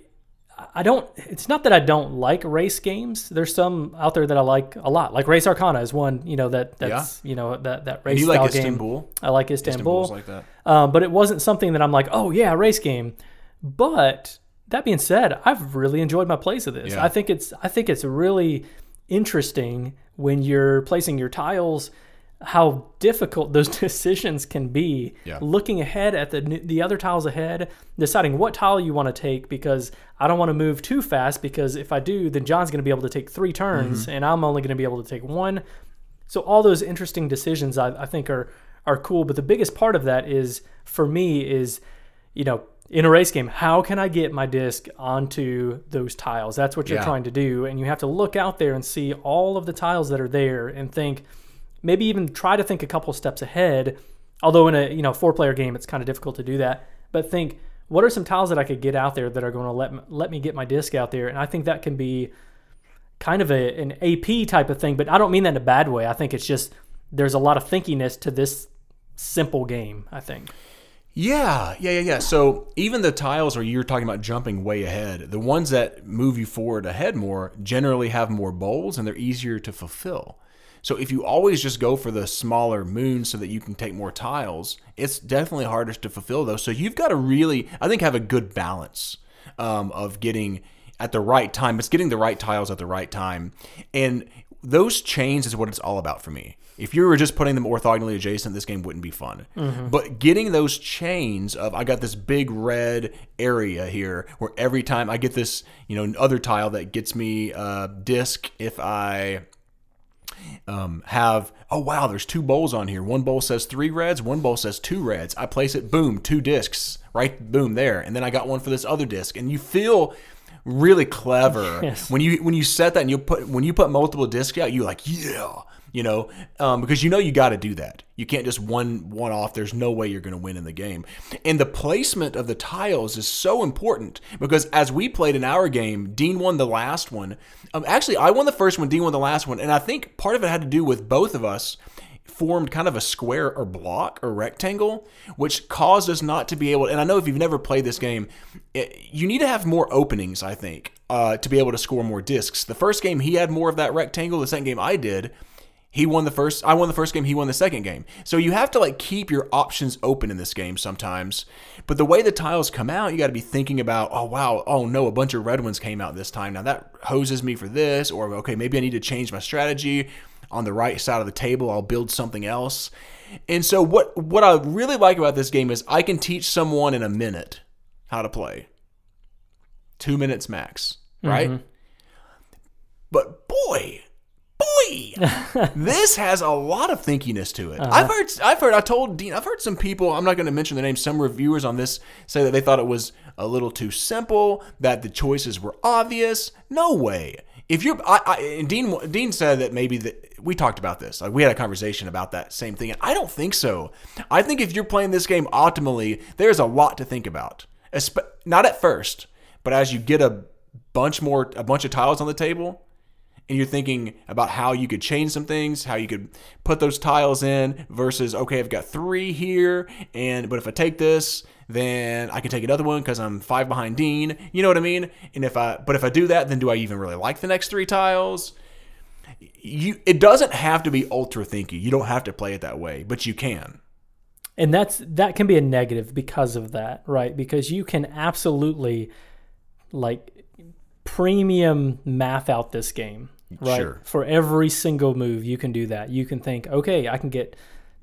I 0.74 0.84
don't. 0.84 1.10
It's 1.16 1.48
not 1.48 1.64
that 1.64 1.74
I 1.74 1.80
don't 1.80 2.14
like 2.14 2.44
race 2.44 2.80
games. 2.80 3.30
There's 3.30 3.54
some 3.54 3.96
out 3.98 4.14
there 4.14 4.26
that 4.26 4.38
I 4.38 4.42
like 4.42 4.76
a 4.76 4.90
lot. 4.90 5.14
Like 5.14 5.28
Race 5.28 5.48
Arcana 5.48 5.82
is 5.82 5.94
one. 5.94 6.26
You 6.26 6.36
know 6.36 6.50
that 6.50 6.78
that's 6.78 7.22
you 7.24 7.36
know 7.36 7.58
that 7.58 7.86
that 7.86 8.02
race 8.04 8.20
you 8.20 8.26
style 8.26 8.44
like 8.44 8.52
game. 8.52 8.60
Istanbul? 8.60 9.12
I 9.22 9.30
like 9.30 9.52
Istanbul. 9.52 10.04
Istanbul's 10.04 10.12
like 10.12 10.26
that. 10.26 10.46
Um, 10.66 10.92
but 10.92 11.04
it 11.04 11.12
wasn't 11.12 11.42
something 11.42 11.74
that 11.74 11.82
I'm 11.82 11.92
like, 11.92 12.08
oh 12.12 12.32
yeah, 12.32 12.54
race 12.54 12.80
game. 12.80 13.16
But 13.62 14.40
that 14.70 14.86
being 14.86 14.98
said, 15.00 15.40
I've 15.46 15.76
really 15.76 16.02
enjoyed 16.02 16.28
my 16.28 16.36
plays 16.36 16.68
of 16.68 16.74
this. 16.74 16.94
Yeah. 16.94 17.04
I 17.04 17.10
think 17.10 17.30
it's 17.30 17.54
I 17.62 17.68
think 17.68 17.90
it's 17.90 18.04
really 18.04 18.66
interesting 19.08 19.96
when 20.16 20.42
you're 20.42 20.82
placing 20.84 21.18
your 21.18 21.30
tiles 21.30 21.92
how 22.42 22.86
difficult 23.00 23.52
those 23.58 23.68
decisions 23.68 24.46
can 24.46 24.70
be 24.70 25.14
Yeah. 25.26 25.40
looking 25.42 25.82
ahead 25.82 26.16
at 26.16 26.32
the 26.32 26.40
the 26.42 26.82
other 26.82 26.98
tiles 26.98 27.26
ahead 27.26 27.70
deciding 27.98 28.38
what 28.38 28.54
tile 28.54 28.80
you 28.80 28.94
want 28.94 29.14
to 29.14 29.22
take 29.22 29.50
because 29.50 29.92
I 30.20 30.28
don't 30.28 30.40
want 30.40 30.50
to 30.50 30.54
move 30.54 30.82
too 30.82 31.02
fast 31.02 31.42
because 31.42 31.76
if 31.76 31.92
I 31.92 32.00
do 32.00 32.30
then 32.30 32.46
John's 32.46 32.72
going 32.72 32.80
to 32.80 32.84
be 32.84 32.90
able 32.92 33.02
to 33.02 33.10
take 33.10 33.30
3 33.30 33.52
turns 33.52 34.02
Mm-hmm. 34.04 34.12
and 34.12 34.26
I'm 34.26 34.44
only 34.44 34.62
going 34.62 34.70
to 34.70 34.76
be 34.76 34.84
able 34.84 35.04
to 35.04 35.10
take 35.10 35.24
one 35.24 35.64
so 36.28 36.42
all 36.42 36.64
those 36.64 36.82
interesting 36.82 37.28
decisions 37.28 37.78
I, 37.78 38.04
I 38.04 38.06
think 38.06 38.30
are 38.30 38.50
are 38.86 38.98
cool. 38.98 39.26
But 39.26 39.36
the 39.36 39.42
biggest 39.42 39.76
part 39.76 39.96
of 39.96 40.04
that 40.06 40.28
is 40.30 40.62
for 40.86 41.06
me 41.06 41.42
is, 41.48 41.82
you 42.34 42.44
know, 42.46 42.64
in 42.90 43.04
a 43.06 43.10
race 43.10 43.30
game, 43.30 43.48
how 43.48 43.82
can 43.82 44.00
I 44.00 44.08
get 44.08 44.32
my 44.32 44.46
disc 44.46 44.88
onto 44.98 45.82
those 45.90 46.16
tiles? 46.16 46.56
That's 46.56 46.78
what 46.78 46.88
you're 46.90 47.00
Yeah. 47.00 47.04
trying 47.06 47.24
to 47.24 47.32
do. 47.32 47.66
And 47.66 47.80
you 47.80 47.86
have 47.88 47.98
to 48.00 48.08
look 48.08 48.36
out 48.36 48.58
there 48.58 48.74
and 48.74 48.84
see 48.84 49.14
all 49.14 49.58
of 49.58 49.66
the 49.66 49.74
tiles 49.74 50.10
that 50.10 50.22
are 50.22 50.28
there 50.30 50.68
and 50.70 50.92
think 50.92 51.24
maybe 51.82 52.06
even 52.06 52.34
try 52.34 52.56
to 52.56 52.64
think 52.64 52.84
a 52.84 52.88
couple 52.88 53.12
steps 53.14 53.42
ahead. 53.42 53.98
Although 54.42 54.68
in 54.68 54.76
a 54.76 54.90
you 54.94 55.02
know 55.02 55.14
four 55.14 55.34
player 55.34 55.54
game, 55.54 55.76
it's 55.76 55.86
kind 55.86 56.02
of 56.02 56.08
difficult 56.08 56.36
to 56.38 56.44
do 56.44 56.58
that. 56.60 56.88
But 57.12 57.30
think 57.30 57.60
what 57.88 58.04
are 58.04 58.10
some 58.10 58.24
tiles 58.24 58.50
that 58.50 58.60
I 58.60 58.64
could 58.64 58.82
get 58.82 58.96
out 58.96 59.16
there 59.16 59.30
that 59.30 59.44
are 59.44 59.52
going 59.52 59.66
to 59.66 59.72
let 59.72 59.94
me, 59.94 60.00
let 60.10 60.32
me 60.32 60.40
get 60.40 60.56
my 60.56 60.66
disc 60.66 60.96
out 60.96 61.12
there? 61.12 61.28
And 61.28 61.38
I 61.38 61.46
think 61.46 61.66
that 61.66 61.82
can 61.82 61.96
be 61.96 62.32
kind 63.20 63.42
of 63.42 63.52
a, 63.52 63.82
an 63.82 63.94
AP 64.02 64.48
type 64.48 64.70
of 64.70 64.80
thing, 64.80 64.96
but 64.96 65.10
I 65.10 65.18
don't 65.18 65.32
mean 65.32 65.44
that 65.44 65.50
in 65.50 65.58
a 65.58 65.62
bad 65.62 65.90
way. 65.90 66.06
I 66.08 66.14
think 66.14 66.34
it's 66.34 66.46
just 66.46 66.74
there's 67.12 67.34
a 67.34 67.40
lot 67.40 67.58
of 67.58 67.68
thinkiness 67.68 68.20
to 68.22 68.32
this 68.32 68.68
simple 69.16 69.66
game. 69.66 70.08
I 70.12 70.20
think. 70.20 70.50
Yeah, 71.14 71.76
yeah, 71.80 71.92
yeah, 71.92 72.00
yeah. 72.00 72.20
So 72.20 72.72
even 72.76 73.02
the 73.02 73.12
tiles 73.12 73.56
where 73.56 73.66
you're 73.66 73.84
talking 73.84 74.08
about 74.08 74.22
jumping 74.22 74.64
way 74.64 74.84
ahead, 74.84 75.32
the 75.32 75.40
ones 75.40 75.72
that 75.72 76.06
move 76.06 76.38
you 76.38 76.46
forward 76.46 76.86
ahead 76.86 77.16
more 77.16 77.52
generally 77.62 78.10
have 78.10 78.30
more 78.30 78.52
bowls 78.52 78.98
and 78.98 79.08
they're 79.08 79.18
easier 79.18 79.60
to 79.60 79.74
fulfill. 79.74 80.38
So 80.82 80.96
if 80.96 81.12
you 81.12 81.26
always 81.26 81.62
just 81.62 81.80
go 81.80 81.96
for 81.96 82.12
the 82.12 82.28
smaller 82.28 82.86
moon 82.86 83.26
so 83.26 83.38
that 83.38 83.48
you 83.48 83.60
can 83.60 83.76
take 83.76 83.94
more 83.94 84.12
tiles, 84.12 84.78
it's 84.98 85.20
definitely 85.20 85.66
harder 85.66 85.94
to 85.94 86.10
fulfill 86.10 86.46
those. 86.46 86.62
So 86.62 86.72
you've 86.72 86.96
got 86.96 87.10
to 87.10 87.16
really, 87.16 87.68
I 87.82 87.88
think, 87.88 88.02
have 88.02 88.16
a 88.16 88.20
good 88.20 88.54
balance 88.54 89.18
um, 89.58 89.92
of 89.92 90.20
getting 90.20 90.62
at 91.00 91.12
the 91.12 91.20
right 91.20 91.52
time. 91.54 91.80
It's 91.80 91.90
getting 91.90 92.10
the 92.10 92.18
right 92.18 92.40
tiles 92.40 92.70
at 92.72 92.78
the 92.78 92.86
right 92.86 93.10
time, 93.10 93.54
and 93.94 94.26
those 94.62 95.02
chains 95.02 95.46
is 95.46 95.56
what 95.56 95.70
it's 95.70 95.80
all 95.80 95.98
about 95.98 96.22
for 96.22 96.32
me. 96.32 96.58
If 96.78 96.94
you 96.94 97.06
were 97.06 97.18
just 97.18 97.36
putting 97.36 97.56
them 97.56 97.66
orthogonally 97.66 98.16
adjacent, 98.16 98.56
this 98.56 98.64
game 98.64 98.84
wouldn't 98.84 99.04
be 99.04 99.12
fun. 99.12 99.48
But 99.90 100.20
getting 100.20 100.54
those 100.54 100.78
chains 100.78 101.56
of 101.56 101.74
I 101.74 101.84
got 101.84 102.00
this 102.00 102.16
big 102.16 102.50
red 102.50 103.14
area 103.38 103.88
here 103.88 104.28
where 104.38 104.52
every 104.58 104.82
time 104.84 105.10
I 105.10 105.18
get 105.18 105.34
this, 105.34 105.64
you 105.88 105.96
know, 105.96 106.18
other 106.18 106.40
tile 106.40 106.70
that 106.70 106.94
gets 106.94 107.16
me 107.16 107.52
a 107.52 107.90
disc 108.04 108.50
if 108.60 108.80
I 108.80 109.42
um, 110.68 111.04
have 111.08 111.52
oh 111.72 111.80
wow 111.80 112.08
there's 112.08 112.26
two 112.26 112.42
bowls 112.42 112.74
on 112.74 112.88
here. 112.88 113.02
One 113.04 113.22
bowl 113.24 113.42
says 113.42 113.66
three 113.66 113.90
reds 113.90 114.22
one 114.22 114.40
bowl 114.42 114.58
says 114.58 114.80
two 114.80 115.02
reds. 115.04 115.36
I 115.36 115.46
place 115.46 115.76
it 115.76 115.90
boom 115.92 116.20
two 116.20 116.42
discs 116.42 116.98
right 117.14 117.52
boom 117.52 117.74
there. 117.76 118.00
And 118.00 118.16
then 118.16 118.24
i 118.24 118.30
got 118.30 118.48
one 118.48 118.60
for 118.60 118.70
this 118.70 118.86
other 118.86 119.06
disc. 119.06 119.36
And 119.38 119.52
you 119.52 119.58
feel 119.60 120.14
really 120.66 121.06
clever 121.06 121.80
Yes. 121.84 122.10
when 122.12 122.22
you 122.22 122.44
when 122.44 122.54
you 122.54 122.64
set 122.64 122.94
that 122.94 123.02
and 123.02 123.10
you 123.10 123.18
put 123.18 123.48
when 123.48 123.64
you 123.64 123.74
put 123.74 123.90
multiple 123.90 124.28
discs 124.28 124.58
out 124.58 124.72
you're 124.74 124.86
like 124.86 125.02
yeah 125.06 125.54
you 125.92 126.04
know 126.04 126.30
um, 126.60 126.82
because 126.82 127.04
you 127.04 127.10
know 127.10 127.18
you 127.18 127.32
got 127.32 127.50
to 127.50 127.58
do 127.58 127.76
that 127.76 128.04
you 128.16 128.26
can't 128.26 128.46
just 128.46 128.60
one 128.60 129.10
one 129.10 129.32
off 129.32 129.54
there's 129.54 129.74
no 129.74 129.92
way 129.92 130.08
you're 130.08 130.22
going 130.22 130.34
to 130.34 130.38
win 130.38 130.58
in 130.58 130.64
the 130.64 130.72
game 130.72 131.06
and 131.46 131.60
the 131.60 131.66
placement 131.66 132.36
of 132.36 132.48
the 132.48 132.56
tiles 132.56 133.18
is 133.18 133.28
so 133.28 133.64
important 133.64 134.20
because 134.40 134.66
as 134.68 134.92
we 134.92 135.10
played 135.10 135.36
in 135.36 135.44
our 135.44 135.70
game 135.70 136.14
dean 136.14 136.40
won 136.40 136.58
the 136.58 136.68
last 136.68 137.12
one 137.12 137.38
um, 137.74 137.84
actually 137.88 138.18
i 138.18 138.30
won 138.30 138.46
the 138.46 138.52
first 138.52 138.80
one 138.80 138.90
dean 138.90 139.04
won 139.04 139.12
the 139.12 139.20
last 139.20 139.48
one 139.48 139.60
and 139.60 139.72
i 139.72 139.80
think 139.80 140.16
part 140.18 140.36
of 140.36 140.44
it 140.44 140.48
had 140.48 140.62
to 140.62 140.68
do 140.68 140.84
with 140.84 141.08
both 141.08 141.36
of 141.36 141.44
us 141.44 141.78
formed 142.40 142.72
kind 142.72 142.88
of 142.88 142.96
a 142.96 143.02
square 143.02 143.54
or 143.54 143.66
block 143.66 144.20
or 144.24 144.34
rectangle, 144.34 145.06
which 145.36 145.68
caused 145.68 146.10
us 146.10 146.22
not 146.22 146.48
to 146.48 146.56
be 146.56 146.72
able. 146.72 146.86
And 146.86 147.00
I 147.00 147.04
know 147.04 147.18
if 147.18 147.28
you've 147.28 147.36
never 147.36 147.60
played 147.60 147.84
this 147.84 148.00
game, 148.00 148.30
it, 148.74 148.98
you 149.12 149.28
need 149.28 149.40
to 149.40 149.48
have 149.48 149.66
more 149.66 149.92
openings. 149.94 150.42
I 150.42 150.56
think 150.56 150.94
uh, 151.10 151.36
to 151.38 151.50
be 151.50 151.60
able 151.60 151.74
to 151.74 151.78
score 151.78 152.04
more 152.04 152.22
discs. 152.22 152.64
The 152.64 152.76
first 152.76 153.04
game 153.04 153.20
he 153.20 153.34
had 153.34 153.52
more 153.52 153.70
of 153.70 153.76
that 153.76 153.94
rectangle. 153.94 154.40
The 154.40 154.48
second 154.48 154.64
game 154.64 154.80
I 154.80 154.96
did. 154.96 155.32
He 155.92 156.06
won 156.06 156.24
the 156.24 156.32
first. 156.32 156.64
I 156.64 156.76
won 156.76 156.88
the 156.88 156.94
first 156.94 157.14
game. 157.16 157.24
He 157.24 157.34
won 157.34 157.48
the 157.48 157.54
second 157.54 157.82
game. 157.82 158.06
So 158.24 158.38
you 158.38 158.52
have 158.52 158.70
to 158.72 158.80
like 158.80 159.00
keep 159.00 159.32
your 159.32 159.50
options 159.52 159.98
open 160.04 160.30
in 160.30 160.38
this 160.38 160.54
game 160.54 160.78
sometimes. 160.78 161.46
But 161.88 161.98
the 161.98 162.06
way 162.06 162.22
the 162.22 162.32
tiles 162.32 162.70
come 162.70 162.92
out, 162.92 163.12
you 163.12 163.18
got 163.18 163.28
to 163.28 163.34
be 163.34 163.40
thinking 163.40 163.80
about. 163.80 164.10
Oh 164.12 164.26
wow. 164.26 164.64
Oh 164.68 164.86
no, 164.86 165.08
a 165.08 165.12
bunch 165.12 165.34
of 165.34 165.46
red 165.46 165.62
ones 165.62 165.80
came 165.80 166.00
out 166.00 166.16
this 166.16 166.30
time. 166.30 166.54
Now 166.54 166.62
that 166.62 166.94
hoses 167.04 167.42
me 167.42 167.56
for 167.56 167.68
this. 167.68 168.12
Or 168.12 168.32
okay, 168.36 168.56
maybe 168.56 168.78
I 168.78 168.82
need 168.82 168.92
to 168.92 169.00
change 169.00 169.32
my 169.32 169.40
strategy 169.40 170.10
on 170.52 170.64
the 170.64 170.74
right 170.74 171.00
side 171.00 171.20
of 171.20 171.26
the 171.26 171.32
table 171.32 171.70
i'll 171.70 171.82
build 171.82 172.10
something 172.10 172.46
else 172.46 172.90
and 173.48 173.64
so 173.64 173.82
what 173.82 174.16
what 174.18 174.44
i 174.44 174.54
really 174.64 174.98
like 174.98 175.18
about 175.18 175.36
this 175.36 175.50
game 175.50 175.70
is 175.70 175.84
i 175.88 176.02
can 176.02 176.18
teach 176.18 176.46
someone 176.46 176.94
in 176.94 177.04
a 177.04 177.10
minute 177.10 177.62
how 178.08 178.22
to 178.22 178.30
play 178.30 178.68
two 180.00 180.18
minutes 180.18 180.50
max 180.50 180.98
right 181.24 181.50
mm-hmm. 181.50 181.64
but 183.12 183.48
boy 183.48 184.02
boy! 184.60 185.14
This 185.76 186.16
has 186.16 186.42
a 186.42 186.50
lot 186.50 186.92
of 186.92 187.02
thinkiness 187.02 187.54
to 187.56 187.72
it. 187.72 187.80
I've 187.80 188.06
uh-huh. 188.06 188.08
heard 188.08 188.28
i've 188.44 188.60
heard 188.60 188.74
i 188.74 188.82
told 188.82 189.18
dean 189.18 189.34
i've 189.34 189.46
heard 189.46 189.62
some 189.62 189.76
people 189.76 190.12
i'm 190.12 190.24
not 190.24 190.36
going 190.36 190.46
to 190.46 190.52
mention 190.52 190.76
the 190.76 190.82
name 190.82 190.96
some 190.96 191.22
reviewers 191.22 191.66
on 191.66 191.76
this 191.76 192.00
say 192.28 192.44
that 192.44 192.52
they 192.52 192.62
thought 192.62 192.80
it 192.80 192.88
was 192.88 193.12
a 193.40 193.48
little 193.48 193.72
too 193.72 193.90
simple 193.90 194.64
that 194.80 195.02
the 195.02 195.10
choices 195.10 195.60
were 195.60 195.76
obvious. 195.84 196.52
No 196.70 196.94
way. 196.94 197.38
If 197.70 197.84
you're 197.84 198.00
I, 198.06 198.20
I 198.26 198.36
and 198.60 198.68
dean 198.68 198.98
dean 199.12 199.32
said 199.32 199.60
that 199.60 199.74
maybe 199.74 199.98
that 199.98 200.34
we 200.40 200.56
talked 200.56 200.80
about 200.80 201.00
this 201.00 201.22
like 201.22 201.32
we 201.32 201.44
had 201.44 201.52
a 201.52 201.56
conversation 201.56 202.08
about 202.08 202.32
that 202.32 202.52
same 202.52 202.76
thing 202.76 202.92
and 202.92 203.00
i 203.02 203.14
don't 203.14 203.32
think 203.32 203.54
so. 203.54 203.92
I 204.30 204.42
think 204.42 204.60
if 204.60 204.74
you're 204.74 204.84
playing 204.84 205.12
this 205.12 205.28
game 205.28 205.46
optimally 205.54 206.22
there's 206.38 206.60
a 206.60 206.66
lot 206.66 206.98
to 206.98 207.06
think 207.06 207.26
about. 207.26 207.66
Espe- 207.94 208.28
not 208.46 208.66
at 208.66 208.82
first 208.82 209.28
but 209.64 209.74
as 209.74 209.94
you 209.94 210.00
get 210.00 210.22
a 210.22 210.44
bunch 210.94 211.22
more 211.22 211.52
a 211.56 211.64
bunch 211.64 211.86
of 211.86 211.92
tiles 211.92 212.22
on 212.22 212.28
the 212.28 212.34
table 212.34 212.84
and 213.50 213.58
you're 213.58 213.68
thinking 213.68 214.14
about 214.28 214.50
how 214.50 214.72
you 214.72 214.88
could 214.88 215.02
change 215.02 215.32
some 215.32 215.46
things, 215.46 215.84
how 215.84 215.96
you 215.96 216.08
could 216.08 216.30
put 216.64 216.80
those 216.80 217.00
tiles 217.00 217.44
in 217.44 217.86
versus 217.90 218.34
okay, 218.36 218.60
I've 218.60 218.70
got 218.70 218.86
three 218.86 219.34
here, 219.34 219.90
and 220.14 220.50
but 220.50 220.60
if 220.60 220.68
I 220.68 220.72
take 220.72 221.00
this, 221.00 221.44
then 221.68 222.30
I 222.30 222.40
can 222.42 222.52
take 222.52 222.64
another 222.64 222.84
one 222.84 223.02
because 223.02 223.20
I'm 223.20 223.40
five 223.40 223.68
behind 223.68 223.98
Dean. 223.98 224.38
You 224.52 224.62
know 224.62 224.70
what 224.70 224.78
I 224.78 224.82
mean? 224.82 225.10
And 225.36 225.44
if 225.44 225.58
I 225.58 225.78
but 225.78 225.96
if 225.96 226.04
I 226.04 226.10
do 226.10 226.28
that, 226.28 226.48
then 226.48 226.60
do 226.60 226.70
I 226.70 226.76
even 226.76 227.00
really 227.00 227.16
like 227.16 227.40
the 227.40 227.48
next 227.48 227.70
three 227.70 227.86
tiles? 227.86 228.54
You 229.62 230.00
it 230.06 230.20
doesn't 230.20 230.54
have 230.54 230.84
to 230.84 230.92
be 230.92 231.10
ultra 231.12 231.46
thinky. 231.46 231.82
You 231.82 231.92
don't 231.92 232.08
have 232.08 232.24
to 232.26 232.34
play 232.34 232.54
it 232.54 232.62
that 232.62 232.80
way, 232.80 233.04
but 233.04 233.26
you 233.26 233.34
can. 233.34 233.80
and 234.58 234.74
that's 234.74 235.02
that 235.06 235.36
can 235.36 235.48
be 235.48 235.58
a 235.58 235.62
negative 235.62 236.14
because 236.14 236.56
of 236.56 236.72
that 236.74 237.04
right 237.08 237.36
because 237.36 237.72
you 237.72 237.84
can 237.86 238.06
absolutely 238.08 239.10
like 239.92 240.46
premium 241.04 242.00
math 242.06 242.50
out 242.50 242.72
this 242.72 242.92
game 242.92 243.30
right? 243.60 243.78
Sure. 243.78 244.02
For 244.04 244.24
every 244.26 244.70
single 244.70 245.16
move, 245.16 245.44
you 245.44 245.58
can 245.58 245.72
do 245.72 245.88
that. 245.88 246.10
You 246.10 246.26
can 246.26 246.40
think, 246.40 246.68
okay, 246.68 247.08
I 247.08 247.18
can 247.18 247.30
get 247.30 247.56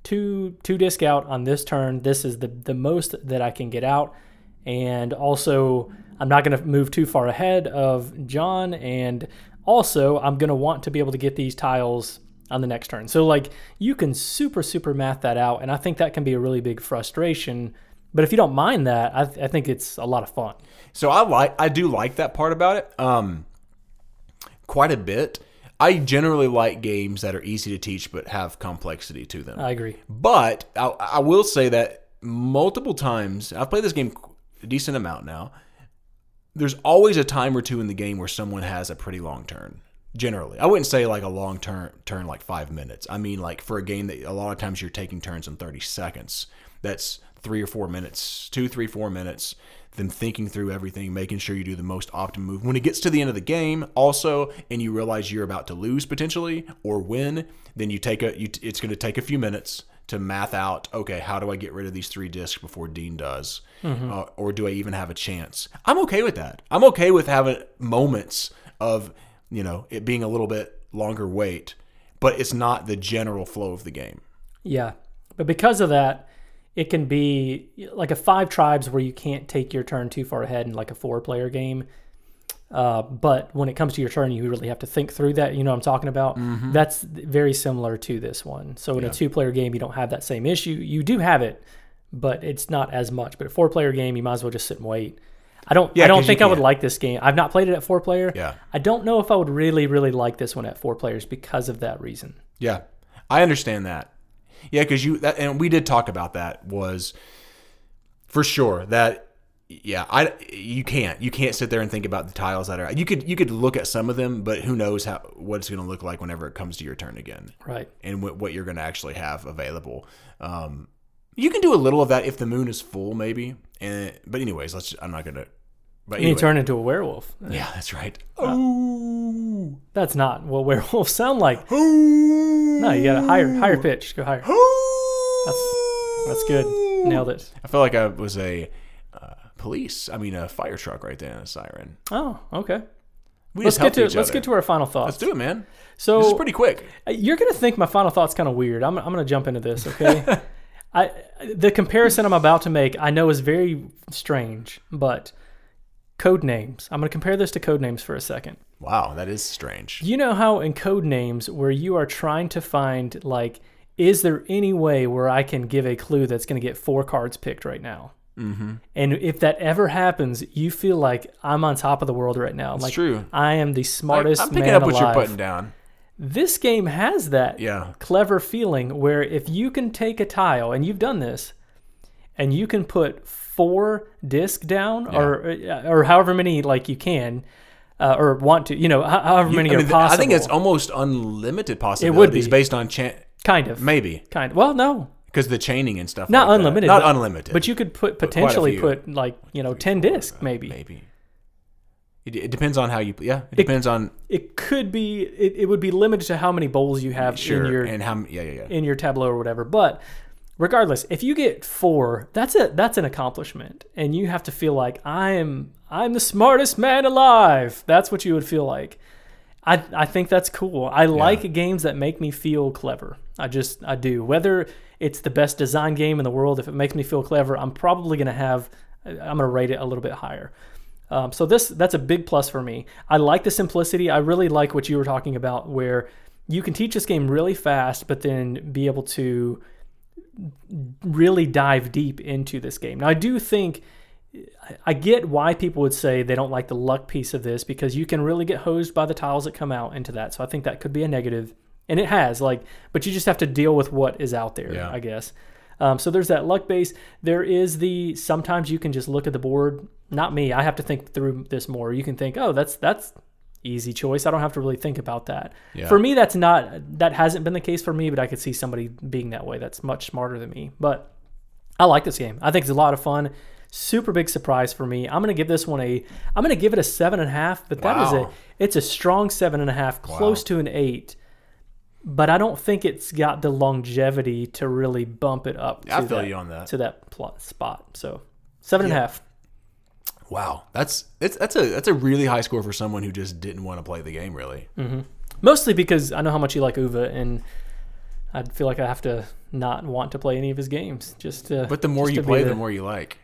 two 0.02 0.56
two 0.62 0.78
disc 0.78 1.02
out 1.02 1.26
on 1.26 1.44
this 1.44 1.64
turn. 1.64 2.02
This 2.02 2.24
is 2.24 2.38
the 2.38 2.48
the 2.48 2.74
most 2.74 3.14
that 3.26 3.42
I 3.42 3.50
can 3.50 3.70
get 3.70 3.84
out, 3.84 4.14
and 4.64 5.12
also 5.12 5.92
I'm 6.18 6.28
not 6.28 6.44
going 6.44 6.56
to 6.56 6.64
move 6.64 6.90
too 6.90 7.06
far 7.06 7.28
ahead 7.28 7.66
of 7.66 8.26
John, 8.26 8.74
and 8.74 9.26
also 9.64 10.18
I'm 10.18 10.38
going 10.38 10.48
to 10.48 10.54
want 10.54 10.84
to 10.84 10.90
be 10.90 10.98
able 10.98 11.12
to 11.12 11.18
get 11.18 11.36
these 11.36 11.54
tiles 11.54 12.20
on 12.50 12.60
the 12.60 12.66
next 12.66 12.88
turn. 12.88 13.08
So 13.08 13.26
like 13.26 13.50
you 13.78 13.94
can 13.94 14.14
super 14.14 14.62
super 14.62 14.94
math 14.94 15.22
that 15.22 15.36
out, 15.36 15.62
and 15.62 15.70
I 15.70 15.76
think 15.76 15.98
that 15.98 16.14
can 16.14 16.24
be 16.24 16.32
a 16.32 16.38
really 16.38 16.60
big 16.60 16.80
frustration. 16.80 17.74
But 18.14 18.24
if 18.24 18.32
you 18.32 18.36
don't 18.36 18.54
mind 18.54 18.86
that, 18.86 19.14
I, 19.14 19.22
I 19.44 19.48
think 19.48 19.68
it's 19.68 19.98
a 19.98 20.04
lot 20.04 20.22
of 20.22 20.30
fun. 20.30 20.54
So 20.92 21.10
I 21.10 21.26
like 21.26 21.54
I 21.60 21.68
do 21.68 21.88
like 21.88 22.16
that 22.16 22.32
part 22.32 22.52
about 22.52 22.76
it. 22.76 22.92
Um 22.98 23.44
quite 24.66 24.92
a 24.92 24.96
bit. 24.96 25.38
I 25.78 25.98
generally 25.98 26.48
like 26.48 26.80
games 26.80 27.20
that 27.20 27.34
are 27.34 27.42
easy 27.42 27.70
to 27.72 27.78
teach 27.78 28.10
but 28.10 28.28
have 28.28 28.58
complexity 28.58 29.26
to 29.26 29.42
them. 29.42 29.60
I 29.60 29.70
agree. 29.70 29.96
But 30.08 30.64
I, 30.74 30.86
I 30.86 31.18
will 31.18 31.44
say 31.44 31.68
that 31.68 32.06
multiple 32.22 32.94
times 32.94 33.52
I've 33.52 33.70
played 33.70 33.84
this 33.84 33.92
game 33.92 34.14
a 34.62 34.66
decent 34.66 34.96
amount 34.96 35.26
now. 35.26 35.52
There's 36.54 36.74
always 36.82 37.18
a 37.18 37.24
time 37.24 37.56
or 37.56 37.60
two 37.60 37.80
in 37.80 37.86
the 37.86 37.94
game 37.94 38.16
where 38.16 38.28
someone 38.28 38.62
has 38.62 38.88
a 38.88 38.96
pretty 38.96 39.20
long 39.20 39.44
turn. 39.44 39.82
Generally, 40.16 40.58
I 40.58 40.64
wouldn't 40.64 40.86
say 40.86 41.04
like 41.04 41.22
a 41.22 41.28
long 41.28 41.58
turn 41.58 41.92
turn 42.06 42.26
like 42.26 42.42
five 42.42 42.72
minutes. 42.72 43.06
I 43.10 43.18
mean 43.18 43.38
like 43.40 43.60
for 43.60 43.76
a 43.76 43.84
game 43.84 44.06
that 44.06 44.22
a 44.22 44.32
lot 44.32 44.52
of 44.52 44.58
times 44.58 44.80
you're 44.80 44.90
taking 44.90 45.20
turns 45.20 45.46
in 45.46 45.56
30 45.56 45.80
seconds. 45.80 46.46
That's 46.80 47.20
three 47.40 47.62
or 47.62 47.66
four 47.66 47.86
minutes, 47.86 48.48
two, 48.48 48.66
three, 48.66 48.86
four 48.86 49.10
minutes. 49.10 49.54
Them 49.96 50.08
thinking 50.08 50.48
through 50.48 50.70
everything, 50.70 51.12
making 51.12 51.38
sure 51.38 51.56
you 51.56 51.64
do 51.64 51.74
the 51.74 51.82
most 51.82 52.10
optimum 52.12 52.46
move. 52.46 52.64
When 52.64 52.76
it 52.76 52.82
gets 52.82 53.00
to 53.00 53.10
the 53.10 53.20
end 53.20 53.28
of 53.28 53.34
the 53.34 53.40
game, 53.40 53.86
also, 53.94 54.52
and 54.70 54.80
you 54.80 54.92
realize 54.92 55.32
you're 55.32 55.44
about 55.44 55.66
to 55.68 55.74
lose 55.74 56.06
potentially 56.06 56.66
or 56.82 56.98
win, 56.98 57.46
then 57.74 57.90
you 57.90 57.98
take 57.98 58.22
a. 58.22 58.38
You, 58.38 58.48
it's 58.62 58.80
going 58.80 58.90
to 58.90 58.96
take 58.96 59.18
a 59.18 59.22
few 59.22 59.38
minutes 59.38 59.84
to 60.08 60.18
math 60.18 60.54
out. 60.54 60.88
Okay, 60.92 61.18
how 61.18 61.40
do 61.40 61.50
I 61.50 61.56
get 61.56 61.72
rid 61.72 61.86
of 61.86 61.94
these 61.94 62.08
three 62.08 62.28
discs 62.28 62.60
before 62.60 62.88
Dean 62.88 63.16
does, 63.16 63.62
uh, 63.82 64.24
or 64.36 64.52
do 64.52 64.66
I 64.66 64.70
even 64.70 64.92
have 64.92 65.10
a 65.10 65.14
chance? 65.14 65.68
I'm 65.84 65.98
okay 66.00 66.22
with 66.22 66.36
that. 66.36 66.62
I'm 66.70 66.84
okay 66.84 67.10
with 67.10 67.26
having 67.26 67.62
moments 67.78 68.50
of 68.80 69.12
you 69.50 69.62
know 69.62 69.86
it 69.90 70.04
being 70.04 70.22
a 70.22 70.28
little 70.28 70.46
bit 70.46 70.82
longer 70.92 71.26
wait, 71.26 71.74
but 72.20 72.38
it's 72.38 72.52
not 72.52 72.86
the 72.86 72.96
general 72.96 73.46
flow 73.46 73.72
of 73.72 73.84
the 73.84 73.90
game. 73.90 74.20
Yeah. 74.62 74.92
But 75.36 75.46
because 75.46 75.80
of 75.80 75.90
that, 75.90 76.25
it 76.76 76.90
can 76.90 77.06
be 77.06 77.70
like 77.92 78.10
a 78.10 78.16
five 78.16 78.50
tribes 78.50 78.88
where 78.88 79.02
you 79.02 79.12
can't 79.12 79.48
take 79.48 79.72
your 79.72 79.82
turn 79.82 80.10
too 80.10 80.24
far 80.24 80.42
ahead 80.42 80.66
in 80.66 80.74
like 80.74 80.90
a 80.90 80.94
four 80.94 81.20
player 81.20 81.48
game. 81.48 81.84
Uh, 82.70 83.00
but 83.00 83.54
when 83.54 83.68
it 83.68 83.74
comes 83.74 83.94
to 83.94 84.00
your 84.00 84.10
turn, 84.10 84.30
you 84.30 84.48
really 84.50 84.68
have 84.68 84.80
to 84.80 84.86
think 84.86 85.12
through 85.12 85.32
that. 85.34 85.54
You 85.54 85.64
know 85.64 85.70
what 85.70 85.76
I'm 85.76 85.82
talking 85.82 86.08
about? 86.08 86.36
That's 86.72 87.02
very 87.02 87.54
similar 87.54 87.96
to 87.98 88.20
this 88.20 88.44
one. 88.44 88.76
So 88.76 88.98
in 88.98 89.04
a 89.04 89.10
two 89.10 89.30
player 89.30 89.50
game, 89.52 89.72
you 89.72 89.80
don't 89.80 89.94
have 89.94 90.10
that 90.10 90.22
same 90.22 90.44
issue. 90.44 90.70
You 90.70 91.02
do 91.02 91.18
have 91.18 91.42
it, 91.42 91.62
but 92.12 92.44
it's 92.44 92.68
not 92.68 92.92
as 92.92 93.10
much. 93.10 93.38
But 93.38 93.46
a 93.46 93.50
four 93.50 93.68
player 93.70 93.92
game, 93.92 94.16
you 94.16 94.22
might 94.22 94.34
as 94.34 94.44
well 94.44 94.50
just 94.50 94.66
sit 94.66 94.78
and 94.78 94.86
wait. 94.86 95.18
I 95.68 95.74
don't. 95.74 95.96
Yeah, 95.96 96.04
I 96.04 96.08
don't 96.08 96.24
think 96.24 96.42
I 96.42 96.46
would 96.46 96.58
like 96.58 96.80
this 96.80 96.98
game. 96.98 97.18
I've 97.22 97.34
not 97.34 97.50
played 97.50 97.68
it 97.68 97.72
at 97.72 97.82
four 97.82 98.00
player. 98.00 98.32
Yeah. 98.34 98.54
I 98.72 98.78
don't 98.78 99.04
know 99.04 99.20
if 99.20 99.30
I 99.30 99.36
would 99.36 99.50
really, 99.50 99.86
really 99.86 100.12
like 100.12 100.36
this 100.36 100.54
one 100.54 100.66
at 100.66 100.78
four 100.78 100.94
players 100.94 101.24
because 101.24 101.68
of 101.68 101.80
that 101.80 102.00
reason. 102.00 102.34
Yeah, 102.58 102.82
I 103.30 103.42
understand 103.42 103.86
that. 103.86 104.12
Yeah, 104.70 104.82
because 104.82 105.04
you 105.04 105.18
that, 105.18 105.38
and 105.38 105.60
we 105.60 105.68
did 105.68 105.86
talk 105.86 106.08
about 106.08 106.34
that 106.34 106.64
was 106.66 107.14
for 108.26 108.42
sure 108.44 108.84
that 108.86 109.22
yeah 109.68 110.06
I 110.08 110.32
you 110.52 110.84
can't 110.84 111.20
you 111.20 111.30
can't 111.30 111.54
sit 111.54 111.70
there 111.70 111.80
and 111.80 111.90
think 111.90 112.06
about 112.06 112.28
the 112.28 112.32
tiles 112.32 112.68
that 112.68 112.78
are 112.78 112.92
you 112.92 113.04
could 113.04 113.28
you 113.28 113.34
could 113.36 113.50
look 113.50 113.76
at 113.76 113.86
some 113.86 114.08
of 114.10 114.16
them, 114.16 114.42
but 114.42 114.60
who 114.60 114.76
knows 114.76 115.04
how 115.04 115.18
what 115.34 115.56
it's 115.56 115.68
going 115.70 115.80
to 115.82 115.86
look 115.88 116.02
like 116.02 116.20
whenever 116.20 116.46
it 116.46 116.54
comes 116.54 116.76
to 116.76 116.84
your 116.84 116.94
turn 116.94 117.16
again 117.18 117.52
Right. 117.66 117.88
and 118.02 118.22
what, 118.22 118.36
what 118.36 118.52
you're 118.52 118.64
going 118.64 118.76
to 118.76 118.82
actually 118.82 119.14
have 119.14 119.44
available. 119.46 120.06
Um, 120.40 120.88
you 121.34 121.50
can 121.50 121.60
do 121.60 121.74
a 121.74 121.76
little 121.76 122.00
of 122.00 122.08
that 122.10 122.24
if 122.24 122.36
the 122.38 122.46
moon 122.46 122.68
is 122.68 122.80
full, 122.80 123.14
maybe. 123.14 123.56
And 123.80 124.18
but 124.26 124.40
anyways, 124.40 124.72
let's. 124.72 124.94
I'm 125.02 125.10
not 125.10 125.24
going 125.24 125.34
to. 125.34 125.46
But 126.08 126.20
You 126.20 126.34
turn 126.36 126.56
into 126.56 126.74
a 126.74 126.80
werewolf. 126.80 127.34
yeah, 127.48 127.70
that's 127.74 127.92
right. 127.92 128.16
Oh, 128.38 129.76
That's 129.92 130.14
not 130.14 130.44
what 130.44 130.64
werewolves 130.64 131.10
sound 131.12 131.40
like. 131.40 131.64
oh, 131.70 132.78
No, 132.80 132.92
you 132.92 133.04
got 133.04 133.24
a 133.24 133.26
higher 133.26 133.52
higher 133.54 133.76
pitch. 133.76 134.14
Go 134.16 134.24
higher. 134.24 134.42
That's 135.46 135.74
that's 136.26 136.44
good. 136.44 136.66
Nailed 137.06 137.28
it. 137.30 137.50
I 137.64 137.68
felt 137.68 137.82
like 137.82 137.94
I 137.94 138.06
was 138.06 138.36
a 138.38 138.70
uh, 139.12 139.34
police. 139.58 140.08
I 140.08 140.16
mean, 140.18 140.34
a 140.34 140.48
fire 140.48 140.76
truck 140.76 141.04
right 141.04 141.18
there, 141.18 141.32
and 141.32 141.42
a 141.42 141.46
siren. 141.46 141.96
Oh, 142.10 142.40
okay. 142.52 142.82
We 143.54 143.64
Let's 143.64 143.76
just 143.76 143.78
get 143.78 143.82
helped 143.82 143.94
to 143.96 144.04
each 144.06 144.14
let's 144.14 144.28
other. 144.28 144.34
get 144.34 144.44
to 144.44 144.52
our 144.52 144.62
final 144.62 144.86
thoughts. 144.86 145.06
Let's 145.06 145.18
do 145.18 145.30
it, 145.30 145.36
man. 145.36 145.66
So 145.96 146.18
This 146.18 146.26
is 146.28 146.34
pretty 146.34 146.52
quick. 146.52 146.84
Uh, 147.06 147.12
You're 147.12 147.36
gonna 147.36 147.54
think 147.54 147.78
my 147.78 147.86
final 147.86 148.10
thought's 148.10 148.34
kind 148.34 148.48
of 148.48 148.54
weird. 148.54 148.82
I'm, 148.82 148.98
I'm 148.98 149.04
gonna 149.04 149.24
jump 149.24 149.46
into 149.48 149.60
this, 149.60 149.86
okay? 149.86 150.40
I 150.94 151.10
the 151.54 151.70
comparison 151.70 152.26
I'm 152.26 152.32
about 152.32 152.62
to 152.62 152.70
make 152.70 152.96
I 153.00 153.10
know 153.10 153.28
is 153.30 153.40
very 153.40 153.86
strange, 154.10 154.80
but 154.92 155.32
code 156.18 156.42
names. 156.42 156.88
I'm 156.90 157.00
gonna 157.00 157.08
compare 157.08 157.36
this 157.36 157.50
to 157.52 157.60
code 157.60 157.80
names 157.80 158.02
for 158.02 158.14
a 158.14 158.20
second. 158.20 158.56
Wow, 158.80 159.14
that 159.14 159.28
is 159.28 159.42
strange. 159.42 160.02
You 160.02 160.16
know 160.16 160.34
how 160.34 160.60
in 160.60 160.72
code 160.74 161.04
names 161.04 161.48
where 161.48 161.70
you 161.70 161.94
are 161.96 162.06
trying 162.06 162.48
to 162.50 162.60
find 162.60 163.22
like, 163.24 163.60
is 163.96 164.22
there 164.22 164.44
any 164.48 164.72
way 164.72 165.06
where 165.06 165.28
I 165.28 165.42
can 165.42 165.62
give 165.66 165.86
a 165.86 165.96
clue 165.96 166.26
that's 166.26 166.46
gonna 166.46 166.60
get 166.60 166.76
four 166.76 167.04
cards 167.04 167.36
picked 167.36 167.64
right 167.64 167.80
now? 167.80 168.12
Mm-hmm. 168.38 168.74
And 168.94 169.12
if 169.14 169.40
that 169.40 169.56
ever 169.58 169.88
happens, 169.88 170.44
you 170.54 170.70
feel 170.70 170.98
like 170.98 171.32
I'm 171.42 171.64
on 171.64 171.74
top 171.74 172.02
of 172.02 172.06
the 172.06 172.12
world 172.12 172.36
right 172.36 172.54
now. 172.54 172.76
like 172.76 172.92
true. 172.92 173.24
I 173.32 173.54
am 173.54 173.72
the 173.72 173.82
smartest. 173.82 174.42
I, 174.42 174.44
am 174.44 174.50
picking 174.50 174.66
man 174.66 174.74
up 174.74 174.82
what 174.82 174.92
alive. 174.92 175.14
you're 175.14 175.22
putting 175.22 175.36
down. 175.36 175.72
This 176.18 176.58
game 176.58 176.86
has 176.86 177.30
that 177.30 177.60
Yeah. 177.60 177.92
clever 177.98 178.38
feeling 178.40 178.98
where 178.98 179.22
if 179.22 179.48
you 179.48 179.70
can 179.70 179.90
take 179.90 180.20
a 180.20 180.26
tile 180.26 180.72
and 180.72 180.84
you've 180.84 180.98
done 180.98 181.18
this 181.20 181.54
and 182.36 182.52
you 182.52 182.66
can 182.66 182.84
put 182.84 183.26
four 183.56 184.08
disc 184.26 184.66
down 184.66 185.06
or 185.14 185.56
or 185.84 186.04
however 186.04 186.34
many 186.34 186.62
like 186.62 186.88
you 186.88 186.96
can 186.96 187.44
uh, 187.98 188.14
or 188.18 188.34
want 188.34 188.66
to 188.66 188.76
you 188.76 188.88
know 188.88 189.02
ho- 189.02 189.20
however 189.20 189.50
many 189.50 189.70
I, 189.70 189.74
are 189.74 189.78
mean, 189.78 189.88
possible 189.88 190.14
I 190.14 190.16
think 190.16 190.32
it's 190.32 190.46
almost 190.46 190.90
unlimited 190.94 191.80
possibilities 191.80 192.46
be. 192.46 192.50
based 192.50 192.74
on 192.74 192.88
chan 192.88 193.14
kind 193.44 193.68
of 193.68 193.80
maybe 193.80 194.24
kind 194.30 194.52
of 194.52 194.56
well 194.56 194.74
no 194.74 195.08
because 195.26 195.48
the 195.48 195.58
chaining 195.58 195.98
and 195.98 196.08
stuff. 196.08 196.30
not 196.30 196.48
like 196.48 196.48
that. 196.48 196.60
unlimited 196.60 196.86
Not 196.88 197.02
but, 197.02 197.10
unlimited. 197.10 197.52
but 197.52 197.66
you 197.66 197.74
could 197.74 197.92
put 197.92 198.18
potentially 198.18 198.78
put 198.78 199.08
like 199.08 199.38
you 199.52 199.62
know 199.62 199.74
10 199.74 200.00
disc 200.00 200.40
maybe 200.42 200.68
maybe. 200.68 201.02
It, 202.24 202.34
it 202.34 202.50
depends 202.50 202.76
on 202.76 202.90
how 202.90 202.98
you. 202.98 203.14
Yeah, 203.20 203.42
it 203.52 203.56
depends 203.56 203.86
on 203.86 204.10
it 204.28 204.56
could 204.56 204.90
be 204.90 205.22
it, 205.22 205.52
it 205.56 205.66
would 205.66 205.78
be 205.78 205.92
limited 205.92 206.26
to 206.26 206.36
how 206.36 206.50
many 206.50 206.66
bowls 206.66 207.04
you 207.04 207.12
have 207.12 207.38
sure 207.38 207.64
in 207.64 207.72
your 207.72 207.84
and 207.84 208.02
how. 208.02 208.24
Yeah, 208.28 208.42
yeah, 208.42 208.52
yeah. 208.52 208.66
in 208.68 208.82
your 208.82 208.96
tableau 208.96 209.28
or 209.28 209.38
whatever. 209.38 209.62
But 209.62 210.02
regardless, 210.58 211.06
if 211.10 211.22
you 211.22 211.34
get 211.34 211.64
four, 211.64 212.28
that's 212.32 212.54
a 212.54 212.68
that's 212.68 212.98
an 212.98 213.04
accomplishment, 213.04 213.84
and 213.96 214.14
you 214.14 214.26
have 214.26 214.42
to 214.44 214.52
feel 214.52 214.74
like 214.74 215.00
I 215.04 215.32
am 215.32 215.72
I'm 215.90 216.12
the 216.12 216.20
smartest 216.20 216.78
man 216.78 217.04
alive. 217.04 217.82
That's 217.86 218.10
what 218.10 218.24
you 218.24 218.34
would 218.34 218.46
feel 218.46 218.64
like. 218.64 218.98
I 219.64 219.82
I 219.94 220.06
think 220.06 220.28
that's 220.28 220.48
cool. 220.48 220.86
I 220.86 221.06
like 221.06 221.52
games 221.52 221.82
that 221.82 221.96
make 221.96 222.20
me 222.20 222.30
feel 222.30 222.70
clever. 222.70 223.18
I 223.38 223.48
just 223.48 223.84
I 223.84 223.96
do. 223.96 224.24
Whether 224.24 224.68
it's 224.98 225.20
the 225.20 225.30
best 225.30 225.58
design 225.58 225.94
game 225.94 226.18
in 226.18 226.24
the 226.24 226.30
world, 226.30 226.58
if 226.58 226.68
it 226.68 226.72
makes 226.72 226.94
me 226.94 227.02
feel 227.02 227.22
clever, 227.22 227.56
I'm 227.56 227.72
probably 227.72 228.16
gonna 228.16 228.32
have 228.32 228.70
I'm 229.04 229.16
gonna 229.16 229.48
rate 229.48 229.70
it 229.70 229.80
a 229.80 229.84
little 229.84 230.02
bit 230.02 230.12
higher. 230.12 230.52
Um, 231.10 231.30
so 231.32 231.46
this 231.46 231.68
that's 231.68 231.94
a 231.94 231.98
big 231.98 232.26
plus 232.26 232.48
for 232.48 232.62
me. 232.62 232.86
I 233.08 233.18
like 233.18 233.44
the 233.44 233.50
simplicity. 233.50 234.10
I 234.10 234.18
really 234.18 234.48
like 234.48 234.74
what 234.74 234.88
you 234.88 234.96
were 234.96 235.04
talking 235.04 235.36
about, 235.36 235.68
where 235.68 236.08
you 236.48 236.62
can 236.62 236.74
teach 236.74 236.94
this 236.94 237.06
game 237.06 237.30
really 237.30 237.54
fast, 237.54 238.06
but 238.06 238.22
then 238.22 238.72
be 238.72 238.86
able 238.86 239.02
to 239.02 239.62
really 241.04 241.46
dive 241.46 241.92
deep 241.92 242.20
into 242.20 242.60
this 242.60 242.78
game. 242.78 243.00
Now, 243.00 243.08
I 243.08 243.14
do 243.14 243.38
think 243.38 243.82
I 244.84 244.92
get 244.92 245.28
why 245.28 245.54
people 245.54 245.82
would 245.82 245.94
say 245.94 246.22
they 246.22 246.34
don't 246.34 246.50
like 246.50 246.68
the 246.68 246.74
luck 246.74 247.08
piece 247.08 247.32
of 247.32 247.42
this 247.42 247.64
because 247.64 247.96
you 247.96 248.04
can 248.04 248.20
really 248.20 248.44
get 248.44 248.58
hosed 248.58 248.92
by 248.92 249.06
the 249.06 249.14
tiles 249.14 249.44
that 249.44 249.54
come 249.54 249.72
out 249.72 249.96
into 249.96 250.12
that. 250.12 250.34
So 250.34 250.44
I 250.44 250.46
think 250.46 250.64
that 250.64 250.80
could 250.80 250.92
be 250.92 251.02
a 251.02 251.08
negative, 251.08 251.54
and 251.88 251.98
it 251.98 252.06
has 252.06 252.40
like, 252.40 252.62
but 252.92 253.06
you 253.06 253.12
just 253.12 253.26
have 253.26 253.38
to 253.38 253.46
deal 253.46 253.74
with 253.74 253.92
what 253.92 254.20
is 254.20 254.34
out 254.34 254.56
there, 254.56 254.74
Yeah. 254.74 254.90
I 254.90 255.00
guess. 255.00 255.32
Um, 255.78 255.98
so 255.98 256.10
there's 256.10 256.28
that 256.28 256.46
luck 256.46 256.68
base. 256.68 256.94
There 257.22 257.42
is 257.42 257.78
the 257.78 258.14
sometimes 258.14 258.70
you 258.70 258.78
can 258.78 258.92
just 258.92 259.08
look 259.08 259.26
at 259.26 259.32
the 259.32 259.38
board. 259.38 259.86
Not 260.10 260.32
me. 260.32 260.52
I 260.52 260.62
have 260.62 260.76
to 260.76 260.82
think 260.82 261.12
through 261.12 261.46
this 261.50 261.68
more. 261.68 261.92
You 261.92 262.02
can 262.02 262.16
think, 262.16 262.36
oh, 262.38 262.52
that's 262.52 262.76
that's 262.76 263.12
easy 263.66 263.92
choice. 263.92 264.26
I 264.26 264.30
don't 264.30 264.40
have 264.40 264.52
to 264.54 264.60
really 264.60 264.76
think 264.76 264.98
about 264.98 265.26
that. 265.26 265.52
Yeah. 265.74 265.88
For 265.88 265.98
me, 265.98 266.14
that's 266.14 266.34
not 266.36 266.98
that 266.98 267.12
hasn't 267.12 267.44
been 267.44 267.52
the 267.52 267.60
case 267.60 267.82
for 267.82 267.92
me, 267.92 268.10
but 268.10 268.18
I 268.18 268.26
could 268.26 268.38
see 268.38 268.52
somebody 268.52 268.88
being 268.88 269.30
that 269.30 269.46
way. 269.46 269.58
That's 269.58 269.82
much 269.82 270.06
smarter 270.06 270.38
than 270.38 270.50
me. 270.50 270.70
But 270.80 271.12
I 271.78 271.84
like 271.84 272.04
this 272.04 272.18
game. 272.18 272.38
I 272.40 272.50
think 272.50 272.62
it's 272.64 272.70
a 272.70 272.74
lot 272.74 272.94
of 272.94 273.00
fun. 273.00 273.30
Super 273.70 274.12
big 274.12 274.28
surprise 274.28 274.72
for 274.72 274.86
me. 274.86 275.08
I'm 275.08 275.20
gonna 275.20 275.34
give 275.34 275.48
this 275.48 275.66
one 275.66 275.80
a. 275.80 276.04
I'm 276.34 276.42
gonna 276.42 276.56
give 276.56 276.72
it 276.72 276.78
a 276.78 276.82
seven 276.84 277.20
and 277.20 277.28
a 277.28 277.32
half. 277.32 277.68
But 277.68 277.82
that 277.82 278.06
is 278.06 278.12
Wow. 278.12 278.24
a. 278.58 278.62
It's 278.62 278.76
a 278.76 278.80
strong 278.80 279.28
seven 279.28 279.60
and 279.60 279.68
a 279.68 279.74
half, 279.74 280.00
close 280.02 280.42
to 280.44 280.58
an 280.58 280.68
eight. 280.68 281.16
But 282.08 282.30
I 282.30 282.38
don't 282.38 282.58
think 282.58 282.84
it's 282.84 283.10
got 283.10 283.42
the 283.42 283.50
longevity 283.50 284.46
to 284.46 284.68
really 284.68 285.04
bump 285.04 285.46
it 285.48 285.56
up. 285.56 285.84
To 285.86 285.94
I 285.96 285.98
feel 286.06 286.18
that, 286.18 286.28
you 286.28 286.34
on 286.36 286.48
that. 286.50 286.68
To 286.68 286.76
that 286.76 287.10
plot 287.10 287.42
spot. 287.42 287.96
So 287.96 288.22
seven 288.60 288.86
and 288.86 288.92
a 288.92 288.96
half. 288.96 289.20
Wow, 290.28 290.64
that's 290.72 291.04
it's 291.20 291.36
that's 291.36 291.54
a 291.56 291.66
that's 291.66 291.88
a 291.88 291.94
really 291.94 292.26
high 292.26 292.40
score 292.40 292.62
for 292.62 292.72
someone 292.72 293.02
who 293.02 293.12
just 293.12 293.40
didn't 293.40 293.62
want 293.64 293.78
to 293.78 293.82
play 293.82 294.02
the 294.02 294.12
game. 294.12 294.34
Really, 294.34 294.68
Mm-hmm. 294.76 295.00
Mostly 295.42 295.74
because 295.74 296.12
I 296.12 296.22
know 296.22 296.30
how 296.30 296.38
much 296.38 296.54
you 296.54 296.62
like 296.62 296.76
Uwe, 296.76 297.14
and 297.14 297.42
I 298.32 298.42
feel 298.42 298.66
like 298.66 298.78
I 298.78 298.86
have 298.86 299.02
to 299.02 299.26
not 299.52 299.84
want 299.84 300.12
to 300.12 300.18
play 300.18 300.36
any 300.36 300.50
of 300.50 300.56
his 300.56 300.68
games. 300.68 301.14
Just 301.18 301.46
to, 301.48 301.66
But 301.68 301.82
the 301.82 301.88
more 301.88 302.08
you 302.08 302.22
play, 302.22 302.42
the, 302.42 302.50
the 302.50 302.54
more 302.54 302.70
you 302.70 302.82
like. 302.82 303.18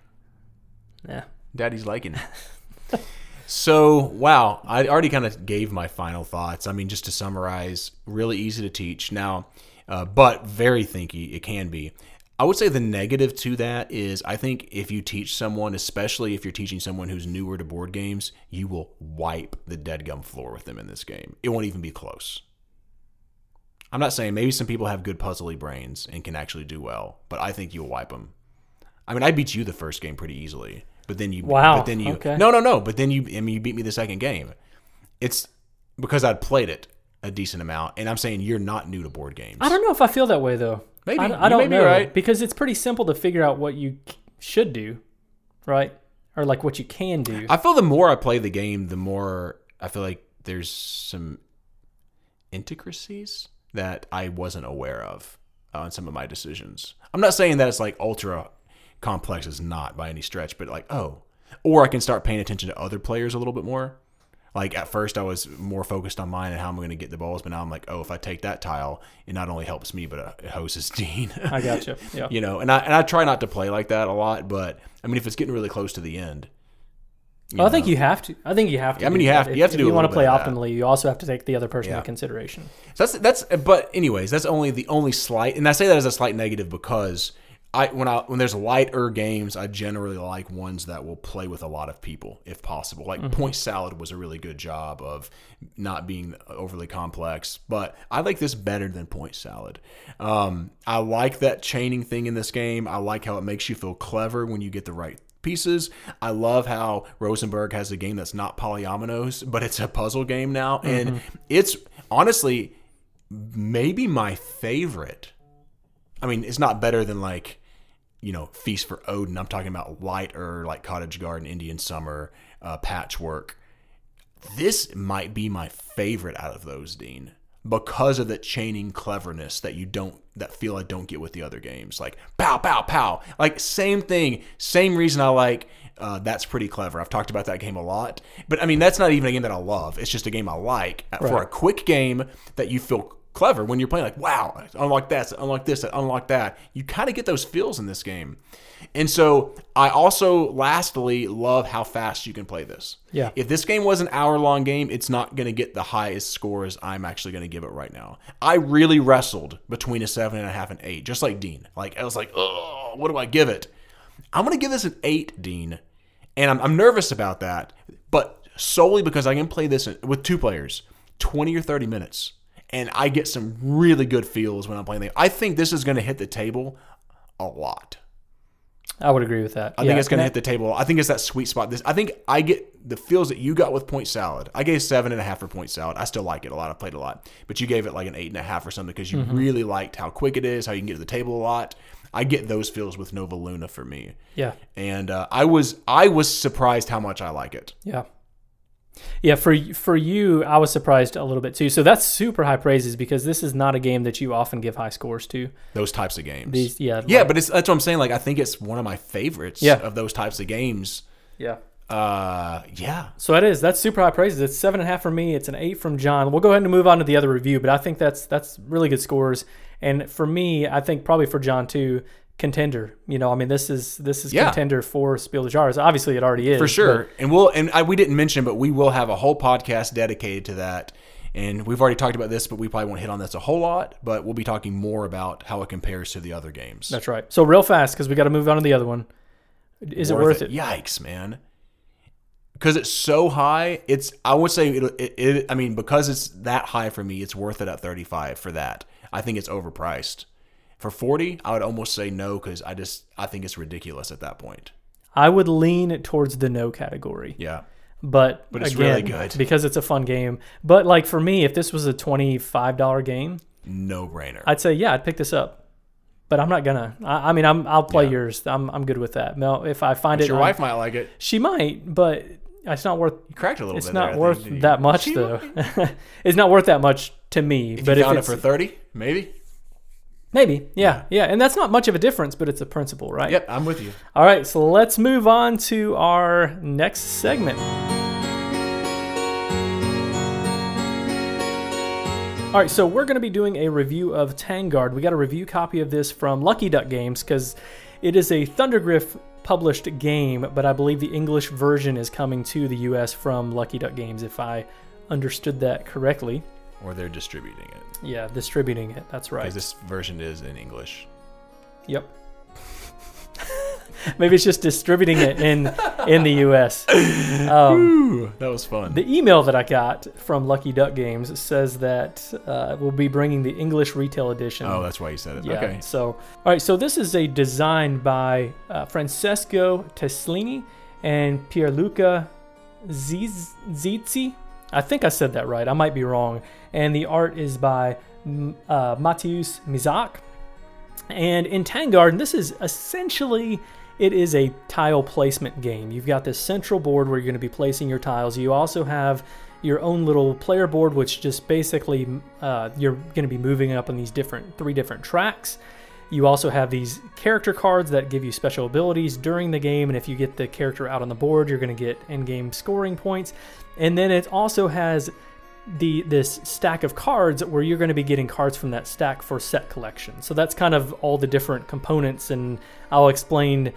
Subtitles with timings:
[1.09, 1.25] Yeah.
[1.55, 3.01] Daddy's liking it.
[3.47, 6.67] so, wow, I already kind of gave my final thoughts.
[6.67, 9.47] I mean, just to summarize, really easy to teach now,
[9.89, 11.35] uh, but very thinky.
[11.35, 11.93] It can be.
[12.43, 16.35] I would say the negative to that is I think if you teach someone, especially
[16.35, 20.23] if you're teaching someone who's newer to board games, you will wipe the dead gum
[20.23, 21.37] floor with them in this game.
[21.45, 22.43] It won't even be close.
[23.93, 27.21] I'm not saying maybe some people have good puzzly brains and can actually do well,
[27.29, 28.33] but I think you'll wipe them.
[29.07, 31.87] I mean, I beat you the first game pretty easily, but then you, Wow, but
[31.87, 32.37] then you, okay.
[32.37, 34.53] no, no, no, but then you, I mean, you beat me the second game.
[35.21, 35.47] It's
[35.95, 36.89] because I'd played it
[37.23, 39.59] a decent amount, and I'm saying you're not new to board games.
[39.61, 40.83] I don't know if I feel that way though.
[41.07, 41.19] Maybe.
[41.19, 42.13] I, I don't know right.
[42.13, 43.99] because it's pretty simple to figure out what you
[44.39, 44.99] should do,
[45.67, 45.93] right?
[46.37, 47.47] Or like what you can do.
[47.49, 51.39] I feel the more I play the game, the more I feel like there's some
[52.51, 55.39] intricacies that I wasn't aware of
[55.75, 56.95] on some of my decisions.
[57.13, 58.51] I'm not saying that it's like ultra
[59.01, 61.23] complex, is not by any stretch, but like, oh,
[61.63, 63.99] or I can start paying attention to other players a little bit more.
[64.55, 67.11] Like at first, I was more focused on mine and how I'm going to get
[67.11, 69.65] the balls, but now I'm like, oh, if I take that tile, it not only
[69.65, 71.33] helps me, but uh, it hoses Dean.
[71.45, 71.97] I got gotcha.
[72.15, 72.29] Yeah.
[72.31, 74.79] you know, and I and I try not to play like that a lot, but
[75.03, 76.49] I mean, if it's getting really close to the end,
[77.55, 78.35] Well, I think you have to.
[78.45, 79.07] I think you have to.
[79.07, 79.57] I mean, you have- that.
[79.57, 81.47] you have to do If you want to play optimally, you also have to take
[81.47, 81.97] the other person Yeah.
[81.99, 82.69] into consideration.
[82.95, 86.05] So that's that's but anyways, that's only the only slight and I say that as
[86.05, 87.33] a slight negative because
[87.75, 91.63] I when I when there's lighter games, I generally like ones that will play with
[91.63, 93.07] a lot of people if possible.
[93.07, 95.31] Like Point Salad was a really good job of
[95.77, 99.81] not being overly complex, but I like this better than Point Salad.
[100.21, 102.87] Um, I like that chaining thing in this game.
[102.87, 105.91] I like how it makes you feel clever when you get the right pieces.
[106.21, 110.53] I love how Rosenberg has a game that's not polyominoes, but it's a puzzle game
[110.53, 111.77] now, and it's
[112.11, 112.75] honestly
[113.31, 115.33] maybe my favorite.
[116.21, 117.61] I mean, it's not better than like,
[118.23, 119.37] you know, Feast for Odin.
[119.37, 123.59] I'm talking about lighter, like Cottage Garden, Indian Summer, uh, Patchwork.
[124.57, 127.33] This might be my favorite out of those, Dean,
[127.69, 131.43] because of the chaining cleverness that you don't, that feel I don't get with the
[131.43, 132.01] other games.
[132.01, 133.21] Like pow, pow, pow.
[133.39, 135.69] Like same thing, same reason I like.
[135.99, 137.01] Uh, that's pretty clever.
[137.01, 139.43] I've talked about that game a lot, but I mean that's not even a game
[139.43, 139.99] that I love.
[139.99, 142.25] It's just a game I like Uh, for a quick game
[142.57, 144.05] that you feel clever when you're playing.
[144.05, 146.59] Like wow, unlock that, unlock this, unlock that.
[146.73, 148.39] You kind of get those feels in this game,
[148.95, 152.99] and so I also lastly love how fast you can play this.
[153.11, 153.31] Yeah.
[153.37, 156.31] If this game was an hour long game, it's not going to get the highest
[156.31, 158.19] scores I'm actually going to give it right now.
[158.41, 161.69] I really wrestled between a seven and a half and eight, just like Dean.
[161.77, 163.69] Like I was like, oh, what do I give it?
[164.33, 165.79] I'm going to give this an eight, Dean,
[166.37, 167.73] and I'm, I'm nervous about that,
[168.11, 170.83] but solely because I can play this with two players,
[171.19, 172.33] 20 or 30 minutes,
[172.73, 175.03] and I get some really good feels when I'm playing.
[175.03, 176.77] The, I think this is going to hit the table
[177.39, 177.97] a lot.
[179.01, 179.75] I would agree with that.
[179.79, 180.73] I think it's going to hit the table.
[180.73, 181.71] I think it's that sweet spot.
[181.71, 184.49] This, I think I get the feels that you got with Point Salad.
[184.55, 185.97] I gave seven and a half for Point Salad.
[185.97, 186.71] I still like it a lot.
[186.71, 188.71] I played a lot, but you gave it like an eight and a half or
[188.71, 189.37] something because you Mm-hmm.
[189.37, 191.75] really liked how quick it is, how you can get to the table a lot.
[192.15, 194.53] I get those feels with Nova Luna for me, Yeah.
[194.77, 197.73] and uh, I was I was surprised how much I like it.
[197.85, 198.05] Yeah.
[199.23, 201.69] Yeah, for for you, I was surprised a little bit too.
[201.71, 204.77] So that's super high praises because this is not a game that you often give
[204.77, 205.49] high scores to.
[205.75, 206.53] Those types of games.
[206.53, 207.99] These, yeah, yeah, like- but it's that's what I'm saying.
[207.99, 209.77] Like I think it's one of my favorites Yeah.
[209.79, 211.03] of those types of games.
[211.39, 211.57] yeah.
[211.91, 213.61] Uh, yeah, So it is.
[213.61, 214.41] That's super high praises.
[214.41, 215.35] It's seven and a half from me.
[215.35, 216.33] It's an eight from John.
[216.33, 218.59] We'll go ahead and move on to the other review, but I think that's that's
[218.67, 219.45] really good scores.
[219.83, 222.03] And for me, I think probably for John too,
[222.43, 222.95] contender.
[223.07, 224.47] You know, I mean, this is this is Yeah.
[224.47, 225.81] contender for Spiel des Jahres.
[225.81, 227.09] Obviously, it already is for sure.
[227.19, 230.45] And we'll and I, we didn't mention, but we will have a whole podcast dedicated
[230.47, 230.91] to that.
[231.35, 233.61] And we've already talked about this, but we probably won't hit on this a whole
[233.61, 233.95] lot.
[234.03, 236.89] But we'll be talking more about how it compares to the other games.
[236.89, 237.25] That's right.
[237.33, 239.07] So real fast because we got to move on to the other one.
[239.81, 240.51] Is it worth it?
[240.51, 241.39] Yikes, man!
[242.55, 245.47] Because it's so high, it's I would say it, it, it.
[245.49, 248.53] I mean, because it's that high for me, it's worth it at thirty five for
[248.53, 248.85] that.
[249.13, 250.25] I think it's overpriced.
[250.83, 254.21] For forty, I would almost say no because I just I think it's ridiculous at
[254.21, 254.73] that point.
[255.15, 257.35] I would lean towards the no category.
[257.39, 257.61] Yeah,
[258.03, 259.35] But, But it's again, really good.
[259.39, 260.39] because it's a fun game.
[260.65, 264.43] But like for me, if this was a twenty-five dollar game, no brainer.
[264.47, 265.67] I'd say yeah, I'd pick this up.
[266.29, 266.97] But I'm not gonna.
[267.05, 268.11] I, I mean, I'm I'll play Yeah.
[268.13, 268.47] yours.
[268.47, 269.37] I'm I'm good with that.
[269.39, 271.11] Mel, if I find it, Your on- wife might like it.
[271.19, 272.25] she might, but
[272.65, 273.15] it's not worth.
[273.29, 273.95] You cracked a little It's bit.
[273.95, 275.41] not there, worth think, that much though.
[276.25, 277.75] it's not worth that much to me.
[277.75, 279.33] If but you if found it for thirty, maybe.
[280.35, 283.31] Maybe, yeah, yeah, and that's not much of a difference, but it's a principle, right?
[283.31, 283.93] Yep, I'm with you.
[284.17, 287.59] All right, so let's move on to our next segment.
[292.49, 294.97] All right, so we're going to be doing a review of Tang Garden.
[294.97, 297.55] We got a review copy of this from Lucky Duck Games because
[298.01, 302.69] it is a Thundergryph published game, but I believe the English version is coming to
[302.69, 304.65] the US from Lucky Duck Games, if I
[305.11, 306.43] understood that correctly.
[306.83, 307.82] Or they're distributing it.
[308.03, 309.05] Yeah, distributing it.
[309.11, 309.43] That's right.
[309.43, 311.07] Because this version is in English.
[311.87, 312.07] Yep.
[314.19, 315.73] Maybe it's just distributing it in
[316.09, 316.87] in the U.S.
[316.89, 318.95] Um, Ooh, that was fun.
[318.95, 323.43] the email that I got from Lucky Duck Games says that uh, we'll be bringing
[323.43, 324.67] the English retail edition.
[324.67, 325.45] oh, that's why you said it.
[325.45, 325.53] yeah.
[325.55, 325.79] Okay.
[325.81, 326.19] So, all
[326.53, 326.61] right.
[326.61, 330.65] So this is a design by uh, Francesco Testini
[331.05, 332.27] and Pierluca
[332.91, 334.35] Ziz- Zizzi.
[334.73, 335.69] I think I said that right.
[335.69, 336.43] I might be wrong.
[336.73, 340.17] And the art is by M- uh, Mizak.
[341.09, 343.61] And in Tang Garden, this is essentially
[343.99, 345.91] it is a tile placement game.
[345.91, 348.39] You've got this central board where you're going to be placing your tiles.
[348.39, 349.23] You also have
[349.61, 352.07] your own little player board, which just basically
[352.41, 355.59] uh, you're going to be moving up on these different three different tracks.
[356.13, 359.97] You also have these character cards that give you special abilities during the game, and
[359.97, 362.97] if you get the character out on the board, you're going to get in-game scoring
[362.97, 363.33] points.
[363.79, 365.09] And then it also has
[365.79, 369.23] the this stack of cards where you're going to be getting cards from that stack
[369.23, 370.21] for set collection.
[370.21, 372.59] So that's kind of all the different components, and
[372.91, 373.73] I'll explain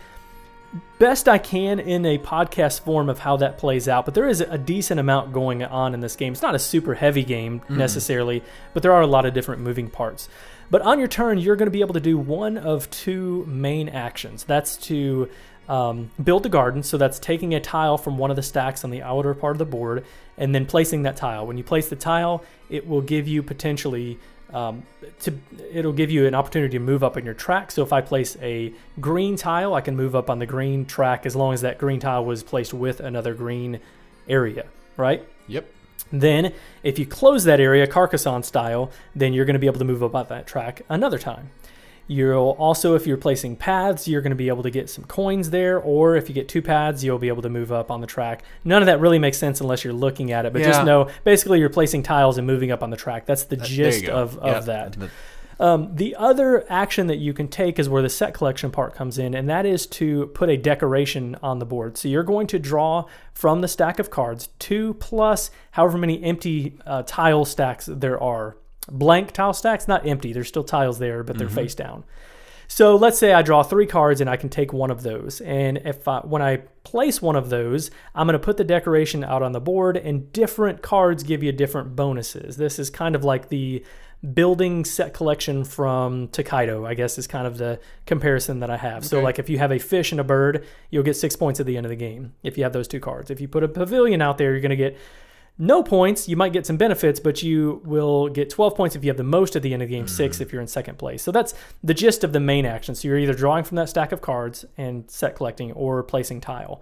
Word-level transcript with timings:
best 0.99 1.29
I 1.29 1.37
can 1.37 1.79
in 1.79 2.05
a 2.05 2.17
podcast 2.17 2.81
form 2.81 3.07
of 3.07 3.19
how 3.19 3.37
that 3.37 3.57
plays 3.57 3.87
out. 3.87 4.03
But 4.03 4.13
there 4.13 4.27
is 4.27 4.41
a 4.41 4.57
decent 4.57 4.99
amount 4.99 5.31
going 5.31 5.63
on 5.63 5.93
in 5.93 6.01
this 6.01 6.17
game. 6.17 6.33
It's 6.33 6.41
not 6.41 6.53
a 6.53 6.59
super 6.59 6.95
heavy 6.95 7.23
game 7.23 7.61
mm-hmm. 7.61 7.77
necessarily, 7.77 8.43
but 8.73 8.83
there 8.83 8.91
are 8.91 9.01
a 9.01 9.07
lot 9.07 9.25
of 9.25 9.33
different 9.33 9.61
moving 9.61 9.89
parts. 9.89 10.27
But 10.69 10.81
on 10.81 10.99
your 10.99 11.07
turn, 11.07 11.37
you're 11.37 11.55
going 11.55 11.67
to 11.67 11.71
be 11.71 11.81
able 11.81 11.93
to 11.93 11.99
do 11.99 12.17
one 12.17 12.57
of 12.57 12.89
two 12.89 13.45
main 13.47 13.89
actions. 13.89 14.43
That's 14.43 14.77
to 14.87 15.29
um, 15.69 16.11
build 16.23 16.43
the 16.43 16.49
garden. 16.49 16.83
So 16.83 16.97
that's 16.97 17.19
taking 17.19 17.53
a 17.53 17.59
tile 17.59 17.97
from 17.97 18.17
one 18.17 18.29
of 18.29 18.35
the 18.35 18.43
stacks 18.43 18.83
on 18.83 18.89
the 18.89 19.01
outer 19.01 19.33
part 19.33 19.55
of 19.55 19.59
the 19.59 19.65
board 19.65 20.05
and 20.37 20.53
then 20.53 20.65
placing 20.65 21.03
that 21.03 21.17
tile. 21.17 21.45
When 21.47 21.57
you 21.57 21.63
place 21.63 21.89
the 21.89 21.95
tile, 21.95 22.43
it 22.69 22.87
will 22.87 23.01
give 23.01 23.27
you 23.27 23.43
potentially 23.43 24.19
um, 24.53 24.83
to 25.21 25.33
it'll 25.71 25.93
give 25.93 26.11
you 26.11 26.27
an 26.27 26.35
opportunity 26.35 26.77
to 26.77 26.83
move 26.83 27.03
up 27.03 27.17
in 27.17 27.25
your 27.25 27.33
track. 27.33 27.71
So 27.71 27.83
if 27.83 27.91
I 27.91 28.01
place 28.01 28.37
a 28.41 28.73
green 28.99 29.35
tile, 29.35 29.73
I 29.73 29.81
can 29.81 29.95
move 29.95 30.15
up 30.15 30.29
on 30.29 30.39
the 30.39 30.45
green 30.45 30.85
track 30.85 31.25
as 31.25 31.35
long 31.35 31.53
as 31.53 31.61
that 31.61 31.77
green 31.77 31.99
tile 31.99 32.23
was 32.23 32.43
placed 32.43 32.73
with 32.73 32.99
another 32.99 33.33
green 33.33 33.79
area, 34.29 34.65
right? 34.97 35.23
Yep. 35.47 35.67
Then, 36.11 36.53
if 36.83 36.99
you 36.99 37.05
close 37.05 37.43
that 37.45 37.59
area 37.59 37.87
Carcassonne 37.87 38.43
style, 38.43 38.91
then 39.15 39.33
you're 39.33 39.45
going 39.45 39.55
to 39.55 39.59
be 39.59 39.67
able 39.67 39.79
to 39.79 39.85
move 39.85 40.03
up 40.03 40.15
on 40.15 40.27
that 40.29 40.47
track 40.47 40.81
another 40.89 41.17
time. 41.17 41.49
You'll 42.07 42.55
also, 42.59 42.93
if 42.93 43.07
you're 43.07 43.17
placing 43.17 43.55
paths, 43.55 44.07
you're 44.07 44.21
going 44.21 44.29
to 44.29 44.35
be 44.35 44.47
able 44.47 44.61
to 44.61 44.69
get 44.69 44.91
some 44.91 45.05
coins 45.05 45.49
there, 45.49 45.79
or 45.79 46.15
if 46.15 46.29
you 46.29 46.35
get 46.35 46.47
two 46.47 46.61
paths, 46.61 47.03
you'll 47.03 47.17
be 47.17 47.29
able 47.29 47.41
to 47.41 47.49
move 47.49 47.71
up 47.71 47.89
on 47.89 47.99
the 47.99 48.05
track. 48.07 48.43
None 48.63 48.83
of 48.83 48.85
that 48.85 48.99
really 48.99 49.17
makes 49.17 49.39
sense 49.39 49.59
unless 49.59 49.83
you're 49.83 49.91
looking 49.93 50.31
at 50.31 50.45
it, 50.45 50.53
but 50.53 50.61
Yeah. 50.61 50.67
just 50.67 50.85
know 50.85 51.09
basically 51.23 51.59
you're 51.59 51.69
placing 51.69 52.03
tiles 52.03 52.37
and 52.37 52.45
moving 52.45 52.71
up 52.71 52.83
on 52.83 52.91
the 52.91 52.97
track. 52.97 53.25
That's 53.25 53.43
the 53.45 53.57
gist 53.57 54.03
of, 54.13 54.37
of 54.37 54.65
that. 54.67 54.95
Um, 55.59 55.95
the 55.95 56.15
other 56.15 56.65
action 56.69 57.07
that 57.07 57.17
you 57.17 57.33
can 57.33 57.47
take 57.47 57.79
is 57.79 57.87
where 57.87 58.01
the 58.01 58.09
set 58.09 58.33
collection 58.33 58.71
part 58.71 58.93
comes 58.93 59.17
in, 59.17 59.33
and 59.33 59.49
that 59.49 59.65
is 59.65 59.87
to 59.87 60.27
put 60.27 60.49
a 60.49 60.57
decoration 60.57 61.37
on 61.41 61.59
the 61.59 61.65
board. 61.65 61.97
So 61.97 62.07
you're 62.07 62.23
going 62.23 62.47
to 62.47 62.59
draw 62.59 63.05
from 63.33 63.61
the 63.61 63.67
stack 63.67 63.99
of 63.99 64.09
cards 64.09 64.49
two 64.59 64.95
plus 64.95 65.51
however 65.71 65.97
many 65.97 66.21
empty 66.23 66.77
uh, 66.85 67.03
tile 67.05 67.45
stacks 67.45 67.87
there 67.91 68.21
are. 68.21 68.57
Blank 68.91 69.31
tile 69.31 69.53
stacks, 69.53 69.87
not 69.87 70.05
empty. 70.05 70.33
There's 70.33 70.47
still 70.47 70.63
tiles 70.63 70.99
there, 70.99 71.23
but 71.23 71.37
they're 71.37 71.49
face 71.49 71.73
down. 71.73 72.03
So 72.67 72.95
let's 72.95 73.17
say 73.17 73.31
I 73.31 73.41
draw 73.41 73.63
three 73.63 73.85
cards 73.85 74.21
and 74.21 74.29
I 74.29 74.37
can 74.37 74.49
take 74.49 74.73
one 74.73 74.91
of 74.91 75.03
those. 75.03 75.39
And 75.41 75.77
if 75.85 76.07
I, 76.07 76.19
when 76.19 76.41
I 76.41 76.57
place 76.83 77.21
one 77.21 77.35
of 77.35 77.49
those, 77.49 77.91
I'm 78.13 78.27
going 78.27 78.33
to 78.33 78.39
put 78.39 78.57
the 78.57 78.63
decoration 78.63 79.23
out 79.23 79.43
on 79.43 79.51
the 79.51 79.59
board, 79.59 79.97
and 79.97 80.31
different 80.33 80.81
cards 80.81 81.23
give 81.23 81.43
you 81.43 81.51
different 81.51 81.95
bonuses. 81.95 82.57
This 82.57 82.79
is 82.79 82.89
kind 82.89 83.15
of 83.15 83.23
like 83.23 83.49
the 83.49 83.83
building 84.33 84.85
set 84.85 85.13
collection 85.13 85.63
from 85.63 86.27
Tokaido, 86.29 86.85
I 86.85 86.93
guess 86.93 87.17
is 87.17 87.27
kind 87.27 87.45
of 87.45 87.57
the 87.57 87.79
comparison 88.05 88.59
that 88.59 88.69
I 88.69 88.77
have. 88.77 89.05
So 89.05 89.21
like 89.21 89.39
if 89.39 89.49
you 89.49 89.57
have 89.59 89.71
a 89.71 89.79
fish 89.79 90.11
and 90.11 90.19
a 90.19 90.23
bird, 90.23 90.65
you'll 90.89 91.03
get 91.03 91.15
six 91.15 91.35
points 91.35 91.59
at 91.59 91.65
the 91.65 91.77
end 91.77 91.85
of 91.85 91.89
the 91.89 91.95
game 91.95 92.33
if 92.43 92.57
you 92.57 92.63
have 92.63 92.73
those 92.73 92.87
two 92.87 92.99
cards. 92.99 93.29
If 93.29 93.39
you 93.39 93.47
put 93.47 93.63
a 93.63 93.67
pavilion 93.67 94.21
out 94.21 94.37
there, 94.37 94.51
you're 94.51 94.61
going 94.61 94.69
to 94.69 94.75
get 94.75 94.97
no 95.57 95.83
points. 95.83 96.27
You 96.27 96.35
might 96.35 96.53
get 96.53 96.65
some 96.65 96.77
benefits, 96.77 97.19
but 97.19 97.41
you 97.41 97.81
will 97.85 98.27
get 98.27 98.49
12 98.49 98.75
points 98.75 98.95
if 98.95 99.03
you 99.03 99.09
have 99.09 99.17
the 99.17 99.23
most 99.23 99.55
at 99.55 99.61
the 99.61 99.73
end 99.73 99.81
of 99.81 99.89
the 99.89 99.95
game, 99.95 100.07
six 100.07 100.37
mm. 100.37 100.41
if 100.41 100.51
you're 100.51 100.61
in 100.61 100.67
second 100.67 100.97
place. 100.97 101.23
So 101.23 101.31
that's 101.31 101.53
the 101.83 101.93
gist 101.93 102.23
of 102.23 102.33
the 102.33 102.39
main 102.39 102.65
action. 102.65 102.95
So 102.95 103.07
you're 103.07 103.19
either 103.19 103.33
drawing 103.33 103.63
from 103.63 103.75
that 103.75 103.89
stack 103.89 104.11
of 104.11 104.21
cards 104.21 104.65
and 104.77 105.09
set 105.09 105.35
collecting 105.35 105.71
or 105.71 106.03
placing 106.03 106.41
tile. 106.41 106.81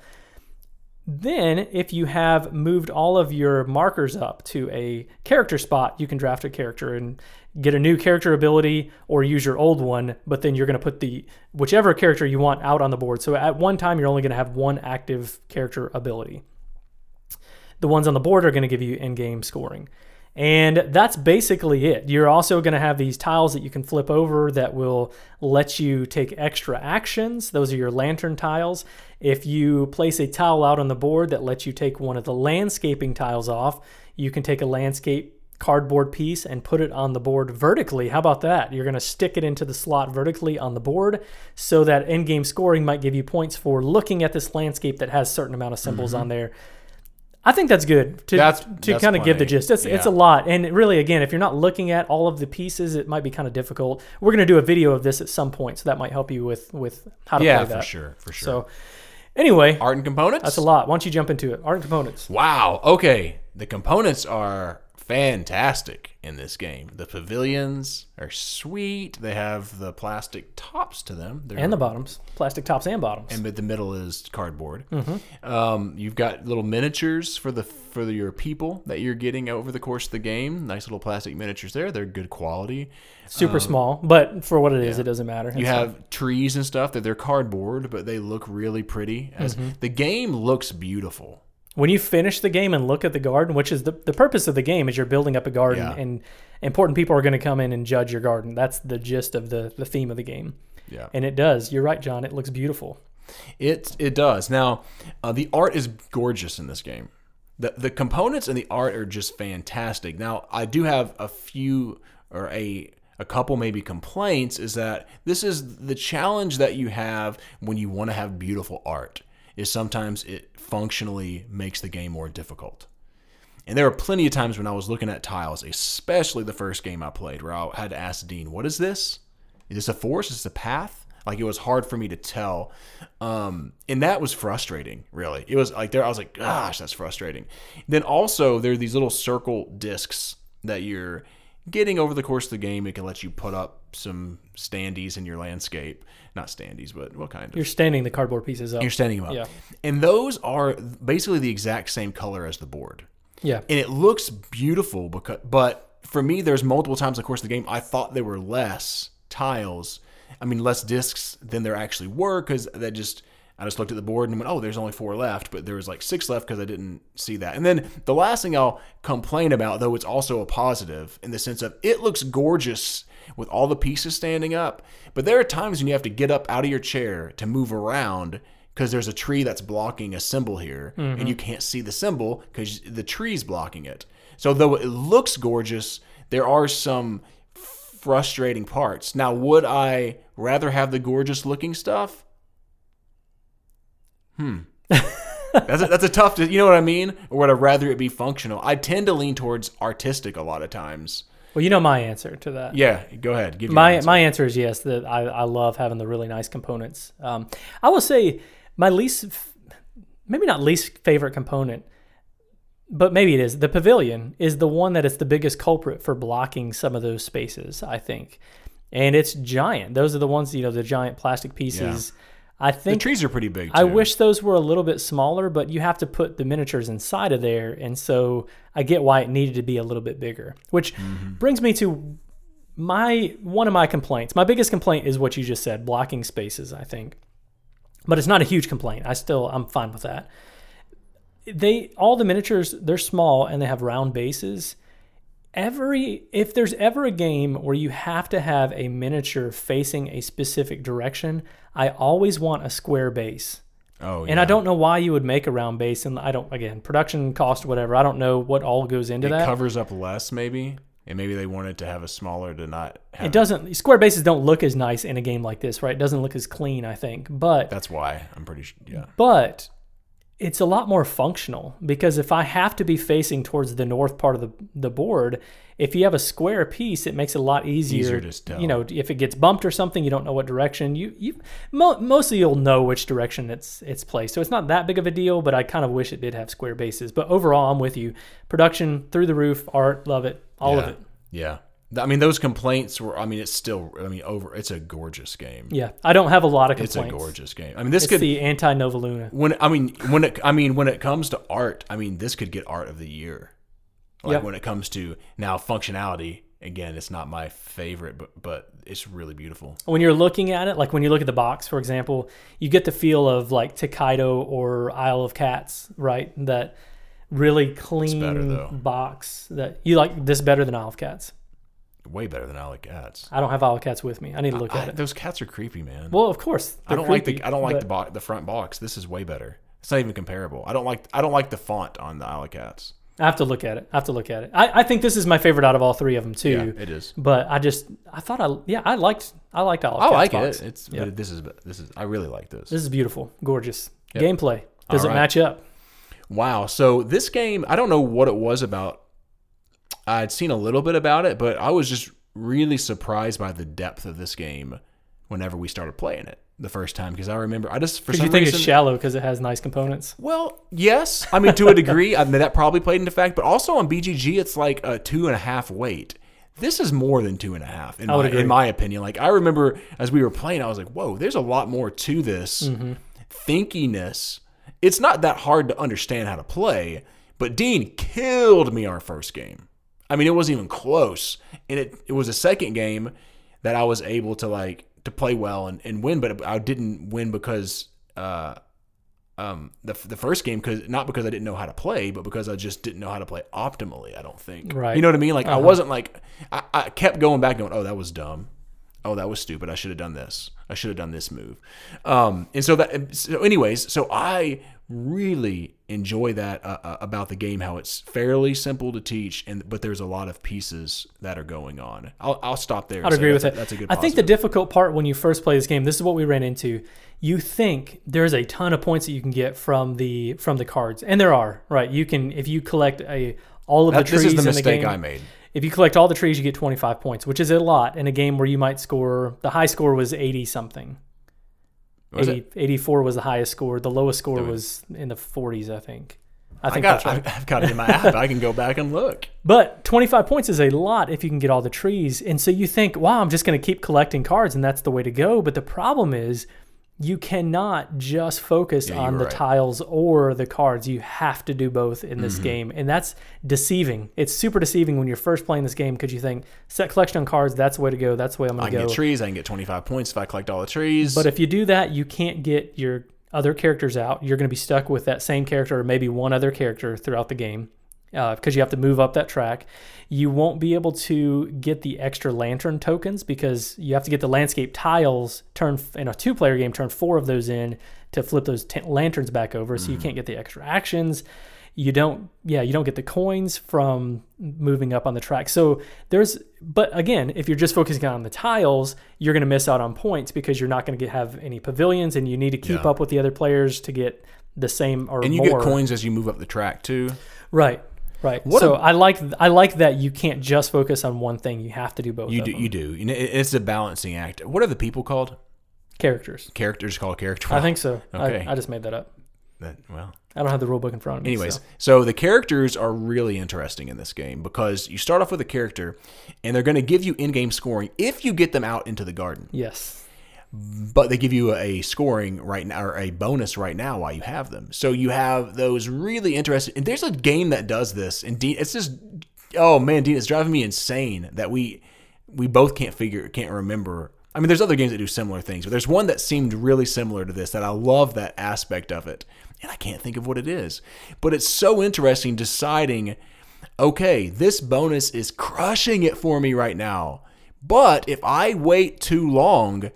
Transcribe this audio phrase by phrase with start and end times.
[1.05, 6.07] Then, if you have moved all of your markers up to a character spot, you
[6.07, 7.21] can draft a character and
[7.59, 10.83] get a new character ability or use your old one, but then you're going to
[10.83, 13.21] put the whichever character you want out on the board.
[13.21, 16.43] So at one time, you're only going to have one active character ability
[17.83, 19.89] the ones on the board are going to give you in-game scoring
[20.35, 22.09] and that's basically it.
[22.09, 25.79] You're also going to have these tiles that you can flip over that will let
[25.79, 27.51] you take extra actions.
[27.51, 28.83] Those are your lantern tiles.
[29.19, 32.23] If you place a tile out on the board that lets you take one of
[32.23, 33.79] the landscaping tiles off
[34.15, 38.09] you can take a landscape cardboard piece and put it on the board vertically.
[38.09, 38.73] How about that?
[38.73, 41.23] You're going to stick it into the slot vertically on the board
[41.55, 45.31] so that in-game scoring might give you points for looking at this landscape that has
[45.31, 46.21] certain amount of symbols mm-hmm.
[46.21, 46.51] on there
[47.45, 49.69] I think that's good to That's- to kind of give the gist.
[49.69, 52.47] It's it's a lot, and really, again, if you're not looking at all of the
[52.47, 54.01] pieces, it might be kind of difficult.
[54.21, 56.45] We're gonna do a video of this at some point, so that might help you
[56.45, 57.47] with with how to play.
[57.47, 58.45] yeah, play for sure, for sure.
[58.45, 58.67] So,
[59.35, 60.43] anyway, art and components.
[60.43, 60.87] that's a lot.
[60.87, 61.59] Why don't you jump into it?
[61.65, 62.29] Art and components.
[62.29, 62.79] Wow.
[62.83, 63.39] Okay.
[63.55, 66.89] The components are fantastic in this game.
[66.95, 69.17] The pavilions are sweet.
[69.21, 71.43] They have the plastic tops to them.
[71.45, 73.27] They're And the bottoms, plastic tops and bottoms.
[73.31, 74.85] and the middle is cardboard.
[74.89, 75.45] Mm-hmm.
[75.45, 79.79] Um, you've got little miniatures for the for your people that you're getting over the
[79.79, 80.65] course of the game.
[80.65, 81.91] Nice little plastic miniatures there.
[81.91, 82.89] They're good quality.
[83.27, 85.49] Super small, but for what it is, it doesn't matter.
[85.49, 89.31] You It's have trees and stuff that they're cardboard, but they look really pretty.
[89.35, 89.69] As Mm-hmm.
[89.79, 91.42] the game looks beautiful.
[91.75, 94.47] When you finish the game and look at the garden, which is the, the purpose
[94.47, 95.95] of the game, is you're building up a garden, Yeah.
[95.95, 96.21] and
[96.61, 98.55] important people are going to come in and judge your garden.
[98.55, 100.55] That's the gist of the the theme of the game,
[100.89, 101.07] Yeah.
[101.13, 101.71] and it does.
[101.71, 102.23] You're right, John.
[102.23, 102.99] It looks beautiful.
[103.59, 104.49] It it does.
[104.49, 104.83] Now,
[105.23, 107.09] uh, the art is gorgeous in this game.
[107.59, 110.17] the the components and the art are just fantastic.
[110.19, 112.01] Now, I do have a few
[112.31, 117.37] or a a couple maybe complaints is that this is the challenge that you have
[117.59, 119.21] when you want to have beautiful art
[119.55, 122.87] is sometimes it functionally makes the game more difficult.
[123.65, 126.83] And there were plenty of times when I was looking at tiles, especially the first
[126.83, 129.19] game I played, where I had to ask Dean, "What is this?
[129.69, 130.29] Is this a force?
[130.29, 132.73] Is this a path?" Like it was hard for me to tell,
[133.21, 135.05] um, and that was frustrating.
[135.13, 136.03] Really, it was like there.
[136.03, 137.45] I was like, "Gosh, that's frustrating."
[137.87, 140.35] Then also there are these little circle discs
[140.65, 141.23] that you're
[141.69, 142.85] getting over the course of the game.
[142.85, 146.03] It can let you put up some standees in your landscape,
[146.35, 147.55] not standees, but what kind of?
[147.55, 148.81] You're standing the cardboard pieces up.
[148.81, 149.45] You're standing them up, Yeah.
[149.83, 153.05] and those are basically the exact same color as the board
[153.41, 153.57] yeah.
[153.69, 157.49] and it looks beautiful because but for me there's multiple times in the course of
[157.49, 159.99] the game i thought there were less tiles
[160.41, 163.21] i mean less discs than there actually were because that just
[163.59, 165.75] i just looked at the board and went oh there's only four left but there
[165.75, 168.79] was like six left because i didn't see that and then the last thing i'll
[169.01, 173.03] complain about though it's also a positive in the sense of it looks gorgeous
[173.35, 174.81] with all the pieces standing up
[175.13, 177.45] but there are times when you have to get up out of your chair to
[177.45, 178.39] move around
[178.73, 182.43] because there's a tree that's blocking a symbol here and you can't see the symbol
[182.51, 184.05] because the tree's blocking it.
[184.37, 185.99] So though it looks gorgeous,
[186.31, 187.21] there are some
[187.53, 189.13] frustrating parts.
[189.15, 192.25] Now, would I rather have the gorgeous looking stuff?
[194.37, 194.59] Hmm.
[194.89, 196.39] that's a, that's a tough.
[196.39, 197.15] You know what I mean?
[197.29, 198.59] Or would I rather it be functional?
[198.63, 201.25] I tend to lean towards artistic a lot of times.
[201.53, 202.75] Well, you know my answer to that.
[202.75, 203.57] Yeah, go ahead.
[203.57, 204.05] Give my answer.
[204.05, 204.79] my answer is yes.
[204.79, 207.13] That I, I love having the really nice components.
[207.19, 207.47] Um,
[207.81, 208.41] I will say
[208.75, 209.25] my least,
[210.27, 211.85] maybe not least favorite component,
[212.89, 213.59] but maybe it is.
[213.59, 217.23] The pavilion is the one that is the biggest culprit for blocking some of those
[217.23, 217.83] spaces.
[217.83, 218.39] I think,
[218.91, 219.93] and it's giant.
[219.93, 222.13] Those are the ones you know the giant plastic pieces.
[222.63, 223.67] I the trees are pretty big.
[223.67, 223.73] Too.
[223.75, 226.87] I wish those were a little bit smaller, but you have to put the miniatures
[226.87, 230.17] inside of there, and so I get why it needed to be a little bit
[230.17, 230.55] bigger.
[230.69, 231.33] Which mm-hmm.
[231.33, 232.17] brings me to
[232.77, 234.33] my one of my complaints.
[234.33, 236.71] My biggest complaint is what you just said, blocking spaces.
[236.71, 237.17] I think,
[238.07, 239.05] but it's not a huge complaint.
[239.05, 240.29] I still I'm fine with that.
[241.45, 244.77] They all the miniatures they're small and they have round bases.
[245.53, 250.21] Every if there's ever a game where you have to have a miniature facing a
[250.21, 251.43] specific direction,
[251.75, 253.61] I always want a square base.
[254.01, 256.51] Oh, And I don't know why you would make a round base, and I don't
[256.51, 257.95] again production cost whatever.
[257.95, 259.45] I don't know what all goes into It that.
[259.45, 263.27] covers up less, maybe, and maybe they wanted to have a smaller to not have.
[263.27, 263.73] it doesn't.
[263.75, 265.95] Square bases don't look as nice in a game like this, right?
[265.95, 267.27] It doesn't look as clean, I think.
[267.29, 268.77] But That's why I'm pretty sure.
[268.85, 269.05] Yeah.
[269.15, 269.69] but
[270.39, 274.17] it's a lot more functional because if I have to be facing towards the north
[274.17, 275.39] part of the, the board,
[275.77, 278.19] if you have a square piece, it makes it a lot easier.
[278.19, 278.59] Easier.
[278.59, 280.95] You know, if it gets bumped or something, you don't know what direction.
[280.95, 281.39] You you
[281.71, 284.33] mo- mostly you'll know which direction it's it's placed.
[284.33, 286.33] So it's not that big of a deal, but I kind of wish it did
[286.33, 287.11] have square bases.
[287.11, 288.13] But overall, I'm with you.
[288.49, 290.81] Production through the roof, art, love it, all yeah.
[290.81, 290.99] of it.
[291.31, 291.57] Yeah.
[291.97, 293.17] I mean, those complaints were.
[293.17, 293.93] I mean, it's still.
[293.99, 294.55] I mean, over.
[294.55, 295.67] It's a gorgeous game.
[295.69, 296.95] Yeah, I don't have a lot of complaints.
[296.95, 297.75] It's a gorgeous game.
[297.77, 298.19] I mean, this It's could.
[298.19, 299.29] the anti Nova Luna.
[299.31, 302.35] when I mean when it I mean when it comes to art, I mean this
[302.35, 303.51] could get art of the year.
[304.23, 304.43] Like Yep.
[304.43, 309.33] when it comes to now functionality, again, it's not my favorite, but but it's really
[309.33, 309.75] beautiful.
[309.85, 312.69] when you're looking at it, like when you look at the box, for example, you
[312.69, 316.31] get the feel of like Tokaido or Isle of Cats, right?
[316.45, 316.75] That
[317.31, 321.31] really clean better, box that you like this better than Isle of Cats.
[322.09, 323.27] Way better than Isle of Cats.
[323.31, 324.33] I don't have Isle of Cats with me.
[324.35, 324.95] I need to look I- at it.
[324.97, 326.11] those cats are creepy, man.
[326.11, 326.77] Well, of course.
[326.87, 328.77] I don't like the I don't like the bo- the front box.
[328.79, 329.59] This is way better.
[329.79, 330.63] It's not even comparable.
[330.67, 332.93] I don't like I don't like the font on the Isle of Cats.
[333.19, 333.87] I have to look at it.
[333.93, 334.51] I have to look at it.
[334.53, 336.73] I, I think this is my favorite out of all three of them too.
[336.75, 337.13] Yeah, it is.
[337.15, 340.61] But I just I thought I yeah I liked I liked of I like box.
[340.61, 340.67] it.
[340.67, 341.05] It's Yeah.
[341.05, 342.69] this is this is I really like this.
[342.69, 344.23] This is beautiful, gorgeous Yep.
[344.23, 344.63] gameplay.
[344.89, 345.15] Does All it right.
[345.21, 345.63] match up?
[346.29, 346.65] Wow.
[346.65, 349.01] So this game, I don't know what it was about.
[350.05, 353.63] I'd seen a little bit about it, but I was just really surprised by the
[353.65, 354.79] depth of this game
[355.29, 358.25] whenever we started playing it the first time because I remember I just for some
[358.27, 360.15] you think reason it's shallow because it has nice components.
[360.19, 361.27] well, yes.
[361.33, 363.35] I mean, to a degree, I mean, that probably played into fact.
[363.35, 366.15] But also on BGG, it's like a two and a half weight.
[366.57, 369.01] This is more than two and a half, in, my, in my opinion.
[369.01, 371.89] Like I remember as we were playing, I was like, "Whoa, there's a lot more
[371.89, 372.93] to this Mm-hmm.
[373.47, 374.39] thinkiness."
[374.81, 377.03] It's not that hard to understand how to play,
[377.37, 379.67] but Dean killed me our first game.
[380.09, 381.37] I mean, it wasn't even close,
[381.69, 383.11] and it it was a second game
[383.63, 387.09] that I was able to like to play well and, and win, but I didn't
[387.09, 388.55] win because uh,
[389.37, 392.23] um, the the first game because not because I didn't know how to play, but
[392.23, 394.17] because I just didn't know how to play optimally.
[394.17, 394.73] I don't think.
[394.73, 394.95] Right.
[394.95, 395.33] You know what I mean?
[395.33, 395.61] Like I Uh-huh.
[395.61, 398.49] wasn't like I, I kept going back going, oh that was dumb.
[399.05, 399.69] Oh that was stupid.
[399.69, 400.51] I should have done this.
[400.69, 401.57] I should have done this move.
[402.05, 404.61] Um, and so that so anyways, so I
[404.93, 407.59] really enjoy that uh, uh, about the game.
[407.59, 411.43] How it's fairly simple to teach, and but there's a lot of pieces that are
[411.43, 412.11] going on.
[412.19, 413.05] I'll, I'll stop there.
[413.05, 413.57] I'd agree with that's it.
[413.57, 413.87] That's a good.
[413.89, 416.25] I think the difficult part when you first play this game, this is what we
[416.25, 416.83] ran into.
[417.19, 420.65] You think there's a ton of points that you can get from the from the
[420.65, 421.63] cards, and there are.
[421.69, 424.41] Right, you can if you collect a all of That- the trees this is the
[424.41, 424.89] in the mistake game.
[424.89, 425.21] I made.
[425.53, 428.07] If you collect all the trees, you get 25 points, which is a lot in
[428.07, 429.37] a game where you might score.
[429.41, 430.97] The high score was 80 something.
[432.13, 433.79] Was 80, 84 was the highest score.
[433.79, 436.19] The lowest score was in the 40s, I think.
[436.61, 437.03] I I think got.
[437.03, 437.27] that's right.
[437.27, 438.15] I've, I've got it in my app.
[438.15, 439.27] I can go back and look.
[439.45, 442.21] But 25 points is a lot if you can get all the trees.
[442.21, 444.91] And so you think, wow, I'm just going to keep collecting cards and that's the
[444.91, 445.41] way to go.
[445.41, 446.47] But the problem is
[446.99, 449.33] you cannot just focus Yeah, on the right.
[449.33, 450.87] tiles or the cards.
[450.87, 452.43] You have to do both in this Mm-hmm.
[452.43, 452.71] game.
[452.75, 453.15] And that's
[453.45, 454.09] deceiving.
[454.15, 457.25] It's super deceiving when you're first playing this game because you think set collection on
[457.25, 458.15] cards, that's the way to go.
[458.15, 458.77] That's the way I'm going to go.
[458.77, 459.21] I can get trees.
[459.21, 461.15] I can get 25 points if I collect all the trees.
[461.15, 464.23] But if you do that, you can't get your other characters out.
[464.23, 467.27] You're going to be stuck with that same character or maybe one other character throughout
[467.29, 467.69] the game
[468.13, 469.65] Uh, because you have to move up that track.
[470.07, 474.21] You won't be able to get the extra lantern tokens because you have to get
[474.21, 475.41] the landscape tiles.
[475.55, 477.77] Turn in a two-player game, turn four of those in
[478.11, 480.03] to flip those t- lanterns back over, so you mm-hmm.
[480.03, 481.23] can't get the extra actions.
[481.73, 485.49] You don't, yeah, you don't get the coins from moving up on the track.
[485.49, 489.67] So there's, but again, if you're just focusing on the tiles, you're going to miss
[489.67, 492.59] out on points because you're not going to have any pavilions, and you need to
[492.59, 492.91] keep Yeah.
[492.91, 494.23] up with the other players to get
[494.55, 495.57] the same or and you more.
[495.57, 497.09] get coins as you move up the track too.
[497.49, 497.81] Right.
[498.23, 498.45] Right.
[498.45, 501.59] What so a- I like I like that you can't just focus on one thing.
[501.59, 502.31] You have to do both.
[502.31, 502.53] You of do.
[502.53, 502.61] them.
[502.61, 502.95] You do.
[502.95, 504.43] You know, it's a balancing act.
[504.43, 505.35] What are the people called?
[505.99, 506.51] characters.
[506.53, 507.53] Characters called character.
[507.53, 508.01] I think so.
[508.13, 508.45] Okay.
[508.45, 509.13] I, I just made that up.
[509.59, 511.31] That, well, I don't have the rule book in front of me.
[511.33, 511.61] Anyways, so.
[511.77, 512.03] so.
[512.03, 515.97] the characters are really interesting in this game because you start off with a character
[516.43, 519.13] and they're going to give you in-game scoring if you get them out into the
[519.13, 519.47] garden.
[519.51, 520.02] yes,
[520.55, 524.21] But they give you a scoring right now or a bonus right now while you
[524.21, 524.71] have them.
[524.71, 528.57] So you have those really interesting and there's a game that does this and Dean
[528.59, 528.91] it's just
[529.57, 531.81] oh man, Dean, it's driving me insane that we
[532.27, 535.65] we both can't figure can't remember I mean, there's other games that do similar things,
[535.65, 539.07] but there's one that seemed really similar to this that I love that aspect of
[539.07, 539.25] it,
[539.61, 540.81] and I can't think of what it is.
[541.21, 543.15] But it's so interesting deciding,
[543.79, 547.21] okay, this bonus is crushing it for me right now.
[547.61, 549.91] But if I wait too long,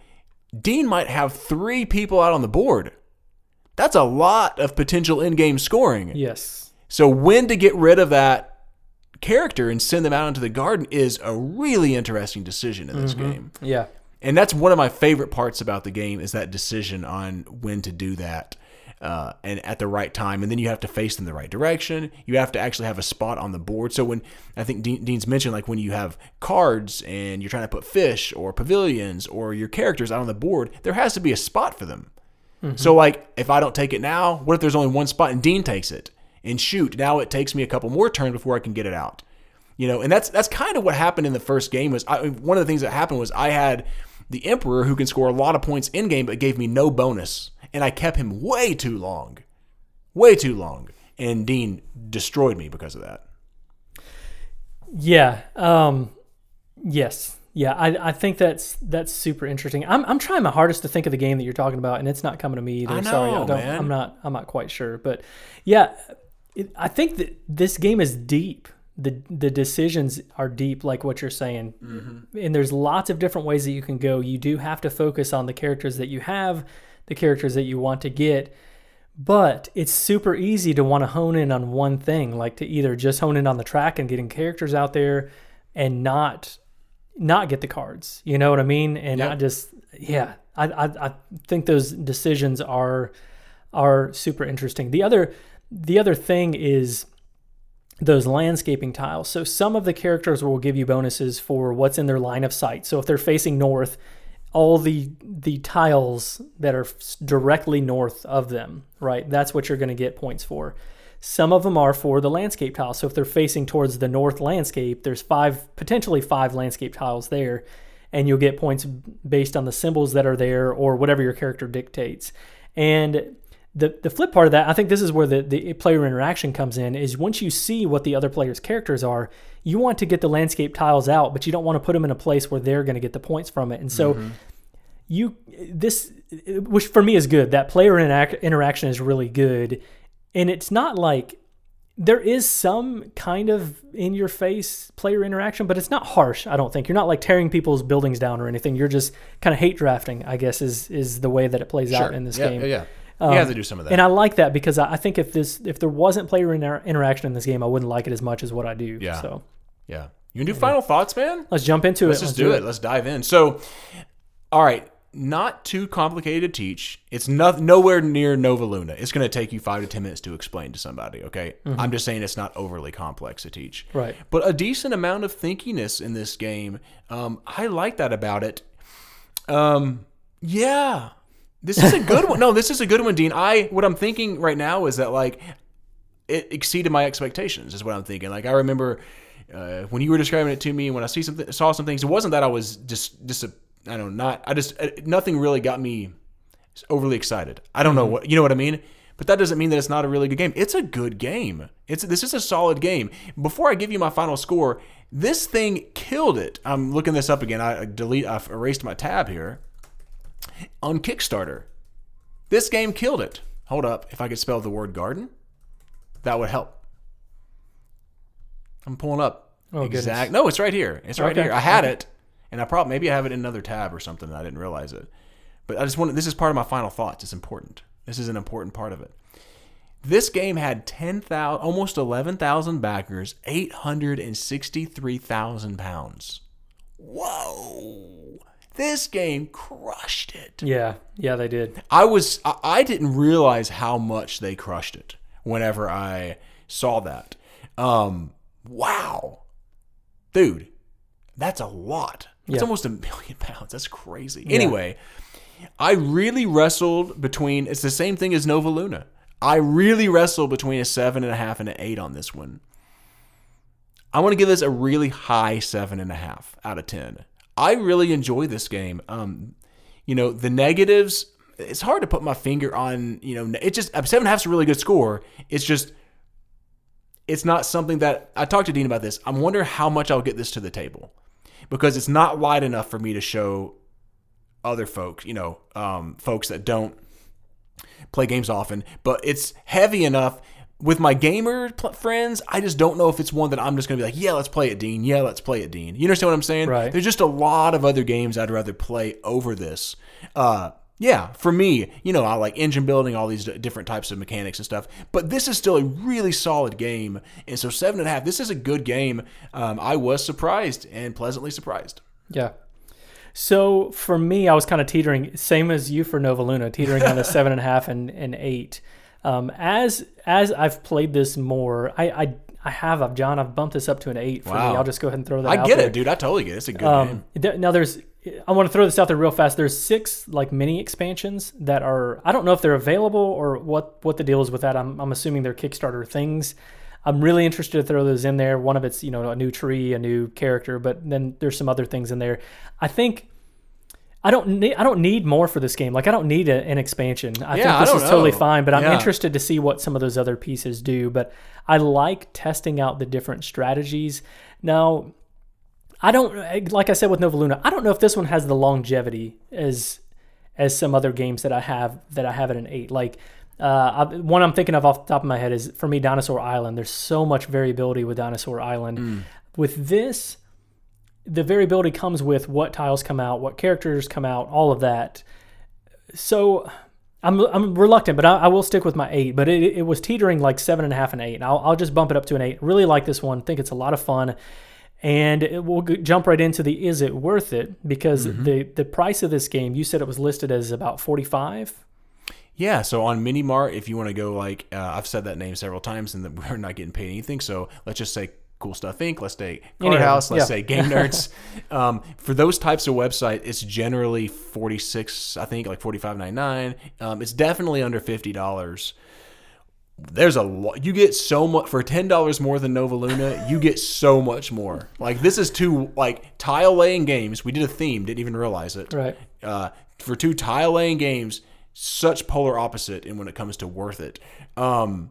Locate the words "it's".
62.07-62.23, 79.73-79.91, 140.49-140.71, 145.77-145.89, 167.09-167.27, 168.99-169.11, 172.21-172.37, 199.77-199.89, 200.55-200.75, 201.87-202.03, 220.47-220.59, 221.05-221.19, 227.23-227.33, 252.47-252.55, 257.67-257.81, 271.57-271.81, 275.49-275.65, 277.27-277.43, 281.97-282.07, 289.23-289.53, 293.19-293.33, 326.57-326.67, 338.83-339.01, 383.59-383.71, 403.43-403.61, 407.21-407.33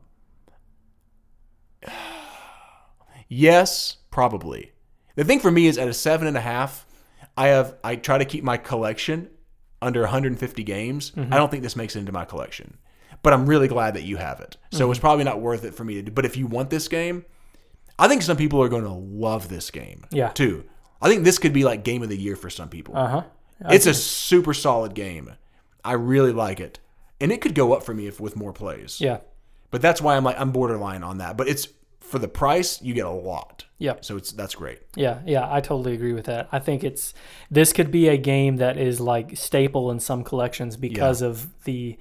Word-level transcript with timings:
yes, 3.29 3.97
probably. 4.11 4.73
The 5.15 5.25
thing 5.25 5.41
for 5.41 5.51
me 5.51 5.67
is 5.67 5.79
at 5.79 5.89
a 5.89 5.95
seven 5.95 6.27
and 6.27 6.37
a 6.37 6.41
half, 6.41 6.87
I 7.37 7.49
have 7.49 7.75
I 7.85 7.97
try 7.97 8.19
to 8.19 8.25
keep 8.25 8.45
my 8.45 8.57
collection 8.57 9.29
under 9.83 10.01
150 10.03 10.63
games. 10.65 11.13
I 11.17 11.37
don't 11.37 11.51
think 11.51 11.63
this 11.63 11.77
makes 11.77 11.97
it 11.97 12.01
into 12.01 12.13
my 12.13 12.25
collection, 12.25 12.79
but 13.23 13.33
I'm 13.33 13.47
really 13.47 13.69
glad 13.69 13.95
that 13.95 14.05
you 14.05 14.17
have 14.17 14.41
it. 14.41 14.57
So 14.73 14.91
it's 14.91 15.01
probably 15.01 15.25
not 15.25 15.41
worth 15.41 15.65
it 15.65 15.75
for 15.75 15.85
me 15.85 15.95
to 15.95 16.03
do. 16.03 16.13
But 16.13 16.25
if 16.25 16.37
you 16.37 16.47
want 16.47 16.71
this 16.71 16.89
game, 16.89 17.25
I 17.99 18.09
think 18.09 18.23
some 18.23 18.37
people 18.37 18.63
are 18.63 18.69
going 18.69 18.85
to 18.85 18.91
love 18.91 19.49
this 19.49 19.71
game. 19.71 20.05
Yeah. 20.11 20.29
Too. 20.31 20.65
I 21.01 21.09
think 21.09 21.25
this 21.25 21.39
could 21.39 21.53
be 21.53 21.65
like 21.65 21.85
game 21.85 22.03
of 22.03 22.09
the 22.09 22.17
year 22.17 22.37
for 22.37 22.51
some 22.51 22.69
people. 22.69 22.97
Uh 22.97 23.09
huh. 23.09 23.23
It's 23.71 23.87
a 23.87 23.95
super 23.95 24.53
solid 24.55 24.95
game. 24.95 25.33
I 25.85 25.93
really 25.93 26.33
like 26.33 26.61
it. 26.61 26.79
and 27.21 27.33
it 27.33 27.41
could 27.41 27.55
go 27.55 27.73
up 27.73 27.83
for 27.83 27.95
me 27.95 28.07
if 28.07 28.21
with 28.21 28.37
more 28.37 28.53
plays. 28.53 29.01
Yeah. 29.01 29.19
But 29.71 29.81
that's 29.83 30.01
why 30.03 30.17
I'm 30.17 30.25
like 30.25 30.39
I'm 30.39 30.53
borderline 30.53 31.03
on 31.03 31.19
that. 31.19 31.37
But 31.37 31.49
it's 31.49 31.69
for 32.07 32.19
the 32.19 32.29
price 32.29 32.81
you 32.83 32.95
get 32.95 33.07
a 33.07 33.11
lot. 33.11 33.65
Yep. 33.79 34.05
So 34.05 34.17
it's 34.17 34.33
that's 34.33 34.55
great. 34.55 34.79
Yeah, 34.95 35.21
yeah, 35.27 35.47
I 35.53 35.61
totally 35.61 35.93
agree 35.95 36.13
with 36.15 36.27
that. 36.27 36.49
I 36.53 36.59
think 36.59 36.83
it's 36.85 37.13
this 37.51 37.73
could 37.73 37.91
be 37.91 38.09
a 38.09 38.17
game 38.17 38.57
that 38.57 38.77
is 38.79 39.01
like 39.01 39.37
staple 39.37 39.91
in 39.91 40.01
some 40.01 40.25
collections 40.25 40.77
because 40.77 41.21
of 41.23 41.49
the 41.65 41.99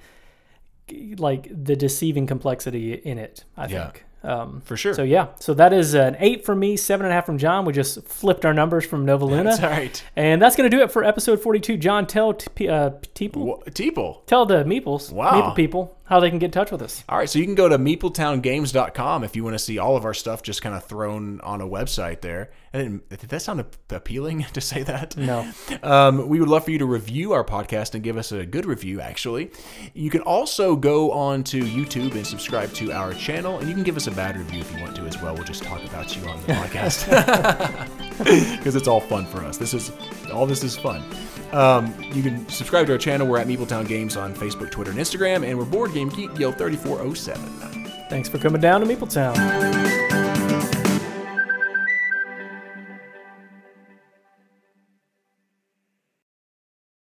like 1.18 1.48
the 1.52 1.74
deceiving 1.76 2.26
complexity 2.26 2.94
in 2.94 3.18
it. 3.18 3.44
I 3.56 3.66
Yeah. 3.66 3.84
think. 3.84 4.04
Um, 4.22 4.60
For 4.64 4.76
sure. 4.76 4.92
so 4.94 5.02
yeah, 5.04 5.28
so 5.38 5.54
that 5.54 5.72
is 5.72 5.94
an 5.94 6.16
eight 6.18 6.44
from 6.44 6.58
me, 6.58 6.76
seven 6.76 7.06
and 7.06 7.12
a 7.12 7.14
half 7.14 7.26
from 7.26 7.38
John. 7.38 7.64
We 7.64 7.72
just 7.72 8.02
flipped 8.08 8.44
our 8.44 8.54
numbers 8.54 8.84
from 8.84 9.04
Nova 9.04 9.24
Luna, 9.24 9.44
That's 9.44 9.62
all 9.62 9.70
right. 9.70 10.02
and 10.16 10.42
that's 10.42 10.56
gonna 10.56 10.68
do 10.70 10.80
it 10.80 10.90
for 10.90 11.04
episode 11.04 11.40
forty-two. 11.40 11.76
John, 11.76 12.06
tell 12.06 12.32
t- 12.34 12.68
uh, 12.68 12.90
people, 13.14 13.44
Wha- 13.46 13.58
Teeple. 13.70 14.26
tell 14.26 14.44
the 14.46 14.64
meeples, 14.64 15.12
Wow. 15.12 15.32
meeple 15.32 15.54
people, 15.54 15.95
how 16.06 16.20
they 16.20 16.30
can 16.30 16.38
get 16.38 16.46
in 16.46 16.52
touch 16.52 16.70
with 16.70 16.82
us. 16.82 17.02
All 17.08 17.18
right, 17.18 17.28
so 17.28 17.38
you 17.38 17.44
can 17.44 17.56
go 17.56 17.68
to 17.68 17.78
meepletowngames.com 17.78 19.24
if 19.24 19.34
you 19.34 19.42
want 19.42 19.54
to 19.54 19.58
see 19.58 19.78
all 19.78 19.96
of 19.96 20.04
our 20.04 20.14
stuff 20.14 20.42
just 20.42 20.62
kind 20.62 20.74
of 20.74 20.84
thrown 20.84 21.40
on 21.40 21.60
a 21.60 21.66
website 21.66 22.20
there. 22.20 22.50
And 22.72 23.06
did 23.08 23.20
that 23.20 23.42
sound 23.42 23.64
appealing 23.90 24.44
to 24.52 24.60
say 24.60 24.82
that? 24.84 25.16
No. 25.16 25.50
Um, 25.82 26.28
we 26.28 26.40
would 26.40 26.48
love 26.48 26.64
for 26.64 26.70
you 26.70 26.78
to 26.78 26.86
review 26.86 27.32
our 27.32 27.44
podcast 27.44 27.94
and 27.94 28.02
give 28.02 28.16
us 28.16 28.32
a 28.32 28.44
good 28.44 28.66
review, 28.66 29.00
actually. 29.00 29.50
You 29.94 30.10
can 30.10 30.20
also 30.22 30.74
go 30.74 31.12
on 31.12 31.44
to 31.44 31.60
YouTube 31.60 32.14
and 32.14 32.26
subscribe 32.26 32.72
to 32.74 32.92
our 32.92 33.12
channel, 33.12 33.58
and 33.58 33.68
you 33.68 33.74
can 33.74 33.84
give 33.84 33.96
us 33.96 34.06
a 34.06 34.10
bad 34.10 34.36
review 34.36 34.60
if 34.60 34.72
you 34.72 34.80
want 34.80 34.96
to 34.96 35.02
as 35.02 35.20
well. 35.20 35.34
We'll 35.34 35.44
just 35.44 35.62
talk 35.62 35.84
about 35.84 36.16
you 36.16 36.26
on 36.28 36.40
the 36.42 36.52
podcast 36.54 37.06
because 38.56 38.74
it's 38.74 38.88
all 38.88 39.00
fun 39.00 39.26
for 39.26 39.44
us. 39.44 39.58
This 39.58 39.74
is 39.74 39.92
all 40.32 40.46
this 40.46 40.64
is 40.64 40.76
fun. 40.76 41.04
Um, 41.56 41.94
you 42.12 42.22
can 42.22 42.46
subscribe 42.50 42.86
to 42.88 42.92
our 42.92 42.98
channel. 42.98 43.26
We're 43.26 43.38
at 43.38 43.46
Meepletown 43.46 43.88
Games 43.88 44.14
on 44.14 44.34
Facebook, 44.34 44.70
Twitter, 44.70 44.90
and 44.90 45.00
Instagram, 45.00 45.42
and 45.48 45.58
we're 45.58 45.64
Board 45.64 45.94
Game 45.94 46.10
Geek 46.10 46.38
Yo 46.38 46.52
3407. 46.52 47.86
Thanks 48.10 48.28
for 48.28 48.36
coming 48.36 48.60
down 48.60 48.82
to 48.82 48.86
Meepletown. 48.86 50.05